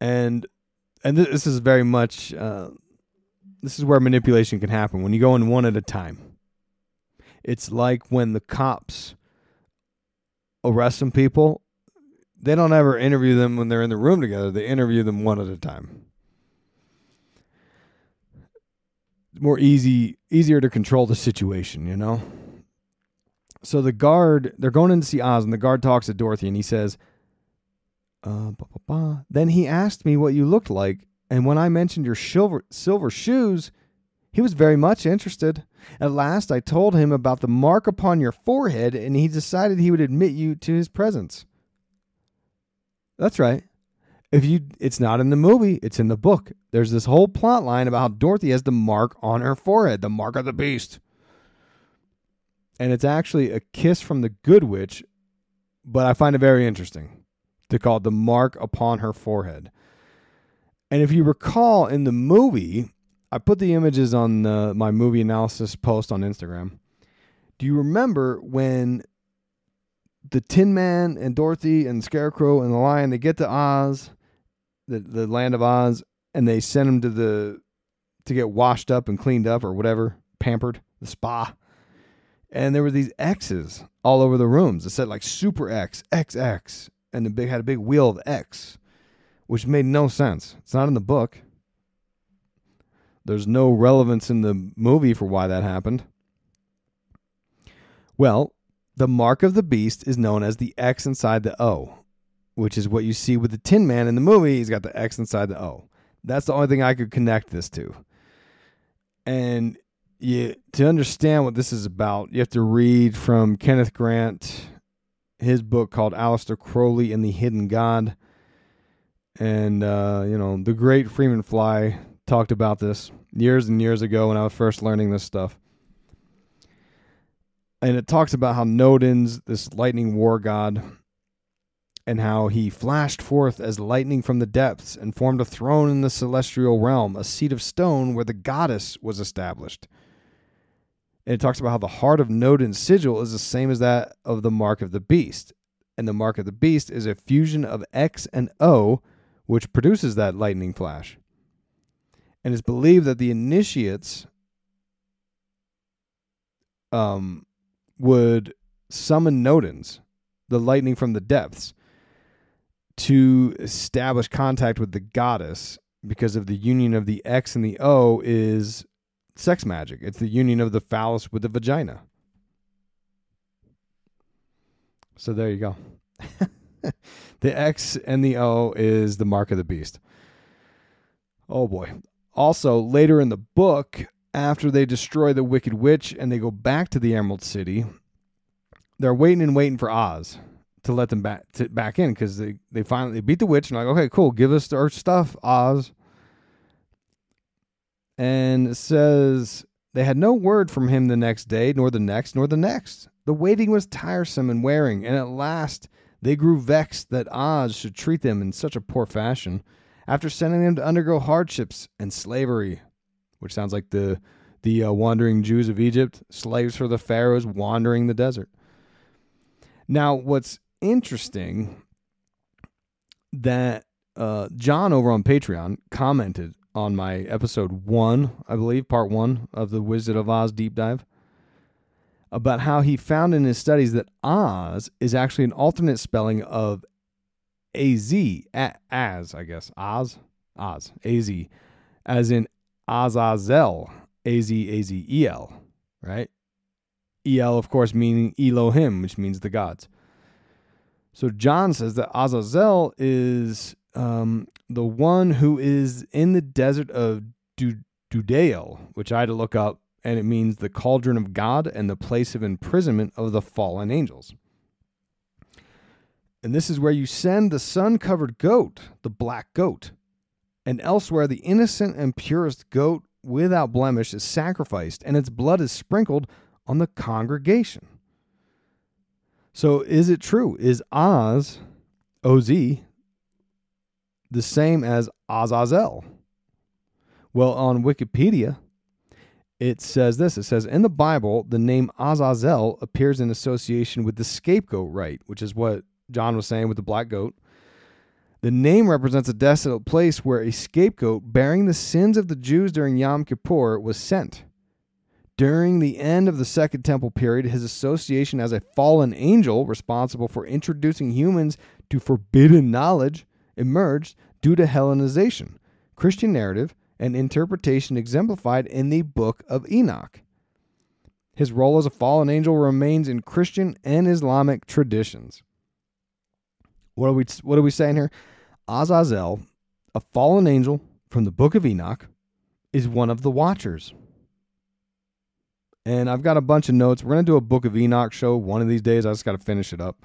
And 0.00 0.44
and 1.04 1.16
this 1.16 1.46
is 1.46 1.60
very 1.60 1.84
much 1.84 2.34
uh, 2.34 2.70
this 3.62 3.78
is 3.78 3.84
where 3.84 4.00
manipulation 4.00 4.58
can 4.58 4.70
happen 4.70 5.02
when 5.02 5.12
you 5.12 5.20
go 5.20 5.36
in 5.36 5.46
one 5.46 5.64
at 5.64 5.76
a 5.76 5.80
time. 5.80 6.36
It's 7.44 7.70
like 7.70 8.10
when 8.10 8.32
the 8.32 8.40
cops 8.40 9.14
arrest 10.64 10.98
some 10.98 11.12
people, 11.12 11.62
they 12.40 12.56
don't 12.56 12.72
ever 12.72 12.98
interview 12.98 13.36
them 13.36 13.56
when 13.56 13.68
they're 13.68 13.82
in 13.82 13.90
the 13.90 13.96
room 13.96 14.20
together. 14.20 14.50
They 14.50 14.66
interview 14.66 15.04
them 15.04 15.22
one 15.22 15.40
at 15.40 15.46
a 15.46 15.56
time. 15.56 16.06
More 19.38 19.60
easy, 19.60 20.18
easier 20.28 20.60
to 20.60 20.68
control 20.68 21.06
the 21.06 21.14
situation, 21.14 21.86
you 21.86 21.96
know. 21.96 22.20
So 23.64 23.80
the 23.80 23.92
guard, 23.92 24.54
they're 24.58 24.70
going 24.70 24.92
in 24.92 25.00
to 25.00 25.06
see 25.06 25.20
Oz, 25.20 25.42
and 25.42 25.52
the 25.52 25.58
guard 25.58 25.82
talks 25.82 26.06
to 26.06 26.14
Dorothy, 26.14 26.48
and 26.48 26.56
he 26.56 26.62
says, 26.62 26.98
uh, 28.22 28.50
bah, 28.50 28.66
bah, 28.70 28.80
bah. 28.86 29.16
Then 29.30 29.48
he 29.48 29.66
asked 29.66 30.04
me 30.04 30.16
what 30.16 30.34
you 30.34 30.44
looked 30.44 30.70
like, 30.70 31.06
and 31.30 31.46
when 31.46 31.58
I 31.58 31.68
mentioned 31.68 32.06
your 32.06 32.14
silver 32.14 32.64
silver 32.70 33.10
shoes, 33.10 33.72
he 34.32 34.40
was 34.40 34.52
very 34.52 34.76
much 34.76 35.06
interested. 35.06 35.64
At 36.00 36.12
last, 36.12 36.50
I 36.50 36.60
told 36.60 36.94
him 36.94 37.12
about 37.12 37.40
the 37.40 37.48
mark 37.48 37.86
upon 37.86 38.20
your 38.20 38.32
forehead, 38.32 38.94
and 38.94 39.16
he 39.16 39.28
decided 39.28 39.78
he 39.78 39.90
would 39.90 40.00
admit 40.00 40.32
you 40.32 40.54
to 40.56 40.74
his 40.74 40.88
presence. 40.88 41.46
That's 43.18 43.38
right. 43.38 43.64
If 44.32 44.44
you, 44.44 44.60
it's 44.80 44.98
not 44.98 45.20
in 45.20 45.30
the 45.30 45.36
movie; 45.36 45.78
it's 45.82 46.00
in 46.00 46.08
the 46.08 46.16
book. 46.16 46.52
There's 46.72 46.90
this 46.90 47.04
whole 47.04 47.28
plot 47.28 47.62
line 47.62 47.86
about 47.86 48.00
how 48.00 48.08
Dorothy 48.08 48.50
has 48.50 48.64
the 48.64 48.72
mark 48.72 49.16
on 49.22 49.40
her 49.42 49.54
forehead, 49.54 50.02
the 50.02 50.10
mark 50.10 50.34
of 50.34 50.44
the 50.44 50.52
beast, 50.52 50.98
and 52.78 52.92
it's 52.92 53.04
actually 53.04 53.50
a 53.50 53.60
kiss 53.60 54.00
from 54.00 54.20
the 54.20 54.30
Good 54.30 54.64
Witch. 54.64 55.04
But 55.84 56.06
I 56.06 56.14
find 56.14 56.34
it 56.34 56.38
very 56.38 56.66
interesting 56.66 57.24
to 57.68 57.78
call 57.78 57.98
it 57.98 58.04
the 58.04 58.10
mark 58.10 58.56
upon 58.60 59.00
her 59.00 59.12
forehead. 59.12 59.70
And 60.90 61.02
if 61.02 61.12
you 61.12 61.24
recall 61.24 61.86
in 61.86 62.04
the 62.04 62.12
movie, 62.12 62.90
I 63.30 63.38
put 63.38 63.58
the 63.58 63.74
images 63.74 64.14
on 64.14 64.42
the, 64.42 64.72
my 64.74 64.90
movie 64.90 65.20
analysis 65.20 65.76
post 65.76 66.10
on 66.12 66.22
Instagram. 66.22 66.78
Do 67.58 67.66
you 67.66 67.76
remember 67.76 68.40
when 68.40 69.02
the 70.30 70.40
Tin 70.40 70.74
Man 70.74 71.16
and 71.18 71.36
Dorothy 71.36 71.86
and 71.86 72.02
Scarecrow 72.02 72.62
and 72.62 72.72
the 72.72 72.78
Lion 72.78 73.10
they 73.10 73.18
get 73.18 73.36
to 73.38 73.48
Oz, 73.48 74.10
the 74.88 75.00
the 75.00 75.26
land 75.26 75.54
of 75.54 75.62
Oz, 75.62 76.02
and 76.32 76.48
they 76.48 76.60
send 76.60 76.88
them 76.88 77.00
to 77.02 77.08
the 77.10 77.60
to 78.26 78.34
get 78.34 78.50
washed 78.50 78.90
up 78.90 79.08
and 79.08 79.18
cleaned 79.18 79.46
up 79.46 79.64
or 79.64 79.72
whatever, 79.72 80.16
pampered, 80.38 80.80
the 81.00 81.06
spa. 81.06 81.54
And 82.54 82.72
there 82.72 82.84
were 82.84 82.90
these 82.92 83.12
X's 83.18 83.82
all 84.04 84.22
over 84.22 84.38
the 84.38 84.46
rooms. 84.46 84.86
It 84.86 84.90
said 84.90 85.08
like 85.08 85.24
Super 85.24 85.68
X, 85.68 86.04
XX, 86.12 86.88
and 87.12 87.26
the 87.26 87.30
big 87.30 87.48
had 87.48 87.58
a 87.58 87.64
big 87.64 87.78
wheel 87.78 88.08
of 88.08 88.20
X, 88.24 88.78
which 89.48 89.66
made 89.66 89.86
no 89.86 90.06
sense. 90.06 90.54
It's 90.60 90.72
not 90.72 90.86
in 90.86 90.94
the 90.94 91.00
book. 91.00 91.40
There's 93.24 93.48
no 93.48 93.70
relevance 93.70 94.30
in 94.30 94.42
the 94.42 94.70
movie 94.76 95.14
for 95.14 95.24
why 95.24 95.48
that 95.48 95.64
happened. 95.64 96.04
Well, 98.16 98.54
the 98.94 99.08
mark 99.08 99.42
of 99.42 99.54
the 99.54 99.62
beast 99.64 100.06
is 100.06 100.16
known 100.16 100.44
as 100.44 100.58
the 100.58 100.74
X 100.78 101.06
inside 101.06 101.42
the 101.42 101.60
O, 101.60 102.04
which 102.54 102.78
is 102.78 102.88
what 102.88 103.02
you 103.02 103.12
see 103.12 103.36
with 103.36 103.50
the 103.50 103.58
Tin 103.58 103.88
Man 103.88 104.06
in 104.06 104.14
the 104.14 104.20
movie. 104.20 104.58
He's 104.58 104.70
got 104.70 104.84
the 104.84 104.96
X 104.96 105.18
inside 105.18 105.48
the 105.48 105.60
O. 105.60 105.88
That's 106.22 106.46
the 106.46 106.52
only 106.52 106.68
thing 106.68 106.82
I 106.82 106.94
could 106.94 107.10
connect 107.10 107.50
this 107.50 107.68
to. 107.70 107.94
And 109.26 109.76
you 110.24 110.54
to 110.72 110.88
understand 110.88 111.44
what 111.44 111.54
this 111.54 111.72
is 111.72 111.86
about, 111.86 112.32
you 112.32 112.40
have 112.40 112.48
to 112.50 112.62
read 112.62 113.16
from 113.16 113.56
Kenneth 113.56 113.92
Grant, 113.92 114.68
his 115.38 115.62
book 115.62 115.90
called 115.90 116.14
Aleister 116.14 116.58
Crowley 116.58 117.12
and 117.12 117.24
the 117.24 117.30
Hidden 117.30 117.68
God. 117.68 118.16
And 119.38 119.82
uh, 119.82 120.24
you 120.26 120.38
know, 120.38 120.62
the 120.62 120.72
great 120.72 121.10
Freeman 121.10 121.42
Fly 121.42 121.98
talked 122.26 122.52
about 122.52 122.78
this 122.78 123.10
years 123.32 123.68
and 123.68 123.80
years 123.82 124.02
ago 124.02 124.28
when 124.28 124.36
I 124.36 124.44
was 124.44 124.52
first 124.52 124.82
learning 124.82 125.10
this 125.10 125.24
stuff. 125.24 125.58
And 127.82 127.96
it 127.96 128.06
talks 128.06 128.32
about 128.32 128.54
how 128.54 128.64
Nodens, 128.64 129.42
this 129.44 129.74
lightning 129.74 130.14
war 130.14 130.38
god, 130.38 130.82
and 132.06 132.20
how 132.20 132.48
he 132.48 132.70
flashed 132.70 133.20
forth 133.20 133.60
as 133.60 133.78
lightning 133.78 134.22
from 134.22 134.38
the 134.38 134.46
depths 134.46 134.96
and 134.96 135.14
formed 135.14 135.40
a 135.40 135.44
throne 135.44 135.90
in 135.90 136.00
the 136.00 136.10
celestial 136.10 136.80
realm, 136.80 137.16
a 137.16 137.24
seat 137.24 137.52
of 137.52 137.62
stone 137.62 138.14
where 138.14 138.24
the 138.24 138.32
goddess 138.32 138.96
was 139.02 139.20
established. 139.20 139.86
And 141.26 141.34
it 141.34 141.40
talks 141.40 141.58
about 141.58 141.70
how 141.70 141.78
the 141.78 141.86
heart 141.86 142.20
of 142.20 142.28
Nodens' 142.28 142.76
sigil 142.76 143.20
is 143.20 143.32
the 143.32 143.38
same 143.38 143.70
as 143.70 143.78
that 143.78 144.16
of 144.24 144.42
the 144.42 144.50
mark 144.50 144.82
of 144.82 144.90
the 144.90 145.00
beast. 145.00 145.52
And 145.96 146.06
the 146.06 146.12
mark 146.12 146.38
of 146.38 146.44
the 146.44 146.52
beast 146.52 146.90
is 146.90 147.06
a 147.06 147.14
fusion 147.14 147.64
of 147.64 147.84
X 147.92 148.26
and 148.32 148.50
O, 148.60 149.00
which 149.46 149.72
produces 149.72 150.16
that 150.16 150.34
lightning 150.34 150.74
flash. 150.74 151.18
And 152.42 152.52
it's 152.52 152.62
believed 152.62 153.06
that 153.06 153.18
the 153.18 153.30
initiates 153.30 154.26
um, 156.92 157.46
would 157.98 158.54
summon 158.90 159.42
Nodens, 159.42 160.00
the 160.48 160.60
lightning 160.60 160.94
from 160.94 161.14
the 161.14 161.20
depths, 161.20 161.72
to 162.96 163.54
establish 163.58 164.28
contact 164.28 164.78
with 164.78 164.92
the 164.92 165.00
goddess 165.00 165.78
because 166.06 166.36
of 166.36 166.46
the 166.46 166.56
union 166.56 166.94
of 166.94 167.06
the 167.06 167.24
X 167.24 167.56
and 167.56 167.64
the 167.64 167.78
O 167.80 168.20
is 168.24 168.84
sex 169.36 169.64
magic. 169.64 170.00
It's 170.02 170.18
the 170.18 170.28
union 170.28 170.60
of 170.60 170.72
the 170.72 170.80
phallus 170.80 171.32
with 171.32 171.42
the 171.42 171.48
vagina. 171.48 172.02
So 175.16 175.32
there 175.32 175.50
you 175.50 175.58
go. 175.58 175.76
the 177.40 177.58
X 177.58 177.96
and 177.96 178.24
the 178.24 178.36
O 178.36 178.72
is 178.76 179.16
the 179.16 179.24
mark 179.24 179.50
of 179.50 179.58
the 179.58 179.64
beast. 179.64 179.98
Oh 181.48 181.68
boy. 181.68 181.94
Also, 182.34 182.80
later 182.80 183.20
in 183.20 183.28
the 183.28 183.36
book, 183.36 184.06
after 184.32 184.70
they 184.70 184.84
destroy 184.84 185.32
the 185.32 185.44
Wicked 185.44 185.74
Witch 185.74 186.14
and 186.18 186.32
they 186.32 186.38
go 186.38 186.50
back 186.50 186.88
to 186.90 186.98
the 186.98 187.14
Emerald 187.14 187.42
City, 187.42 187.84
they're 188.98 189.14
waiting 189.14 189.42
and 189.42 189.54
waiting 189.54 189.78
for 189.78 189.90
Oz 189.90 190.38
to 190.84 190.92
let 190.92 191.08
them 191.08 191.22
back 191.22 191.44
to, 191.52 191.68
back 191.68 191.98
in 191.98 192.12
because 192.12 192.38
they, 192.38 192.54
they 192.70 192.82
finally 192.82 193.20
beat 193.20 193.38
the 193.38 193.46
witch 193.46 193.70
and 193.70 193.78
like, 193.78 193.86
okay, 193.86 194.08
cool, 194.08 194.30
give 194.30 194.52
us 194.52 194.72
our 194.72 194.88
stuff, 194.88 195.36
Oz. 195.42 195.92
And 198.16 198.76
says 198.76 199.64
they 199.92 200.04
had 200.04 200.16
no 200.16 200.32
word 200.32 200.70
from 200.70 200.88
him 200.88 201.08
the 201.08 201.16
next 201.16 201.46
day, 201.46 201.72
nor 201.74 201.90
the 201.90 202.00
next, 202.00 202.34
nor 202.34 202.46
the 202.46 202.56
next. 202.56 203.08
The 203.26 203.34
waiting 203.34 203.70
was 203.70 203.86
tiresome 203.86 204.50
and 204.50 204.62
wearing, 204.62 205.06
and 205.06 205.16
at 205.16 205.28
last 205.28 205.88
they 206.20 206.36
grew 206.36 206.60
vexed 206.60 207.10
that 207.10 207.28
Oz 207.30 207.76
should 207.76 207.94
treat 207.94 208.22
them 208.22 208.40
in 208.42 208.52
such 208.52 208.76
a 208.76 208.80
poor 208.80 209.06
fashion 209.06 209.62
after 210.06 210.28
sending 210.28 210.64
them 210.64 210.76
to 210.76 210.84
undergo 210.84 211.18
hardships 211.18 211.88
and 211.98 212.12
slavery, 212.12 212.80
which 213.38 213.52
sounds 213.52 213.72
like 213.72 213.90
the 213.90 214.20
the 214.62 214.84
uh, 214.84 214.92
wandering 214.92 215.42
Jews 215.42 215.68
of 215.68 215.78
Egypt, 215.78 216.22
slaves 216.30 216.74
for 216.74 216.88
the 216.88 216.96
pharaohs 216.96 217.44
wandering 217.44 218.06
the 218.06 218.14
desert. 218.14 218.48
Now, 219.86 220.14
what's 220.14 220.58
interesting 220.80 221.82
that 223.32 223.84
uh, 224.16 224.48
John 224.56 224.94
over 224.94 225.10
on 225.10 225.22
Patreon 225.22 225.76
commented 225.90 226.54
on 226.74 226.96
my 226.96 227.18
episode 227.20 227.86
one, 227.86 228.32
I 228.48 228.56
believe, 228.56 228.88
part 228.88 229.10
one 229.10 229.48
of 229.52 229.70
the 229.70 229.82
Wizard 229.82 230.16
of 230.16 230.28
Oz 230.28 230.52
deep 230.52 230.74
dive, 230.74 231.04
about 232.32 232.60
how 232.60 232.80
he 232.80 232.96
found 232.96 233.34
in 233.34 233.44
his 233.44 233.58
studies 233.58 233.92
that 233.92 234.08
Oz 234.22 234.90
is 235.00 235.14
actually 235.14 235.44
an 235.44 235.52
alternate 235.52 235.98
spelling 235.98 236.42
of 236.42 236.84
Az, 237.74 238.12
as, 238.90 239.34
I 239.34 239.44
guess, 239.44 239.70
Oz, 239.76 240.18
Oz, 240.56 240.92
Az, 241.04 241.30
as 242.06 242.30
in 242.30 242.48
Azazel, 242.88 243.90
A 244.24 244.40
Z 244.40 244.68
A 244.70 244.82
Z 244.82 245.06
E 245.08 245.26
L, 245.26 245.62
right? 246.02 246.30
El, 247.26 247.56
of 247.56 247.70
course, 247.70 247.94
meaning 247.94 248.34
Elohim, 248.38 249.00
which 249.00 249.16
means 249.16 249.40
the 249.40 249.48
gods. 249.48 249.88
So 251.12 251.30
John 251.30 251.72
says 251.72 251.94
that 251.94 252.10
Azazel 252.14 252.92
is 252.98 253.76
um, 253.94 254.48
the 254.68 254.84
one 254.84 255.32
who 255.32 255.58
is 255.58 256.06
in 256.12 256.32
the 256.32 256.42
desert 256.42 256.90
of 256.90 257.22
du- 257.56 257.84
Dudael, 258.10 258.78
which 258.94 259.12
I 259.12 259.20
had 259.20 259.26
to 259.26 259.34
look 259.34 259.54
up, 259.54 259.80
and 260.02 260.18
it 260.18 260.24
means 260.24 260.56
the 260.56 260.68
cauldron 260.68 261.16
of 261.16 261.32
God 261.32 261.66
and 261.66 261.88
the 261.88 261.96
place 261.96 262.34
of 262.34 262.42
imprisonment 262.42 263.12
of 263.16 263.32
the 263.32 263.42
fallen 263.42 263.90
angels. 263.90 264.34
And 266.42 266.54
this 266.54 266.68
is 266.68 266.78
where 266.78 266.92
you 266.92 267.06
send 267.06 267.50
the 267.50 267.58
sun 267.58 267.98
covered 267.98 268.36
goat, 268.36 268.80
the 269.02 269.10
black 269.10 269.52
goat. 269.54 269.92
And 270.66 270.80
elsewhere, 270.82 271.26
the 271.26 271.36
innocent 271.36 271.96
and 271.96 272.14
purest 272.14 272.68
goat 272.68 273.02
without 273.22 273.72
blemish 273.72 274.12
is 274.12 274.22
sacrificed, 274.22 275.02
and 275.06 275.16
its 275.16 275.30
blood 275.30 275.60
is 275.60 275.72
sprinkled 275.72 276.26
on 276.66 276.78
the 276.78 276.86
congregation. 276.86 277.86
So, 279.54 279.80
is 279.82 280.10
it 280.10 280.20
true? 280.20 280.56
Is 280.58 280.82
Oz, 280.92 281.60
OZ, 282.22 282.50
the 284.34 284.42
same 284.42 284.84
as 284.84 285.08
Azazel? 285.28 286.04
Well, 287.32 287.52
on 287.52 287.82
Wikipedia, 287.82 288.58
it 289.58 289.80
says 289.80 290.18
this 290.18 290.36
it 290.36 290.42
says, 290.44 290.66
In 290.66 290.82
the 290.82 290.90
Bible, 290.90 291.44
the 291.48 291.58
name 291.58 291.90
Azazel 291.98 292.78
appears 292.82 293.20
in 293.20 293.30
association 293.30 294.04
with 294.04 294.16
the 294.16 294.24
scapegoat 294.24 294.92
rite, 294.92 295.22
which 295.26 295.42
is 295.42 295.54
what 295.54 295.84
John 296.10 296.36
was 296.36 296.46
saying 296.46 296.68
with 296.68 296.76
the 296.76 296.82
black 296.82 297.08
goat. 297.08 297.34
The 298.42 298.50
name 298.50 298.90
represents 298.90 299.28
a 299.28 299.34
desolate 299.34 299.86
place 299.86 300.24
where 300.24 300.42
a 300.42 300.52
scapegoat 300.52 301.32
bearing 301.32 301.64
the 301.64 301.74
sins 301.74 302.18
of 302.18 302.28
the 302.28 302.36
Jews 302.36 302.72
during 302.72 302.98
Yom 302.98 303.24
Kippur 303.24 303.80
was 303.80 303.96
sent 303.96 304.44
During 305.38 305.78
the 305.78 305.98
end 305.98 306.28
of 306.28 306.36
the 306.38 306.44
Second 306.44 306.82
Temple 306.82 307.10
period, 307.10 307.46
his 307.46 307.64
association 307.64 308.40
as 308.40 308.52
a 308.52 308.60
fallen 308.76 309.14
angel 309.14 309.66
responsible 309.66 310.28
for 310.28 310.46
introducing 310.46 311.12
humans 311.12 311.56
to 311.88 311.98
forbidden 311.98 312.70
knowledge 312.70 313.26
emerged 313.56 314.16
due 314.40 314.56
to 314.56 314.64
Hellenization, 314.64 315.56
Christian 315.96 316.32
narrative, 316.32 316.74
and 316.98 317.16
interpretation 317.16 317.96
exemplified 317.96 318.66
in 318.66 318.90
the 318.90 319.02
Book 319.02 319.42
of 319.48 319.70
Enoch. 319.70 320.20
His 321.34 321.52
role 321.52 321.78
as 321.78 321.86
a 321.86 321.90
fallen 321.90 322.30
angel 322.30 322.56
remains 322.56 323.08
in 323.08 323.22
Christian 323.22 323.76
and 323.82 324.06
Islamic 324.06 324.66
traditions. 324.66 325.42
What 326.94 327.08
are 327.08 327.12
we 327.12 327.24
what 327.42 327.58
are 327.58 327.62
we 327.62 327.72
saying 327.72 327.96
here? 327.96 328.10
Azazel, 328.68 329.40
a 329.94 330.00
fallen 330.00 330.46
angel 330.46 330.80
from 331.10 331.24
the 331.24 331.32
book 331.32 331.54
of 331.54 331.66
Enoch, 331.66 332.06
is 332.72 332.88
one 332.88 333.10
of 333.10 333.22
the 333.22 333.30
watchers. 333.30 333.92
And 335.84 336.08
I've 336.08 336.22
got 336.22 336.36
a 336.36 336.40
bunch 336.40 336.68
of 336.68 336.74
notes. 336.74 337.02
We're 337.02 337.14
going 337.14 337.26
to 337.26 337.32
do 337.32 337.36
a 337.36 337.42
book 337.42 337.64
of 337.64 337.76
Enoch 337.76 338.12
show 338.12 338.36
one 338.36 338.62
of 338.62 338.68
these 338.68 338.80
days. 338.80 339.04
I 339.04 339.10
just 339.10 339.24
got 339.24 339.32
to 339.32 339.44
finish 339.44 339.72
it 339.72 339.80
up. 339.80 340.04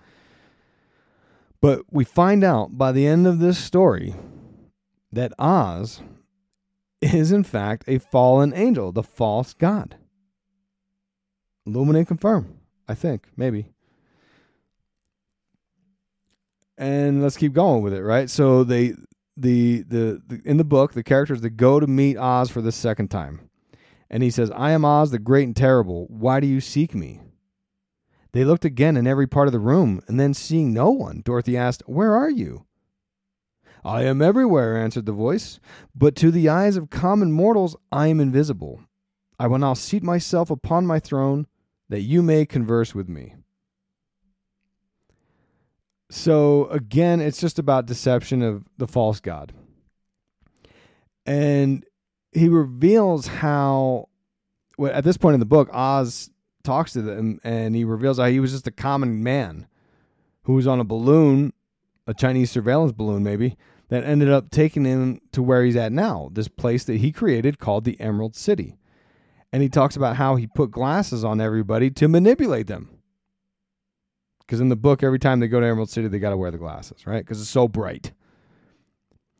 But 1.61 1.81
we 1.91 2.03
find 2.03 2.43
out 2.43 2.77
by 2.77 2.91
the 2.91 3.05
end 3.05 3.27
of 3.27 3.39
this 3.39 3.57
story 3.57 4.15
that 5.11 5.33
Oz 5.37 6.01
is 7.01 7.31
in 7.31 7.43
fact 7.43 7.83
a 7.87 7.99
fallen 7.99 8.53
angel, 8.53 8.91
the 8.91 9.03
false 9.03 9.53
god. 9.53 9.97
Illuminate 11.65 12.07
confirm, 12.07 12.59
I 12.87 12.95
think, 12.95 13.27
maybe. 13.35 13.71
And 16.77 17.21
let's 17.21 17.37
keep 17.37 17.53
going 17.53 17.83
with 17.83 17.93
it, 17.93 18.03
right? 18.03 18.29
So 18.29 18.63
they 18.63 18.93
the, 19.35 19.83
the 19.83 20.21
the 20.27 20.41
in 20.45 20.57
the 20.57 20.63
book, 20.63 20.93
the 20.93 21.03
characters 21.03 21.41
that 21.41 21.51
go 21.51 21.79
to 21.79 21.87
meet 21.87 22.17
Oz 22.17 22.49
for 22.49 22.61
the 22.61 22.71
second 22.71 23.09
time. 23.09 23.49
And 24.09 24.23
he 24.23 24.31
says, 24.31 24.49
I 24.51 24.71
am 24.71 24.85
Oz 24.85 25.11
the 25.11 25.19
great 25.19 25.45
and 25.45 25.55
terrible. 25.55 26.07
Why 26.09 26.39
do 26.39 26.47
you 26.47 26.61
seek 26.61 26.95
me? 26.95 27.21
They 28.31 28.43
looked 28.43 28.65
again 28.65 28.95
in 28.95 29.07
every 29.07 29.27
part 29.27 29.47
of 29.47 29.53
the 29.53 29.59
room, 29.59 30.01
and 30.07 30.19
then 30.19 30.33
seeing 30.33 30.71
no 30.71 30.91
one, 30.91 31.21
Dorothy 31.23 31.57
asked, 31.57 31.83
Where 31.87 32.15
are 32.15 32.29
you? 32.29 32.65
I 33.83 34.03
am 34.03 34.21
everywhere, 34.21 34.77
answered 34.77 35.05
the 35.05 35.13
voice, 35.13 35.59
but 35.95 36.15
to 36.17 36.31
the 36.31 36.49
eyes 36.49 36.75
of 36.77 36.89
common 36.89 37.31
mortals 37.31 37.75
I 37.91 38.07
am 38.07 38.19
invisible. 38.19 38.81
I 39.39 39.47
will 39.47 39.57
now 39.57 39.73
seat 39.73 40.03
myself 40.03 40.51
upon 40.51 40.85
my 40.85 40.99
throne, 40.99 41.47
that 41.87 42.01
you 42.01 42.21
may 42.21 42.45
converse 42.45 42.93
with 42.93 43.09
me. 43.09 43.35
So 46.11 46.67
again, 46.67 47.21
it's 47.21 47.39
just 47.39 47.57
about 47.57 47.85
deception 47.85 48.41
of 48.41 48.65
the 48.77 48.87
false 48.87 49.19
god. 49.19 49.53
And 51.25 51.85
he 52.31 52.49
reveals 52.49 53.27
how 53.27 54.09
at 54.87 55.03
this 55.03 55.17
point 55.17 55.35
in 55.35 55.39
the 55.39 55.45
book, 55.45 55.69
Oz 55.71 56.29
talks 56.69 56.93
to 56.93 57.01
them 57.01 57.39
and 57.43 57.75
he 57.75 57.83
reveals 57.83 58.19
how 58.19 58.27
he 58.27 58.39
was 58.39 58.51
just 58.51 58.67
a 58.67 58.71
common 58.71 59.23
man 59.23 59.65
who 60.43 60.53
was 60.53 60.67
on 60.67 60.79
a 60.79 60.83
balloon, 60.83 61.51
a 62.05 62.13
Chinese 62.13 62.51
surveillance 62.51 62.91
balloon 62.91 63.23
maybe, 63.23 63.57
that 63.87 64.03
ended 64.03 64.29
up 64.29 64.51
taking 64.51 64.85
him 64.85 65.19
to 65.31 65.41
where 65.41 65.63
he's 65.63 65.75
at 65.75 65.91
now, 65.91 66.29
this 66.31 66.47
place 66.47 66.83
that 66.83 66.97
he 66.97 67.11
created 67.11 67.57
called 67.57 67.85
the 67.85 67.99
Emerald 67.99 68.35
City. 68.35 68.77
And 69.51 69.63
he 69.63 69.69
talks 69.69 69.95
about 69.95 70.17
how 70.17 70.35
he 70.35 70.45
put 70.45 70.69
glasses 70.69 71.23
on 71.23 71.41
everybody 71.41 71.89
to 71.89 72.07
manipulate 72.07 72.67
them. 72.67 72.99
Because 74.41 74.61
in 74.61 74.69
the 74.69 74.75
book, 74.75 75.01
every 75.01 75.17
time 75.17 75.39
they 75.39 75.47
go 75.47 75.59
to 75.59 75.65
Emerald 75.65 75.89
City, 75.89 76.07
they 76.07 76.19
got 76.19 76.29
to 76.29 76.37
wear 76.37 76.51
the 76.51 76.59
glasses, 76.59 77.07
right? 77.07 77.25
Because 77.25 77.41
it's 77.41 77.49
so 77.49 77.67
bright. 77.67 78.11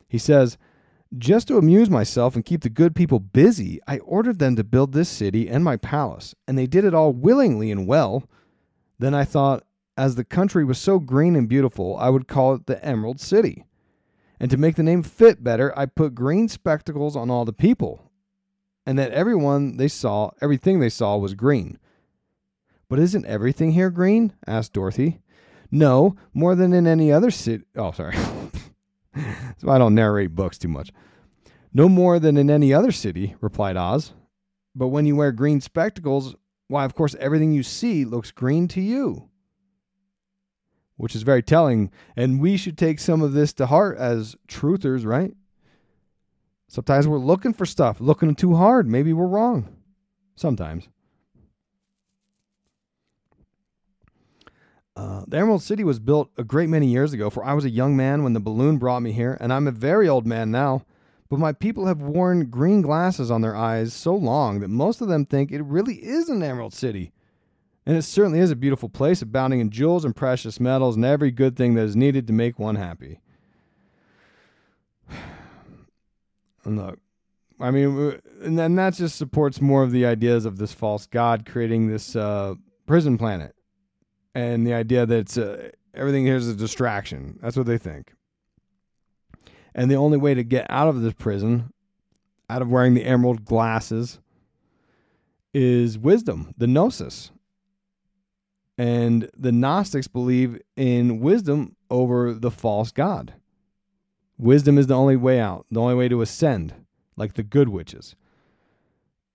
He 0.08 0.18
says, 0.18 0.58
just 1.18 1.48
to 1.48 1.58
amuse 1.58 1.90
myself 1.90 2.36
and 2.36 2.46
keep 2.46 2.62
the 2.62 2.70
good 2.70 2.96
people 2.96 3.20
busy, 3.20 3.80
I 3.88 3.98
ordered 4.00 4.40
them 4.40 4.56
to 4.56 4.64
build 4.64 4.94
this 4.94 5.10
city 5.10 5.50
and 5.50 5.64
my 5.64 5.78
palace, 5.78 6.36
and 6.48 6.58
they 6.58 6.68
did 6.68 6.86
it 6.86 6.94
all 6.94 7.14
willingly 7.14 7.72
and 7.72 7.88
well. 7.88 8.24
Then 9.00 9.14
I 9.14 9.26
thought, 9.26 9.66
as 9.98 10.16
the 10.16 10.24
country 10.24 10.64
was 10.64 10.78
so 10.78 11.00
green 11.00 11.36
and 11.36 11.50
beautiful, 11.50 11.98
I 11.98 12.10
would 12.10 12.28
call 12.28 12.54
it 12.54 12.68
the 12.68 12.84
Emerald 12.86 13.20
City. 13.20 13.66
And 14.40 14.52
to 14.52 14.58
make 14.58 14.76
the 14.76 14.84
name 14.84 15.04
fit 15.04 15.44
better, 15.44 15.78
I 15.78 15.88
put 15.88 16.16
green 16.16 16.48
spectacles 16.48 17.16
on 17.16 17.30
all 17.30 17.44
the 17.44 17.54
people, 17.54 18.12
and 18.86 18.98
that 18.98 19.12
everyone 19.12 19.78
they 19.78 19.88
saw, 19.88 20.32
everything 20.42 20.80
they 20.80 20.90
saw 20.90 21.18
was 21.18 21.34
green. 21.34 21.80
But 22.88 23.00
isn't 23.00 23.26
everything 23.26 23.72
here 23.72 23.90
green? 23.90 24.34
asked 24.48 24.74
Dorothy. 24.74 25.22
No, 25.72 26.16
more 26.34 26.56
than 26.56 26.74
in 26.74 26.88
any 26.88 27.12
other 27.12 27.32
city. 27.32 27.66
Oh, 27.76 27.92
sorry. 27.92 28.16
so 29.58 29.70
I 29.70 29.78
don't 29.78 29.96
narrate 29.96 30.36
books 30.36 30.58
too 30.58 30.68
much. 30.68 30.92
No 31.74 31.88
more 31.88 32.20
than 32.20 32.38
in 32.38 32.50
any 32.50 32.74
other 32.74 32.92
city, 32.92 33.36
replied 33.42 33.78
Oz. 33.78 34.14
But 34.76 34.88
when 34.88 35.06
you 35.06 35.16
wear 35.16 35.32
green 35.32 35.62
spectacles, 35.62 36.36
why, 36.68 36.86
of 36.86 36.96
course, 36.96 37.16
everything 37.20 37.52
you 37.52 37.64
see 37.64 38.06
looks 38.06 38.32
green 38.32 38.68
to 38.70 38.82
you. 38.82 39.30
Which 40.98 41.16
is 41.16 41.24
very 41.24 41.42
telling, 41.42 41.92
and 42.16 42.42
we 42.42 42.58
should 42.58 42.78
take 42.78 43.00
some 43.00 43.22
of 43.22 43.34
this 43.34 43.54
to 43.54 43.68
heart 43.68 43.98
as 43.98 44.36
truthers, 44.48 45.06
right? 45.06 45.34
Sometimes 46.68 47.08
we're 47.08 47.18
looking 47.18 47.54
for 47.54 47.66
stuff, 47.66 48.00
looking 48.00 48.36
too 48.36 48.56
hard. 48.56 48.88
Maybe 48.88 49.14
we're 49.14 49.28
wrong. 49.28 49.76
Sometimes. 50.36 50.88
Uh, 55.00 55.24
the 55.30 55.38
Emerald 55.38 55.64
City 55.64 55.86
was 55.86 55.98
built 55.98 56.30
a 56.38 56.44
great 56.44 56.68
many 56.68 56.86
years 56.86 57.14
ago, 57.14 57.30
for 57.30 57.42
I 57.42 57.54
was 57.54 57.64
a 57.64 57.70
young 57.70 57.96
man 57.96 58.22
when 58.22 58.34
the 58.34 58.42
balloon 58.42 58.78
brought 58.78 59.00
me 59.00 59.14
here, 59.14 59.38
and 59.40 59.54
I'm 59.54 59.66
a 59.66 59.72
very 59.72 60.10
old 60.10 60.28
man 60.28 60.52
now. 60.52 60.84
But 61.30 61.40
my 61.40 61.54
people 61.54 61.86
have 61.86 62.02
worn 62.02 62.50
green 62.50 62.82
glasses 62.82 63.32
on 63.32 63.40
their 63.40 63.56
eyes 63.56 63.94
so 63.94 64.14
long 64.14 64.60
that 64.60 64.68
most 64.68 65.00
of 65.00 65.08
them 65.08 65.26
think 65.26 65.54
it 65.54 65.64
really 65.64 66.04
is 66.04 66.28
an 66.28 66.44
Emerald 66.44 66.74
City. 66.74 67.14
And 67.86 67.96
it 67.96 68.02
certainly 68.02 68.40
is 68.40 68.52
a 68.52 68.58
beautiful 68.58 68.90
place, 68.90 69.22
abounding 69.22 69.62
in 69.62 69.70
jewels 69.70 70.04
and 70.04 70.14
precious 70.14 70.60
metals 70.60 70.98
and 70.98 71.06
every 71.06 71.32
good 71.32 71.56
thing 71.56 71.76
that 71.76 71.86
is 71.86 71.96
needed 71.96 72.28
to 72.28 72.34
make 72.34 72.60
one 72.60 72.76
happy. 72.76 73.22
And 76.66 76.78
look, 76.78 77.00
I 77.58 77.72
mean, 77.72 78.20
and 78.42 78.60
then 78.60 78.76
that 78.76 78.96
just 78.96 79.16
supports 79.16 79.62
more 79.62 79.82
of 79.82 79.92
the 79.92 80.06
ideas 80.06 80.44
of 80.44 80.58
this 80.58 80.74
false 80.74 81.06
god 81.06 81.46
creating 81.46 81.88
this 81.88 82.18
uh, 82.18 82.56
prison 82.86 83.18
planet 83.18 83.56
and 84.40 84.66
the 84.66 84.74
idea 84.74 85.06
that 85.06 85.38
uh, 85.38 85.70
everything 85.94 86.26
here 86.26 86.38
is 86.38 86.48
a 86.48 86.56
distraction. 86.56 87.38
That's 87.42 87.58
what 87.58 87.66
they 87.66 87.78
think. 87.78 88.14
And 89.76 89.92
the 89.92 89.96
only 89.96 90.18
way 90.18 90.34
to 90.34 90.44
get 90.44 90.66
out 90.70 90.88
of 90.88 91.02
this 91.02 91.14
prison, 91.14 91.74
out 92.50 92.62
of 92.62 92.70
wearing 92.70 92.94
the 92.94 93.06
emerald 93.06 93.44
glasses, 93.46 94.20
is 95.54 95.98
wisdom, 95.98 96.54
the 96.58 96.68
gnosis. 96.68 97.32
And 98.78 99.30
the 99.38 99.52
Gnostics 99.52 100.08
believe 100.08 100.62
in 100.78 101.20
wisdom 101.20 101.76
over 101.90 102.34
the 102.34 102.50
false 102.50 102.92
God. 102.92 103.34
Wisdom 104.38 104.78
is 104.78 104.88
the 104.88 104.96
only 104.96 105.18
way 105.18 105.38
out, 105.38 105.66
the 105.70 105.82
only 105.82 105.96
way 105.96 106.08
to 106.08 106.22
ascend, 106.22 106.74
like 107.18 107.34
the 107.34 107.44
good 107.44 107.68
witches. 107.68 108.16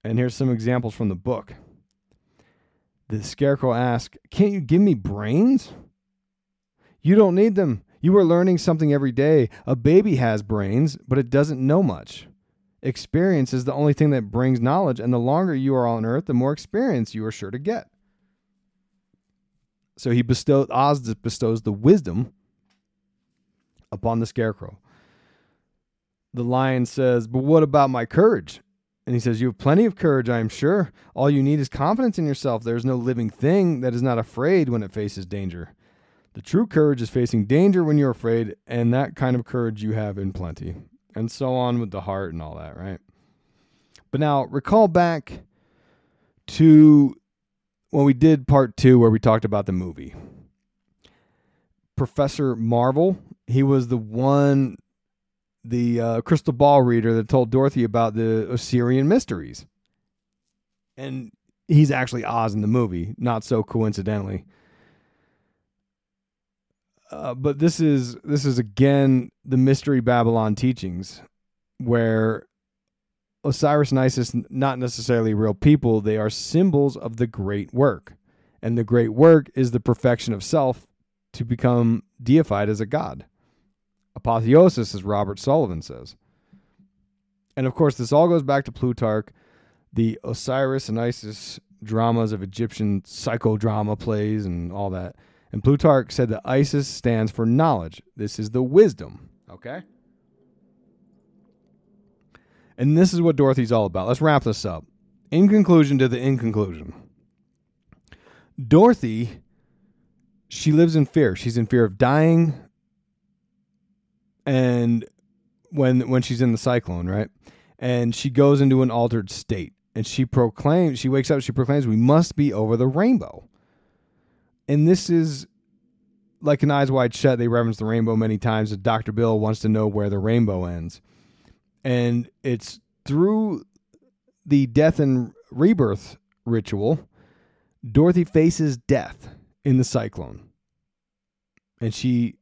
And 0.02 0.18
here's 0.18 0.34
some 0.34 0.50
examples 0.50 0.94
from 0.94 1.10
the 1.10 1.14
book. 1.14 1.56
The 3.18 3.22
scarecrow 3.22 3.74
asked, 3.74 4.16
Can't 4.30 4.52
you 4.52 4.60
give 4.60 4.80
me 4.80 4.94
brains? 4.94 5.72
You 7.00 7.14
don't 7.14 7.36
need 7.36 7.54
them. 7.54 7.84
You 8.00 8.16
are 8.16 8.24
learning 8.24 8.58
something 8.58 8.92
every 8.92 9.12
day. 9.12 9.50
A 9.66 9.76
baby 9.76 10.16
has 10.16 10.42
brains, 10.42 10.96
but 11.06 11.18
it 11.18 11.30
doesn't 11.30 11.64
know 11.64 11.82
much. 11.82 12.26
Experience 12.82 13.54
is 13.54 13.64
the 13.64 13.72
only 13.72 13.92
thing 13.92 14.10
that 14.10 14.30
brings 14.30 14.60
knowledge, 14.60 14.98
and 14.98 15.12
the 15.12 15.18
longer 15.18 15.54
you 15.54 15.74
are 15.74 15.86
on 15.86 16.04
earth, 16.04 16.26
the 16.26 16.34
more 16.34 16.52
experience 16.52 17.14
you 17.14 17.24
are 17.24 17.30
sure 17.30 17.50
to 17.50 17.58
get. 17.58 17.88
So 19.96 20.10
he 20.10 20.22
bestowed 20.22 20.70
Oz 20.70 21.14
bestows 21.14 21.62
the 21.62 21.72
wisdom 21.72 22.32
upon 23.92 24.18
the 24.18 24.26
scarecrow. 24.26 24.76
The 26.34 26.44
lion 26.44 26.84
says, 26.84 27.28
But 27.28 27.44
what 27.44 27.62
about 27.62 27.90
my 27.90 28.06
courage? 28.06 28.60
And 29.06 29.14
he 29.14 29.20
says, 29.20 29.40
You 29.40 29.48
have 29.48 29.58
plenty 29.58 29.84
of 29.84 29.96
courage, 29.96 30.28
I 30.28 30.38
am 30.40 30.48
sure. 30.48 30.92
All 31.14 31.28
you 31.28 31.42
need 31.42 31.60
is 31.60 31.68
confidence 31.68 32.18
in 32.18 32.26
yourself. 32.26 32.64
There 32.64 32.76
is 32.76 32.84
no 32.84 32.96
living 32.96 33.30
thing 33.30 33.80
that 33.80 33.94
is 33.94 34.02
not 34.02 34.18
afraid 34.18 34.68
when 34.68 34.82
it 34.82 34.92
faces 34.92 35.26
danger. 35.26 35.74
The 36.32 36.42
true 36.42 36.66
courage 36.66 37.00
is 37.00 37.10
facing 37.10 37.44
danger 37.46 37.84
when 37.84 37.96
you're 37.98 38.10
afraid, 38.10 38.56
and 38.66 38.92
that 38.92 39.14
kind 39.14 39.36
of 39.36 39.44
courage 39.44 39.82
you 39.82 39.92
have 39.92 40.18
in 40.18 40.32
plenty. 40.32 40.74
And 41.14 41.30
so 41.30 41.54
on 41.54 41.78
with 41.78 41.90
the 41.90 42.02
heart 42.02 42.32
and 42.32 42.42
all 42.42 42.56
that, 42.56 42.76
right? 42.76 42.98
But 44.10 44.20
now 44.20 44.44
recall 44.44 44.88
back 44.88 45.44
to 46.48 47.14
when 47.90 48.04
we 48.04 48.14
did 48.14 48.48
part 48.48 48.76
two, 48.76 48.98
where 48.98 49.10
we 49.10 49.20
talked 49.20 49.44
about 49.44 49.66
the 49.66 49.72
movie. 49.72 50.14
Professor 51.94 52.56
Marvel, 52.56 53.16
he 53.46 53.62
was 53.62 53.86
the 53.86 53.96
one 53.96 54.76
the 55.64 56.00
uh, 56.00 56.20
crystal 56.20 56.52
ball 56.52 56.82
reader 56.82 57.14
that 57.14 57.28
told 57.28 57.50
Dorothy 57.50 57.84
about 57.84 58.14
the 58.14 58.48
Osirian 58.50 59.08
mysteries. 59.08 59.66
And 60.96 61.32
he's 61.66 61.90
actually 61.90 62.24
Oz 62.24 62.54
in 62.54 62.60
the 62.60 62.68
movie, 62.68 63.14
not 63.18 63.44
so 63.44 63.62
coincidentally. 63.62 64.44
Uh, 67.10 67.34
but 67.34 67.58
this 67.58 67.80
is 67.80 68.16
this 68.24 68.44
is 68.44 68.58
again 68.58 69.30
the 69.44 69.56
mystery 69.56 70.00
Babylon 70.00 70.54
teachings, 70.54 71.22
where 71.78 72.46
Osiris 73.44 73.90
and 73.90 74.00
Isis 74.00 74.32
not 74.50 74.78
necessarily 74.78 75.34
real 75.34 75.54
people, 75.54 76.00
they 76.00 76.16
are 76.16 76.30
symbols 76.30 76.96
of 76.96 77.16
the 77.16 77.26
great 77.26 77.72
work. 77.72 78.14
And 78.62 78.78
the 78.78 78.84
great 78.84 79.10
work 79.10 79.50
is 79.54 79.70
the 79.70 79.80
perfection 79.80 80.32
of 80.32 80.42
self 80.42 80.86
to 81.34 81.44
become 81.44 82.02
deified 82.22 82.68
as 82.68 82.80
a 82.80 82.86
god. 82.86 83.26
Apotheosis, 84.16 84.94
as 84.94 85.02
Robert 85.02 85.38
Sullivan 85.38 85.82
says. 85.82 86.16
And 87.56 87.66
of 87.66 87.74
course, 87.74 87.96
this 87.96 88.12
all 88.12 88.28
goes 88.28 88.42
back 88.42 88.64
to 88.64 88.72
Plutarch, 88.72 89.28
the 89.92 90.18
Osiris 90.24 90.88
and 90.88 91.00
Isis 91.00 91.60
dramas 91.82 92.32
of 92.32 92.42
Egyptian 92.42 93.02
psychodrama 93.02 93.98
plays 93.98 94.46
and 94.46 94.72
all 94.72 94.90
that. 94.90 95.16
And 95.52 95.62
Plutarch 95.62 96.10
said 96.10 96.30
that 96.30 96.40
Isis 96.44 96.88
stands 96.88 97.30
for 97.30 97.46
knowledge. 97.46 98.02
This 98.16 98.38
is 98.38 98.50
the 98.50 98.62
wisdom. 98.62 99.28
Okay? 99.50 99.82
And 102.76 102.98
this 102.98 103.12
is 103.12 103.20
what 103.22 103.36
Dorothy's 103.36 103.70
all 103.70 103.84
about. 103.84 104.08
Let's 104.08 104.20
wrap 104.20 104.42
this 104.42 104.64
up. 104.64 104.84
In 105.30 105.48
conclusion 105.48 105.98
to 105.98 106.08
the 106.08 106.18
in 106.18 106.38
conclusion, 106.38 106.92
Dorothy, 108.66 109.40
she 110.48 110.72
lives 110.72 110.96
in 110.96 111.06
fear. 111.06 111.36
She's 111.36 111.56
in 111.56 111.66
fear 111.66 111.84
of 111.84 111.98
dying. 111.98 112.54
And 114.46 115.04
when 115.70 116.08
when 116.08 116.22
she's 116.22 116.42
in 116.42 116.52
the 116.52 116.58
cyclone, 116.58 117.08
right? 117.08 117.28
And 117.78 118.14
she 118.14 118.30
goes 118.30 118.60
into 118.60 118.82
an 118.82 118.90
altered 118.90 119.30
state. 119.30 119.72
And 119.96 120.06
she 120.06 120.26
proclaims, 120.26 120.98
she 120.98 121.08
wakes 121.08 121.30
up, 121.30 121.40
she 121.40 121.52
proclaims, 121.52 121.86
we 121.86 121.96
must 121.96 122.34
be 122.34 122.52
over 122.52 122.76
the 122.76 122.86
rainbow. 122.86 123.48
And 124.66 124.88
this 124.88 125.08
is 125.08 125.46
like 126.40 126.62
an 126.62 126.70
eyes 126.70 126.90
wide 126.90 127.14
shut. 127.14 127.38
They 127.38 127.48
reference 127.48 127.76
the 127.76 127.84
rainbow 127.84 128.16
many 128.16 128.36
times. 128.36 128.76
Dr. 128.76 129.12
Bill 129.12 129.38
wants 129.38 129.60
to 129.60 129.68
know 129.68 129.86
where 129.86 130.10
the 130.10 130.18
rainbow 130.18 130.64
ends. 130.64 131.00
And 131.84 132.28
it's 132.42 132.80
through 133.04 133.64
the 134.44 134.66
death 134.66 134.98
and 134.98 135.32
rebirth 135.50 136.18
ritual, 136.44 137.08
Dorothy 137.88 138.24
faces 138.24 138.76
death 138.76 139.28
in 139.64 139.78
the 139.78 139.84
cyclone. 139.84 140.48
And 141.80 141.94
she 141.94 142.36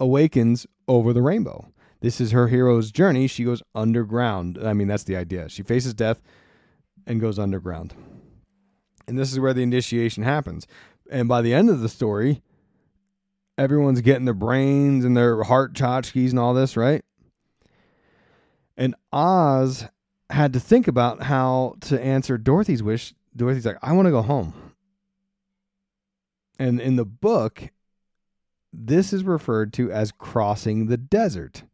awakens 0.00 0.66
over 0.88 1.12
the 1.12 1.22
rainbow. 1.22 1.66
This 2.00 2.20
is 2.20 2.32
her 2.32 2.48
hero's 2.48 2.90
journey. 2.90 3.26
She 3.26 3.44
goes 3.44 3.62
underground. 3.74 4.58
I 4.62 4.74
mean, 4.74 4.88
that's 4.88 5.04
the 5.04 5.16
idea. 5.16 5.48
She 5.48 5.62
faces 5.62 5.94
death 5.94 6.20
and 7.06 7.20
goes 7.20 7.38
underground. 7.38 7.94
And 9.06 9.18
this 9.18 9.32
is 9.32 9.40
where 9.40 9.54
the 9.54 9.62
initiation 9.62 10.22
happens. 10.22 10.66
And 11.10 11.28
by 11.28 11.42
the 11.42 11.54
end 11.54 11.70
of 11.70 11.80
the 11.80 11.88
story, 11.88 12.42
everyone's 13.56 14.00
getting 14.00 14.24
their 14.24 14.34
brains 14.34 15.04
and 15.04 15.16
their 15.16 15.42
heart 15.42 15.74
tchotchkes 15.74 16.30
and 16.30 16.38
all 16.38 16.54
this, 16.54 16.76
right? 16.76 17.02
And 18.76 18.94
Oz 19.12 19.86
had 20.30 20.52
to 20.54 20.60
think 20.60 20.88
about 20.88 21.22
how 21.22 21.76
to 21.82 22.02
answer 22.02 22.36
Dorothy's 22.36 22.82
wish. 22.82 23.14
Dorothy's 23.36 23.66
like, 23.66 23.78
I 23.82 23.92
want 23.92 24.06
to 24.06 24.12
go 24.12 24.22
home. 24.22 24.52
And 26.58 26.80
in 26.80 26.96
the 26.96 27.04
book, 27.04 27.70
this 28.76 29.12
is 29.12 29.24
referred 29.24 29.72
to 29.74 29.90
as 29.90 30.12
crossing 30.12 30.86
the 30.86 30.96
desert. 30.96 31.64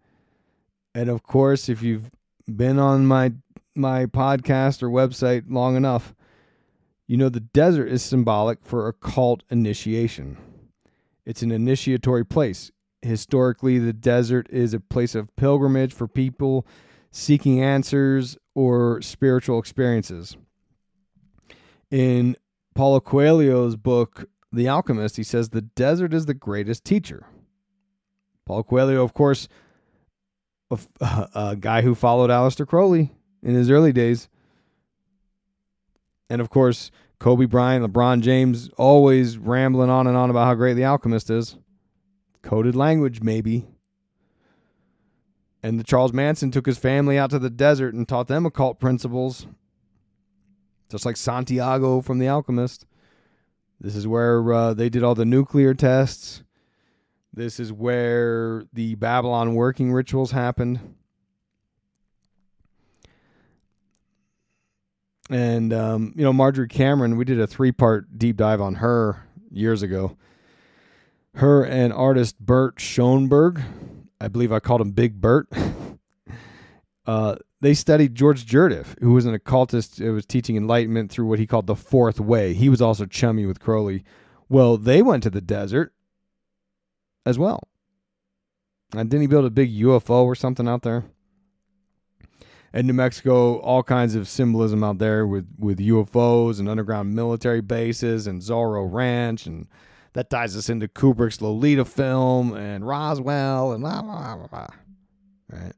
And 0.94 1.08
of 1.08 1.22
course, 1.22 1.68
if 1.68 1.82
you've 1.82 2.10
been 2.46 2.78
on 2.78 3.06
my 3.06 3.32
my 3.74 4.06
podcast 4.06 4.82
or 4.82 4.90
website 4.90 5.44
long 5.48 5.76
enough, 5.76 6.14
you 7.06 7.16
know 7.16 7.28
the 7.28 7.40
desert 7.40 7.88
is 7.88 8.02
symbolic 8.02 8.58
for 8.62 8.88
occult 8.88 9.42
initiation. 9.50 10.36
It's 11.24 11.42
an 11.42 11.52
initiatory 11.52 12.24
place. 12.24 12.70
Historically, 13.02 13.78
the 13.78 13.92
desert 13.92 14.48
is 14.50 14.74
a 14.74 14.80
place 14.80 15.14
of 15.14 15.34
pilgrimage 15.36 15.92
for 15.92 16.06
people 16.06 16.66
seeking 17.10 17.62
answers 17.62 18.36
or 18.54 19.00
spiritual 19.00 19.58
experiences. 19.58 20.36
In 21.90 22.36
Paulo 22.74 23.00
Coelho's 23.00 23.76
book, 23.76 24.28
The 24.52 24.68
Alchemist, 24.68 25.16
he 25.16 25.22
says 25.22 25.50
the 25.50 25.62
desert 25.62 26.12
is 26.12 26.26
the 26.26 26.34
greatest 26.34 26.84
teacher. 26.84 27.26
Paul 28.46 28.64
Coelho, 28.64 29.02
of 29.04 29.14
course, 29.14 29.48
a, 30.70 30.78
a 31.34 31.56
guy 31.56 31.82
who 31.82 31.94
followed 31.94 32.30
Aleister 32.30 32.66
Crowley 32.66 33.12
in 33.42 33.54
his 33.54 33.70
early 33.70 33.92
days. 33.92 34.28
And 36.28 36.40
of 36.40 36.50
course, 36.50 36.90
Kobe 37.18 37.44
Bryant, 37.44 37.84
LeBron 37.84 38.22
James, 38.22 38.70
always 38.76 39.36
rambling 39.38 39.90
on 39.90 40.06
and 40.06 40.16
on 40.16 40.30
about 40.30 40.46
how 40.46 40.54
great 40.54 40.74
The 40.74 40.84
Alchemist 40.84 41.30
is. 41.30 41.56
Coded 42.42 42.74
language, 42.74 43.22
maybe. 43.22 43.66
And 45.62 45.78
the 45.78 45.84
Charles 45.84 46.12
Manson 46.12 46.50
took 46.50 46.64
his 46.64 46.78
family 46.78 47.18
out 47.18 47.30
to 47.30 47.38
the 47.38 47.50
desert 47.50 47.94
and 47.94 48.08
taught 48.08 48.28
them 48.28 48.46
occult 48.46 48.80
principles, 48.80 49.46
just 50.90 51.04
like 51.04 51.18
Santiago 51.18 52.00
from 52.00 52.18
The 52.18 52.28
Alchemist. 52.28 52.86
This 53.80 53.96
is 53.96 54.06
where 54.06 54.52
uh, 54.52 54.74
they 54.74 54.90
did 54.90 55.02
all 55.02 55.14
the 55.14 55.24
nuclear 55.24 55.72
tests. 55.72 56.42
This 57.32 57.58
is 57.58 57.72
where 57.72 58.64
the 58.72 58.94
Babylon 58.96 59.54
working 59.54 59.92
rituals 59.92 60.32
happened. 60.32 60.96
And, 65.30 65.72
um, 65.72 66.12
you 66.16 66.24
know, 66.24 66.32
Marjorie 66.32 66.68
Cameron, 66.68 67.16
we 67.16 67.24
did 67.24 67.40
a 67.40 67.46
three 67.46 67.72
part 67.72 68.18
deep 68.18 68.36
dive 68.36 68.60
on 68.60 68.76
her 68.76 69.28
years 69.50 69.82
ago. 69.82 70.16
Her 71.36 71.64
and 71.64 71.92
artist 71.92 72.40
Burt 72.40 72.76
Shonberg, 72.76 73.62
I 74.20 74.28
believe 74.28 74.52
I 74.52 74.58
called 74.58 74.80
him 74.80 74.90
Big 74.90 75.20
Bert. 75.20 75.48
uh, 77.10 77.34
they 77.60 77.74
studied 77.74 78.14
George 78.14 78.46
Gurdjieff, 78.46 78.96
who 79.00 79.14
was 79.14 79.26
an 79.26 79.34
occultist 79.34 79.98
who 79.98 80.12
was 80.12 80.24
teaching 80.24 80.56
enlightenment 80.56 81.10
through 81.10 81.26
what 81.26 81.40
he 81.40 81.46
called 81.46 81.66
the 81.66 81.74
fourth 81.74 82.20
way. 82.20 82.54
He 82.54 82.68
was 82.68 82.80
also 82.80 83.04
chummy 83.04 83.46
with 83.46 83.58
Crowley. 83.58 84.04
Well, 84.48 84.76
they 84.76 85.02
went 85.02 85.24
to 85.24 85.30
the 85.30 85.40
desert 85.40 85.92
as 87.26 87.36
well. 87.36 87.66
And 88.94 89.10
didn't 89.10 89.22
he 89.22 89.26
build 89.26 89.44
a 89.44 89.50
big 89.50 89.74
UFO 89.74 90.22
or 90.22 90.36
something 90.36 90.68
out 90.68 90.82
there? 90.82 91.04
In 92.72 92.86
New 92.86 92.92
Mexico, 92.92 93.58
all 93.58 93.82
kinds 93.82 94.14
of 94.14 94.28
symbolism 94.28 94.84
out 94.84 94.98
there 94.98 95.26
with, 95.26 95.48
with 95.58 95.80
UFOs 95.80 96.60
and 96.60 96.68
underground 96.68 97.14
military 97.14 97.60
bases 97.60 98.28
and 98.28 98.40
Zorro 98.40 98.88
Ranch. 98.88 99.46
And 99.46 99.66
that 100.12 100.30
ties 100.30 100.56
us 100.56 100.68
into 100.68 100.86
Kubrick's 100.86 101.42
Lolita 101.42 101.84
film 101.84 102.54
and 102.54 102.86
Roswell 102.86 103.72
and 103.72 103.82
blah, 103.82 104.00
blah, 104.00 104.36
blah, 104.36 104.46
blah. 104.46 104.66
Right? 105.48 105.72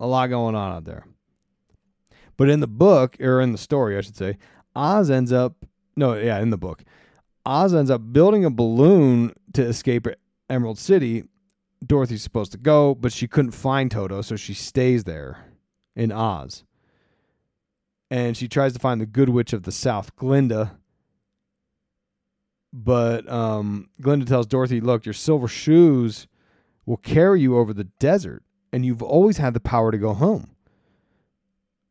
A 0.00 0.06
lot 0.06 0.28
going 0.28 0.54
on 0.54 0.72
out 0.72 0.84
there. 0.84 1.04
But 2.36 2.48
in 2.48 2.60
the 2.60 2.66
book, 2.66 3.20
or 3.20 3.40
in 3.40 3.52
the 3.52 3.58
story, 3.58 3.96
I 3.96 4.00
should 4.00 4.16
say, 4.16 4.38
Oz 4.74 5.10
ends 5.10 5.30
up, 5.30 5.66
no, 5.94 6.14
yeah, 6.14 6.38
in 6.40 6.48
the 6.48 6.56
book, 6.56 6.82
Oz 7.44 7.74
ends 7.74 7.90
up 7.90 8.12
building 8.12 8.44
a 8.44 8.50
balloon 8.50 9.34
to 9.52 9.62
escape 9.62 10.06
Emerald 10.48 10.78
City. 10.78 11.24
Dorothy's 11.84 12.22
supposed 12.22 12.52
to 12.52 12.58
go, 12.58 12.94
but 12.94 13.12
she 13.12 13.28
couldn't 13.28 13.50
find 13.52 13.90
Toto, 13.90 14.22
so 14.22 14.36
she 14.36 14.54
stays 14.54 15.04
there 15.04 15.44
in 15.94 16.12
Oz. 16.12 16.64
And 18.10 18.36
she 18.36 18.48
tries 18.48 18.72
to 18.72 18.78
find 18.78 19.00
the 19.00 19.06
Good 19.06 19.28
Witch 19.28 19.52
of 19.52 19.64
the 19.64 19.72
South, 19.72 20.16
Glinda. 20.16 20.78
But 22.72 23.28
um, 23.28 23.90
Glinda 24.00 24.24
tells 24.24 24.46
Dorothy, 24.46 24.80
Look, 24.80 25.04
your 25.04 25.12
silver 25.12 25.46
shoes 25.46 26.26
will 26.86 26.96
carry 26.96 27.40
you 27.40 27.56
over 27.56 27.72
the 27.72 27.84
desert, 27.84 28.42
and 28.72 28.84
you've 28.84 29.02
always 29.02 29.38
had 29.38 29.54
the 29.54 29.60
power 29.60 29.90
to 29.90 29.98
go 29.98 30.14
home. 30.14 30.50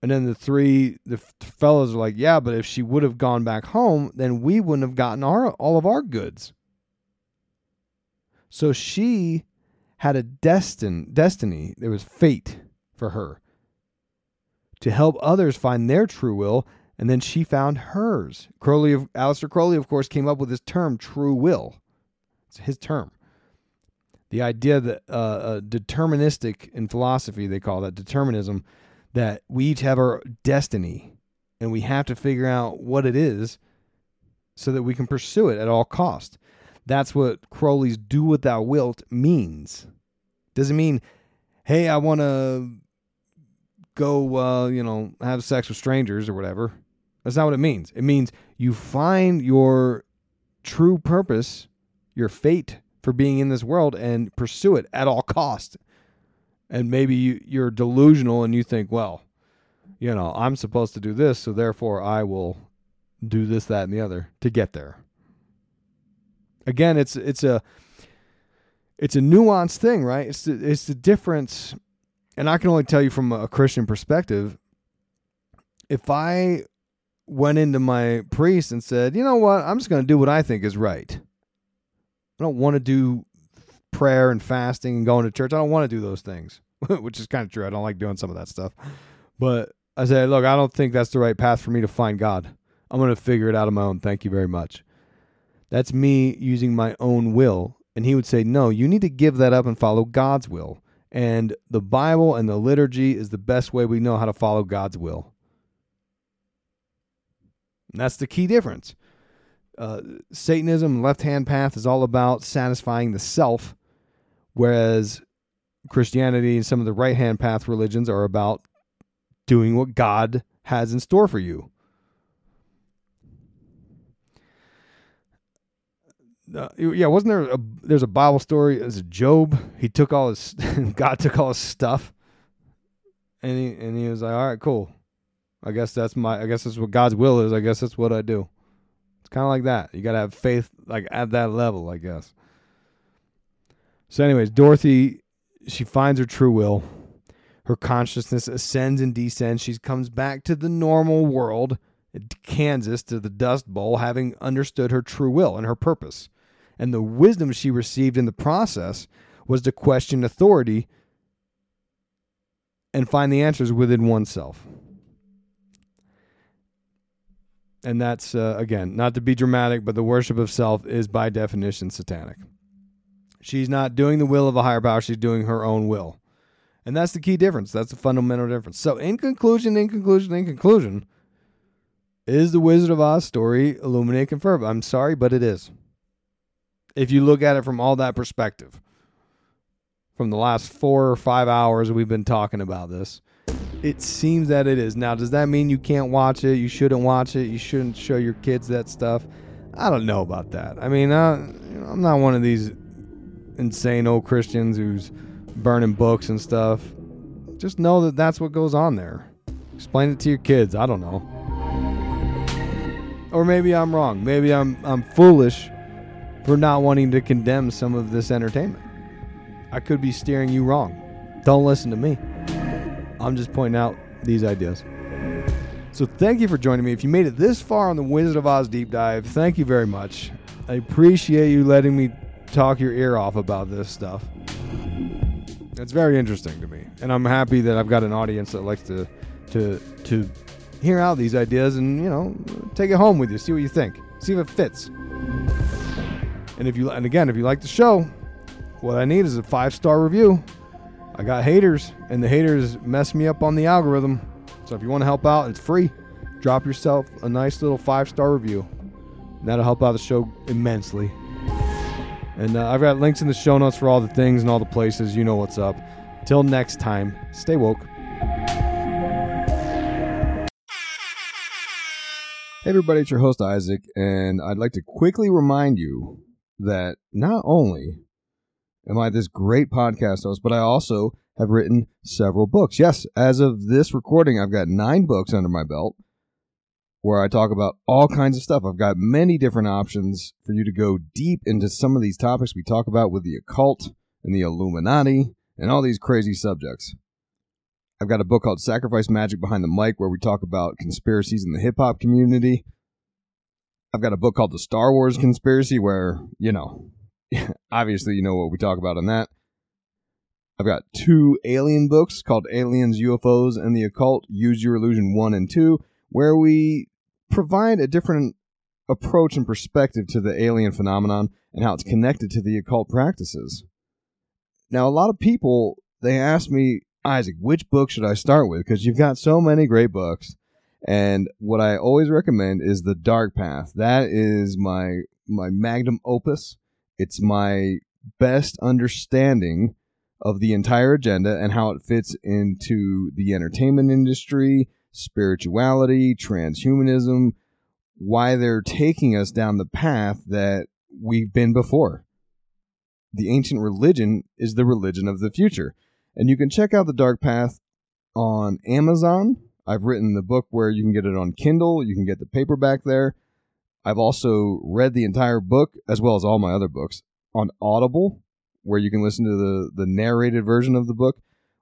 And 0.02 0.12
then 0.12 0.26
the 0.26 0.36
three 0.36 0.98
the 1.06 1.18
fellows 1.18 1.94
are 1.94 1.98
like, 1.98 2.16
Yeah, 2.18 2.40
but 2.40 2.54
if 2.54 2.66
she 2.66 2.82
would 2.82 3.04
have 3.04 3.18
gone 3.18 3.44
back 3.44 3.66
home, 3.66 4.12
then 4.16 4.42
we 4.42 4.62
wouldn't 4.62 4.88
have 4.88 4.96
gotten 4.96 5.24
our 5.24 5.52
all 5.54 5.78
of 5.78 5.86
our 5.86 6.02
goods. 6.02 6.54
So 8.50 8.72
she 8.72 9.44
had 9.98 10.16
a 10.16 10.24
destin 10.24 11.10
destiny. 11.12 11.74
There 11.78 11.92
was 11.92 12.04
fate 12.04 12.60
for 12.96 13.10
her 13.10 13.42
to 14.80 14.92
help 14.92 15.18
others 15.22 15.58
find 15.58 15.90
their 15.90 16.08
true 16.08 16.36
will, 16.36 16.66
and 16.98 17.10
then 17.10 17.20
she 17.20 17.44
found 17.44 17.78
hers. 17.78 18.48
Crowley 18.60 18.94
of 18.94 19.12
Aleister 19.14 19.50
Crowley, 19.50 19.78
of 19.78 19.88
course, 19.88 20.08
came 20.08 20.28
up 20.28 20.38
with 20.38 20.50
this 20.50 20.62
term, 20.62 20.98
true 20.98 21.34
will. 21.34 21.76
It's 22.48 22.58
his 22.60 22.78
term. 22.78 23.12
The 24.30 24.42
idea 24.42 24.80
that 24.80 25.02
uh, 25.10 25.12
uh, 25.12 25.60
deterministic 25.62 26.70
in 26.74 26.88
philosophy, 26.88 27.48
they 27.48 27.60
call 27.60 27.82
that 27.82 27.96
determinism, 27.96 28.64
that 29.14 29.42
we 29.48 29.66
each 29.66 29.82
have 29.82 29.98
our 29.98 30.22
destiny, 30.44 31.18
and 31.60 31.72
we 31.72 31.82
have 31.82 32.06
to 32.06 32.16
figure 32.16 32.46
out 32.46 32.82
what 32.82 33.06
it 33.06 33.16
is 33.16 33.58
so 34.56 34.72
that 34.72 34.84
we 34.84 34.94
can 34.94 35.08
pursue 35.08 35.50
it 35.50 35.58
at 35.58 35.68
all 35.68 35.86
cost. 35.86 36.38
That's 36.86 37.16
what 37.16 37.50
Crowley's 37.50 37.98
"do 37.98 38.24
what 38.24 38.44
thou 38.44 38.62
wilt" 38.62 39.02
means. 39.10 39.88
Doesn't 40.54 40.76
mean, 40.78 41.02
hey, 41.64 41.88
I 41.88 41.98
want 41.98 42.22
to 42.22 42.70
go, 43.96 44.38
uh, 44.38 44.68
you 44.68 44.84
know, 44.84 45.14
have 45.22 45.44
sex 45.44 45.70
with 45.70 45.78
strangers 45.78 46.30
or 46.30 46.34
whatever. 46.34 46.72
That's 47.24 47.36
not 47.36 47.46
what 47.46 47.54
it 47.54 47.58
means. 47.58 47.92
It 47.96 48.04
means 48.04 48.32
you 48.58 48.74
find 48.74 49.42
your 49.42 50.04
true 50.64 50.98
purpose, 50.98 51.68
your 52.16 52.30
fate 52.30 52.80
for 53.02 53.14
being 53.14 53.40
in 53.40 53.50
this 53.50 53.64
world, 53.64 53.96
and 53.96 54.36
pursue 54.36 54.76
it 54.76 54.86
at 54.94 55.08
all 55.08 55.22
cost. 55.22 55.78
And 56.70 56.92
maybe 56.92 57.16
you, 57.16 57.42
you're 57.46 57.72
delusional 57.72 58.44
and 58.44 58.54
you 58.54 58.64
think, 58.64 58.92
well, 58.92 59.24
you 60.00 60.14
know, 60.14 60.34
I'm 60.36 60.56
supposed 60.56 60.94
to 60.94 61.00
do 61.00 61.14
this, 61.14 61.40
so 61.40 61.52
therefore 61.52 62.02
I 62.02 62.24
will 62.24 62.58
do 63.26 63.46
this, 63.46 63.66
that, 63.66 63.84
and 63.84 63.94
the 63.94 64.02
other 64.02 64.30
to 64.42 64.50
get 64.50 64.74
there. 64.74 64.98
Again, 66.66 66.98
it's 66.98 67.16
it's 67.16 67.44
a 67.44 67.62
it's 68.98 69.16
a 69.16 69.20
nuanced 69.20 69.78
thing, 69.78 70.04
right? 70.04 70.28
It's 70.28 70.44
the, 70.44 70.54
it's 70.54 70.86
the 70.86 70.96
difference, 70.96 71.76
and 72.38 72.50
I 72.50 72.58
can 72.58 72.70
only 72.70 72.84
tell 72.84 73.02
you 73.02 73.10
from 73.10 73.32
a 73.32 73.48
Christian 73.48 73.86
perspective. 73.86 74.58
If 75.90 76.10
I 76.10 76.64
went 77.26 77.58
into 77.58 77.80
my 77.80 78.24
priest 78.30 78.72
and 78.72 78.84
said, 78.84 79.16
"You 79.16 79.24
know 79.24 79.38
what? 79.38 79.64
I'm 79.64 79.80
just 79.80 79.90
going 79.90 80.04
to 80.04 80.08
do 80.08 80.18
what 80.18 80.30
I 80.30 80.44
think 80.44 80.64
is 80.64 80.78
right. 80.78 81.20
I 82.40 82.44
don't 82.44 82.58
want 82.58 82.76
to 82.76 82.80
do 82.80 83.26
prayer 83.92 84.32
and 84.32 84.42
fasting 84.42 84.98
and 84.98 85.06
going 85.06 85.26
to 85.26 85.32
church. 85.32 85.54
I 85.54 85.58
don't 85.58 85.70
want 85.70 85.90
to 85.90 85.96
do 85.96 86.02
those 86.02 86.22
things." 86.22 86.62
Which 86.88 87.20
is 87.20 87.28
kind 87.28 87.46
of 87.46 87.52
true. 87.52 87.66
I 87.66 87.70
don't 87.70 87.84
like 87.84 87.98
doing 87.98 88.18
some 88.18 88.30
of 88.30 88.36
that 88.38 88.48
stuff. 88.48 88.74
But 89.38 89.72
I 89.98 90.06
said, 90.06 90.30
"Look, 90.30 90.46
I 90.46 90.56
don't 90.56 90.74
think 90.74 90.94
that's 90.94 91.12
the 91.12 91.20
right 91.20 91.38
path 91.38 91.62
for 91.62 91.72
me 91.72 91.82
to 91.82 91.88
find 91.88 92.18
God. 92.18 92.50
I'm 92.92 93.00
going 93.00 93.14
to 93.14 93.22
figure 93.22 93.50
it 93.50 93.56
out 93.56 93.68
on 93.68 93.74
my 93.74 93.84
own. 93.84 94.00
Thank 94.00 94.24
you 94.24 94.32
very 94.32 94.48
much." 94.48 94.84
That's 95.70 95.94
me 95.94 96.36
using 96.38 96.76
my 96.76 96.96
own 97.00 97.34
will. 97.34 97.78
And 97.96 98.06
he 98.06 98.16
would 98.16 98.26
say, 98.26 98.44
"No, 98.44 98.70
you 98.70 98.88
need 98.88 99.02
to 99.02 99.10
give 99.10 99.38
that 99.38 99.54
up 99.54 99.66
and 99.66 99.78
follow 99.78 100.06
God's 100.06 100.48
will." 100.48 100.82
And 101.12 101.56
the 101.70 101.82
Bible 101.82 102.36
and 102.36 102.48
the 102.48 102.58
liturgy 102.58 103.16
is 103.16 103.30
the 103.30 103.38
best 103.38 103.74
way 103.74 103.86
we 103.86 104.00
know 104.00 104.18
how 104.18 104.26
to 104.26 104.34
follow 104.34 104.64
God's 104.64 104.98
will. 104.98 105.34
And 107.92 108.00
that's 108.00 108.18
the 108.18 108.28
key 108.28 108.48
difference. 108.48 108.96
Uh, 109.80 110.02
Satanism, 110.34 111.02
left 111.02 111.22
hand 111.22 111.48
path, 111.48 111.78
is 111.78 111.88
all 111.88 112.04
about 112.04 112.44
satisfying 112.44 113.14
the 113.14 113.20
self, 113.20 113.76
whereas 114.54 115.22
Christianity 115.90 116.58
and 116.58 116.66
some 116.66 116.82
of 116.82 116.86
the 116.86 116.92
right 116.92 117.16
hand 117.16 117.40
path 117.40 117.66
religions 117.70 118.10
are 118.10 118.26
about 118.26 118.62
doing 119.48 119.78
what 119.78 119.96
God 119.96 120.44
has 120.64 120.92
in 120.92 121.00
store 121.00 121.30
for 121.30 121.40
you. 121.40 121.72
Uh, 126.54 126.68
yeah, 126.78 127.08
wasn't 127.08 127.30
there 127.30 127.44
a 127.44 127.60
there's 127.82 128.04
a 128.04 128.08
Bible 128.08 128.40
story 128.40 128.82
as 128.82 129.02
Job? 129.04 129.58
He 129.78 129.88
took 129.88 130.12
all 130.12 130.30
his 130.30 130.54
God 130.96 131.20
took 131.20 131.40
all 131.40 131.50
his 131.50 131.58
stuff, 131.58 132.12
and 133.42 133.58
he 133.58 133.86
and 133.86 133.98
he 133.98 134.10
was 134.10 134.24
like, 134.24 134.34
all 134.34 134.48
right, 134.48 134.60
cool. 134.60 134.92
I 135.64 135.72
guess 135.72 135.94
that's 135.94 136.18
my. 136.18 136.42
I 136.42 136.48
guess 136.48 136.64
that's 136.64 136.78
what 136.78 136.92
God's 136.92 137.16
will 137.16 137.40
is. 137.42 137.54
I 137.54 137.60
guess 137.62 137.80
that's 137.80 137.98
what 137.98 138.12
I 138.12 138.22
do. 138.24 138.50
It's 139.30 139.36
kind 139.36 139.44
of 139.44 139.50
like 139.50 139.64
that. 139.66 139.94
You 139.94 140.02
got 140.02 140.14
to 140.14 140.18
have 140.18 140.34
faith, 140.34 140.72
like 140.88 141.08
at 141.12 141.30
that 141.30 141.52
level, 141.52 141.88
I 141.88 141.98
guess. 141.98 142.34
So, 144.08 144.24
anyways, 144.24 144.50
Dorothy, 144.50 145.22
she 145.68 145.84
finds 145.84 146.20
her 146.20 146.26
true 146.26 146.50
will. 146.50 146.82
Her 147.66 147.76
consciousness 147.76 148.48
ascends 148.48 149.02
and 149.02 149.14
descends. 149.14 149.62
She 149.62 149.78
comes 149.78 150.10
back 150.10 150.44
to 150.46 150.56
the 150.56 150.68
normal 150.68 151.28
world, 151.28 151.78
Kansas, 152.42 153.04
to 153.04 153.20
the 153.20 153.30
Dust 153.30 153.68
Bowl, 153.68 153.98
having 153.98 154.34
understood 154.42 154.90
her 154.90 155.04
true 155.04 155.30
will 155.30 155.58
and 155.58 155.68
her 155.68 155.76
purpose. 155.76 156.30
And 156.80 156.92
the 156.92 157.04
wisdom 157.04 157.52
she 157.52 157.70
received 157.70 158.18
in 158.18 158.26
the 158.26 158.32
process 158.32 159.08
was 159.46 159.62
to 159.62 159.72
question 159.72 160.24
authority 160.24 160.88
and 162.96 163.08
find 163.08 163.32
the 163.32 163.44
answers 163.44 163.72
within 163.72 164.08
oneself 164.08 164.66
and 167.84 168.02
that's 168.02 168.36
uh, 168.36 168.56
again 168.58 168.96
not 168.96 169.14
to 169.14 169.22
be 169.22 169.36
dramatic 169.36 169.86
but 169.86 169.96
the 169.96 170.04
worship 170.04 170.38
of 170.38 170.52
self 170.52 170.86
is 170.86 171.08
by 171.08 171.30
definition 171.30 171.90
satanic. 171.90 172.38
She's 173.42 173.70
not 173.70 173.96
doing 173.96 174.20
the 174.20 174.26
will 174.26 174.48
of 174.48 174.56
a 174.58 174.64
higher 174.64 174.82
power. 174.82 175.00
She's 175.00 175.18
doing 175.18 175.46
her 175.46 175.64
own 175.64 175.88
will. 175.88 176.20
And 176.86 176.96
that's 176.96 177.14
the 177.14 177.22
key 177.22 177.38
difference. 177.38 177.72
That's 177.72 177.90
the 177.90 177.96
fundamental 177.96 178.50
difference. 178.50 178.78
So 178.78 178.98
in 178.98 179.18
conclusion 179.18 179.78
in 179.78 179.88
conclusion 179.88 180.34
in 180.34 180.46
conclusion 180.46 181.06
is 182.28 182.52
the 182.52 182.60
wizard 182.60 182.92
of 182.92 183.00
oz 183.00 183.26
story 183.26 183.78
Illuminati 183.82 184.26
confirm 184.26 184.64
i'm 184.64 184.82
sorry 184.82 185.16
but 185.16 185.34
it 185.34 185.44
is. 185.44 185.72
If 186.96 187.12
you 187.12 187.24
look 187.24 187.42
at 187.42 187.56
it 187.56 187.64
from 187.64 187.80
all 187.80 187.96
that 187.96 188.16
perspective 188.16 188.82
from 190.16 190.30
the 190.30 190.38
last 190.38 190.72
four 190.72 191.10
or 191.10 191.16
five 191.16 191.48
hours 191.48 191.92
we've 191.92 192.08
been 192.08 192.26
talking 192.26 192.62
about 192.62 192.90
this 192.90 193.22
it 193.84 194.02
seems 194.02 194.48
that 194.50 194.68
it 194.68 194.78
is. 194.78 194.96
Now, 194.96 195.16
does 195.16 195.32
that 195.32 195.48
mean 195.48 195.70
you 195.70 195.78
can't 195.78 196.12
watch 196.12 196.44
it? 196.44 196.56
You 196.56 196.68
shouldn't 196.68 197.02
watch 197.02 197.36
it? 197.36 197.48
You 197.48 197.58
shouldn't 197.58 197.96
show 197.96 198.18
your 198.18 198.34
kids 198.36 198.68
that 198.68 198.90
stuff? 198.90 199.26
I 199.76 199.90
don't 199.90 200.06
know 200.06 200.22
about 200.22 200.52
that. 200.52 200.78
I 200.82 200.90
mean, 200.90 201.10
know, 201.10 201.34
I'm 201.88 202.02
not 202.02 202.18
one 202.18 202.36
of 202.36 202.42
these 202.42 202.72
insane 203.58 204.08
old 204.08 204.26
Christians 204.26 204.78
who's 204.78 205.12
burning 205.56 205.94
books 205.94 206.30
and 206.30 206.40
stuff. 206.40 206.82
Just 207.58 207.80
know 207.80 208.02
that 208.02 208.16
that's 208.16 208.42
what 208.42 208.52
goes 208.52 208.74
on 208.74 208.96
there. 208.96 209.30
Explain 209.76 210.12
it 210.12 210.20
to 210.22 210.30
your 210.30 210.38
kids. 210.40 210.76
I 210.76 210.86
don't 210.86 211.02
know. 211.02 211.26
Or 213.32 213.46
maybe 213.46 213.76
I'm 213.76 213.96
wrong. 213.96 214.24
Maybe 214.24 214.54
I'm 214.54 214.78
I'm 214.84 215.04
foolish 215.04 215.70
for 216.46 216.58
not 216.58 216.82
wanting 216.82 217.12
to 217.12 217.22
condemn 217.22 217.70
some 217.70 217.94
of 217.96 218.12
this 218.12 218.32
entertainment. 218.32 218.84
I 219.72 219.80
could 219.80 220.02
be 220.02 220.12
steering 220.12 220.50
you 220.50 220.64
wrong. 220.64 221.42
Don't 221.46 221.64
listen 221.64 221.92
to 221.92 221.98
me. 221.98 222.18
I'm 223.20 223.36
just 223.36 223.52
pointing 223.54 223.80
out 223.80 223.96
these 224.24 224.44
ideas. 224.44 224.84
So 225.92 226.06
thank 226.06 226.40
you 226.40 226.48
for 226.48 226.58
joining 226.58 226.86
me. 226.86 226.92
If 226.92 227.04
you 227.04 227.10
made 227.10 227.26
it 227.26 227.36
this 227.36 227.62
far 227.62 227.90
on 227.90 227.96
the 227.96 228.04
Wizard 228.04 228.38
of 228.38 228.46
Oz 228.46 228.68
deep 228.68 228.92
dive, 228.92 229.26
thank 229.26 229.58
you 229.58 229.66
very 229.66 229.88
much. 229.88 230.32
I 230.68 230.74
appreciate 230.76 231.52
you 231.52 231.64
letting 231.64 231.98
me 231.98 232.12
talk 232.52 232.80
your 232.80 232.94
ear 232.94 233.18
off 233.18 233.36
about 233.36 233.70
this 233.70 233.90
stuff. 233.90 234.24
It's 235.78 235.92
very 235.92 236.20
interesting 236.20 236.60
to 236.62 236.68
me, 236.68 236.86
and 237.02 237.12
I'm 237.12 237.26
happy 237.26 237.62
that 237.62 237.78
I've 237.78 237.88
got 237.88 238.04
an 238.04 238.12
audience 238.12 238.52
that 238.52 238.62
likes 238.62 238.84
to 238.84 239.08
to 239.52 239.80
to 240.04 240.30
hear 240.82 241.00
out 241.00 241.18
these 241.18 241.36
ideas 241.36 241.78
and 241.78 242.04
you 242.04 242.10
know 242.10 242.36
take 242.76 242.92
it 242.92 242.96
home 242.96 243.18
with 243.18 243.32
you, 243.32 243.38
see 243.38 243.52
what 243.52 243.62
you 243.62 243.70
think, 243.70 243.96
see 244.20 244.34
if 244.34 244.40
it 244.40 244.50
fits. 244.50 244.88
And 246.60 246.68
if 246.68 246.76
you 246.76 246.92
and 246.92 247.06
again, 247.06 247.30
if 247.30 247.38
you 247.38 247.44
like 247.44 247.62
the 247.62 247.68
show, 247.68 248.02
what 248.82 248.98
I 248.98 249.06
need 249.06 249.26
is 249.26 249.38
a 249.38 249.44
five 249.44 249.74
star 249.74 250.02
review. 250.02 250.44
I 251.20 251.24
got 251.24 251.44
haters, 251.44 251.92
and 252.10 252.24
the 252.24 252.30
haters 252.30 252.80
mess 252.80 253.14
me 253.14 253.28
up 253.28 253.44
on 253.44 253.54
the 253.56 253.66
algorithm. 253.66 254.22
So 254.64 254.74
if 254.74 254.82
you 254.82 254.88
want 254.88 255.02
to 255.02 255.06
help 255.06 255.26
out, 255.26 255.50
it's 255.50 255.60
free. 255.60 255.92
Drop 256.40 256.66
yourself 256.66 257.08
a 257.24 257.28
nice 257.28 257.62
little 257.62 257.78
five 257.78 258.08
star 258.08 258.32
review. 258.32 258.66
And 259.40 259.46
that'll 259.46 259.66
help 259.66 259.84
out 259.84 259.92
the 259.92 259.98
show 259.98 260.32
immensely. 260.48 261.12
And 262.38 262.56
uh, 262.56 262.70
I've 262.70 262.80
got 262.80 263.02
links 263.02 263.20
in 263.20 263.28
the 263.28 263.34
show 263.34 263.58
notes 263.58 263.76
for 263.76 263.90
all 263.90 264.00
the 264.00 264.08
things 264.08 264.44
and 264.44 264.50
all 264.50 264.60
the 264.60 264.66
places. 264.66 265.14
You 265.14 265.26
know 265.26 265.36
what's 265.36 265.58
up. 265.58 265.76
Till 266.26 266.42
next 266.42 266.80
time, 266.80 267.14
stay 267.34 267.58
woke. 267.58 267.86
Hey 272.64 272.70
everybody, 272.70 273.02
it's 273.02 273.12
your 273.12 273.20
host 273.20 273.42
Isaac, 273.42 273.82
and 273.98 274.40
I'd 274.42 274.58
like 274.58 274.72
to 274.72 274.82
quickly 274.88 275.30
remind 275.30 275.80
you 275.80 276.22
that 276.60 276.96
not 277.12 277.42
only 277.44 278.06
am 278.88 279.00
I 279.00 279.10
this 279.10 279.28
great 279.28 279.70
podcast 279.70 280.24
host, 280.24 280.42
but 280.44 280.54
I 280.54 280.60
also 280.60 281.14
have 281.38 281.50
written 281.50 281.88
several 282.04 282.46
books. 282.46 282.78
Yes, 282.78 283.06
as 283.16 283.40
of 283.40 283.68
this 283.68 283.94
recording, 283.94 284.40
I've 284.40 284.52
got 284.52 284.68
nine 284.68 285.06
books 285.06 285.34
under 285.34 285.50
my 285.50 285.64
belt 285.64 285.96
where 287.02 287.24
I 287.24 287.30
talk 287.30 287.52
about 287.52 287.78
all 287.88 288.08
kinds 288.08 288.36
of 288.36 288.44
stuff. 288.44 288.64
I've 288.66 288.78
got 288.78 288.98
many 288.98 289.38
different 289.38 289.70
options 289.70 290.34
for 290.46 290.54
you 290.54 290.66
to 290.66 290.72
go 290.72 291.00
deep 291.16 291.42
into 291.46 291.70
some 291.70 291.96
of 291.96 292.02
these 292.02 292.18
topics 292.18 292.54
we 292.56 292.64
talk 292.64 292.88
about 292.88 293.12
with 293.12 293.24
the 293.24 293.38
occult 293.38 293.92
and 294.24 294.36
the 294.36 294.42
Illuminati 294.42 295.34
and 295.58 295.72
all 295.72 295.82
these 295.82 295.98
crazy 295.98 296.34
subjects. 296.34 296.94
I've 298.02 298.10
got 298.10 298.22
a 298.22 298.26
book 298.26 298.44
called 298.44 298.62
Sacrifice 298.62 299.10
Magic 299.10 299.42
Behind 299.42 299.64
the 299.64 299.68
Mic 299.68 299.96
where 299.98 300.10
we 300.10 300.20
talk 300.20 300.42
about 300.42 300.78
conspiracies 300.78 301.46
in 301.46 301.54
the 301.54 301.60
hip 301.60 301.76
hop 301.78 302.00
community. 302.00 302.66
I've 303.94 304.02
got 304.02 304.14
a 304.14 304.18
book 304.18 304.36
called 304.36 304.52
The 304.52 304.60
Star 304.60 304.92
Wars 304.94 305.18
Conspiracy 305.18 305.80
where, 305.80 306.20
you 306.38 306.52
know, 306.52 306.92
obviously 307.72 308.16
you 308.16 308.24
know 308.24 308.36
what 308.36 308.52
we 308.52 308.58
talk 308.58 308.78
about 308.78 308.98
on 308.98 309.06
that. 309.08 309.30
I've 310.60 310.66
got 310.66 310.84
two 310.94 311.40
alien 311.46 311.88
books 311.88 312.22
called 312.22 312.46
Aliens, 312.52 313.00
UFOs, 313.02 313.56
and 313.56 313.76
the 313.76 313.84
Occult 313.84 314.26
Use 314.28 314.62
Your 314.62 314.76
Illusion 314.76 315.16
1 315.16 315.34
and 315.34 315.50
2, 315.50 315.80
where 316.10 316.36
we 316.36 316.90
provide 317.32 317.80
a 317.80 317.88
different 317.88 318.36
approach 318.90 319.38
and 319.38 319.46
perspective 319.46 320.08
to 320.08 320.20
the 320.20 320.42
alien 320.42 320.74
phenomenon 320.74 321.30
and 321.54 321.64
how 321.64 321.74
it's 321.74 321.84
connected 321.84 322.30
to 322.32 322.42
the 322.42 322.58
occult 322.58 322.90
practices. 322.90 323.64
Now, 324.70 324.88
a 324.88 324.90
lot 324.90 325.10
of 325.10 325.18
people, 325.18 325.78
they 326.02 326.20
ask 326.20 326.50
me, 326.50 326.82
Isaac, 327.06 327.36
which 327.40 327.70
book 327.70 327.90
should 327.90 328.06
I 328.06 328.14
start 328.14 328.50
with? 328.50 328.66
Because 328.66 328.86
you've 328.86 328.98
got 328.98 329.18
so 329.18 329.40
many 329.40 329.66
great 329.66 329.92
books. 329.92 330.36
And 330.86 331.30
what 331.40 331.62
I 331.62 331.78
always 331.78 332.10
recommend 332.10 332.62
is 332.62 332.82
The 332.82 332.96
Dark 332.96 333.36
Path. 333.36 333.72
That 333.76 334.10
is 334.10 334.58
my 334.58 335.02
my 335.28 335.50
magnum 335.50 336.00
opus. 336.04 336.58
It's 337.00 337.22
my 337.22 337.78
best 338.20 338.60
understanding 338.62 339.76
of 340.22 340.42
the 340.42 340.52
entire 340.52 340.94
agenda 340.94 341.40
and 341.42 341.54
how 341.54 341.72
it 341.72 341.82
fits 341.82 342.14
into 342.24 343.10
the 343.16 343.34
entertainment 343.34 343.90
industry, 343.90 344.68
spirituality, 344.92 346.14
transhumanism, 346.14 347.32
why 347.96 348.36
they're 348.36 348.62
taking 348.62 349.16
us 349.16 349.32
down 349.32 349.58
the 349.58 349.66
path 349.66 350.20
that 350.28 350.68
we've 351.02 351.32
been 351.32 351.54
before. 351.54 352.04
The 353.14 353.34
ancient 353.34 353.62
religion 353.62 354.24
is 354.38 354.56
the 354.56 354.66
religion 354.66 355.08
of 355.08 355.22
the 355.22 355.32
future. 355.32 355.76
And 356.18 356.30
you 356.30 356.36
can 356.36 356.50
check 356.50 356.74
out 356.74 356.86
The 356.86 356.94
Dark 356.94 357.22
Path 357.22 357.62
on 358.14 358.60
Amazon. 358.68 359.38
I've 359.66 359.84
written 359.84 360.16
the 360.16 360.22
book 360.22 360.48
where 360.50 360.70
you 360.70 360.84
can 360.84 360.92
get 360.92 361.06
it 361.06 361.16
on 361.16 361.32
Kindle, 361.32 361.82
you 361.82 361.96
can 361.96 362.06
get 362.06 362.20
the 362.20 362.26
paperback 362.26 362.84
there. 362.84 363.16
I've 363.86 363.98
also 363.98 364.60
read 364.64 364.94
the 364.94 365.06
entire 365.06 365.40
book 365.40 365.74
as 365.88 366.02
well 366.02 366.16
as 366.16 366.24
all 366.24 366.40
my 366.40 366.52
other 366.52 366.68
books 366.68 367.02
on 367.34 367.50
Audible, 367.62 368.22
where 368.64 368.80
you 368.80 368.92
can 368.92 369.04
listen 369.04 369.26
to 369.26 369.38
the 369.38 369.72
the 369.74 369.88
narrated 369.88 370.46
version 370.46 370.76
of 370.76 370.88
the 370.88 370.94
book, 370.94 371.18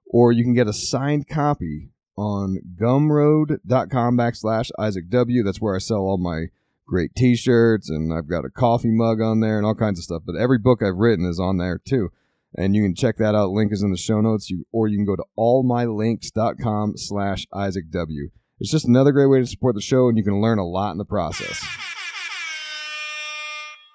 or 0.06 0.32
you 0.32 0.44
can 0.44 0.54
get 0.54 0.68
a 0.68 0.72
signed 0.72 1.28
copy 1.28 1.90
on 2.16 2.58
gumroad.com 2.80 4.18
backslash 4.18 4.70
Isaac 4.78 5.08
W. 5.08 5.42
That's 5.44 5.60
where 5.60 5.76
I 5.76 5.78
sell 5.78 5.98
all 5.98 6.18
my 6.18 6.46
great 6.86 7.14
t-shirts 7.14 7.90
and 7.90 8.12
I've 8.12 8.28
got 8.28 8.44
a 8.44 8.50
coffee 8.50 8.90
mug 8.90 9.20
on 9.20 9.40
there 9.40 9.58
and 9.58 9.66
all 9.66 9.74
kinds 9.74 10.00
of 10.00 10.04
stuff. 10.04 10.22
But 10.26 10.36
every 10.36 10.58
book 10.58 10.82
I've 10.82 10.96
written 10.96 11.26
is 11.26 11.38
on 11.38 11.58
there 11.58 11.78
too. 11.78 12.08
And 12.56 12.74
you 12.74 12.82
can 12.82 12.94
check 12.94 13.18
that 13.18 13.34
out. 13.34 13.50
Link 13.50 13.72
is 13.72 13.82
in 13.82 13.90
the 13.90 13.96
show 13.98 14.20
notes. 14.20 14.50
You 14.50 14.64
or 14.72 14.88
you 14.88 14.96
can 14.96 15.04
go 15.04 15.16
to 15.16 15.24
allmylinks.com 15.38 16.94
slash 16.96 17.46
Isaac 17.52 17.90
W. 17.90 18.30
It's 18.58 18.72
just 18.72 18.88
another 18.88 19.12
great 19.12 19.26
way 19.26 19.38
to 19.38 19.46
support 19.46 19.76
the 19.76 19.80
show 19.80 20.08
and 20.08 20.18
you 20.18 20.24
can 20.24 20.40
learn 20.40 20.58
a 20.58 20.66
lot 20.66 20.92
in 20.92 20.98
the 20.98 21.04
process. 21.04 21.62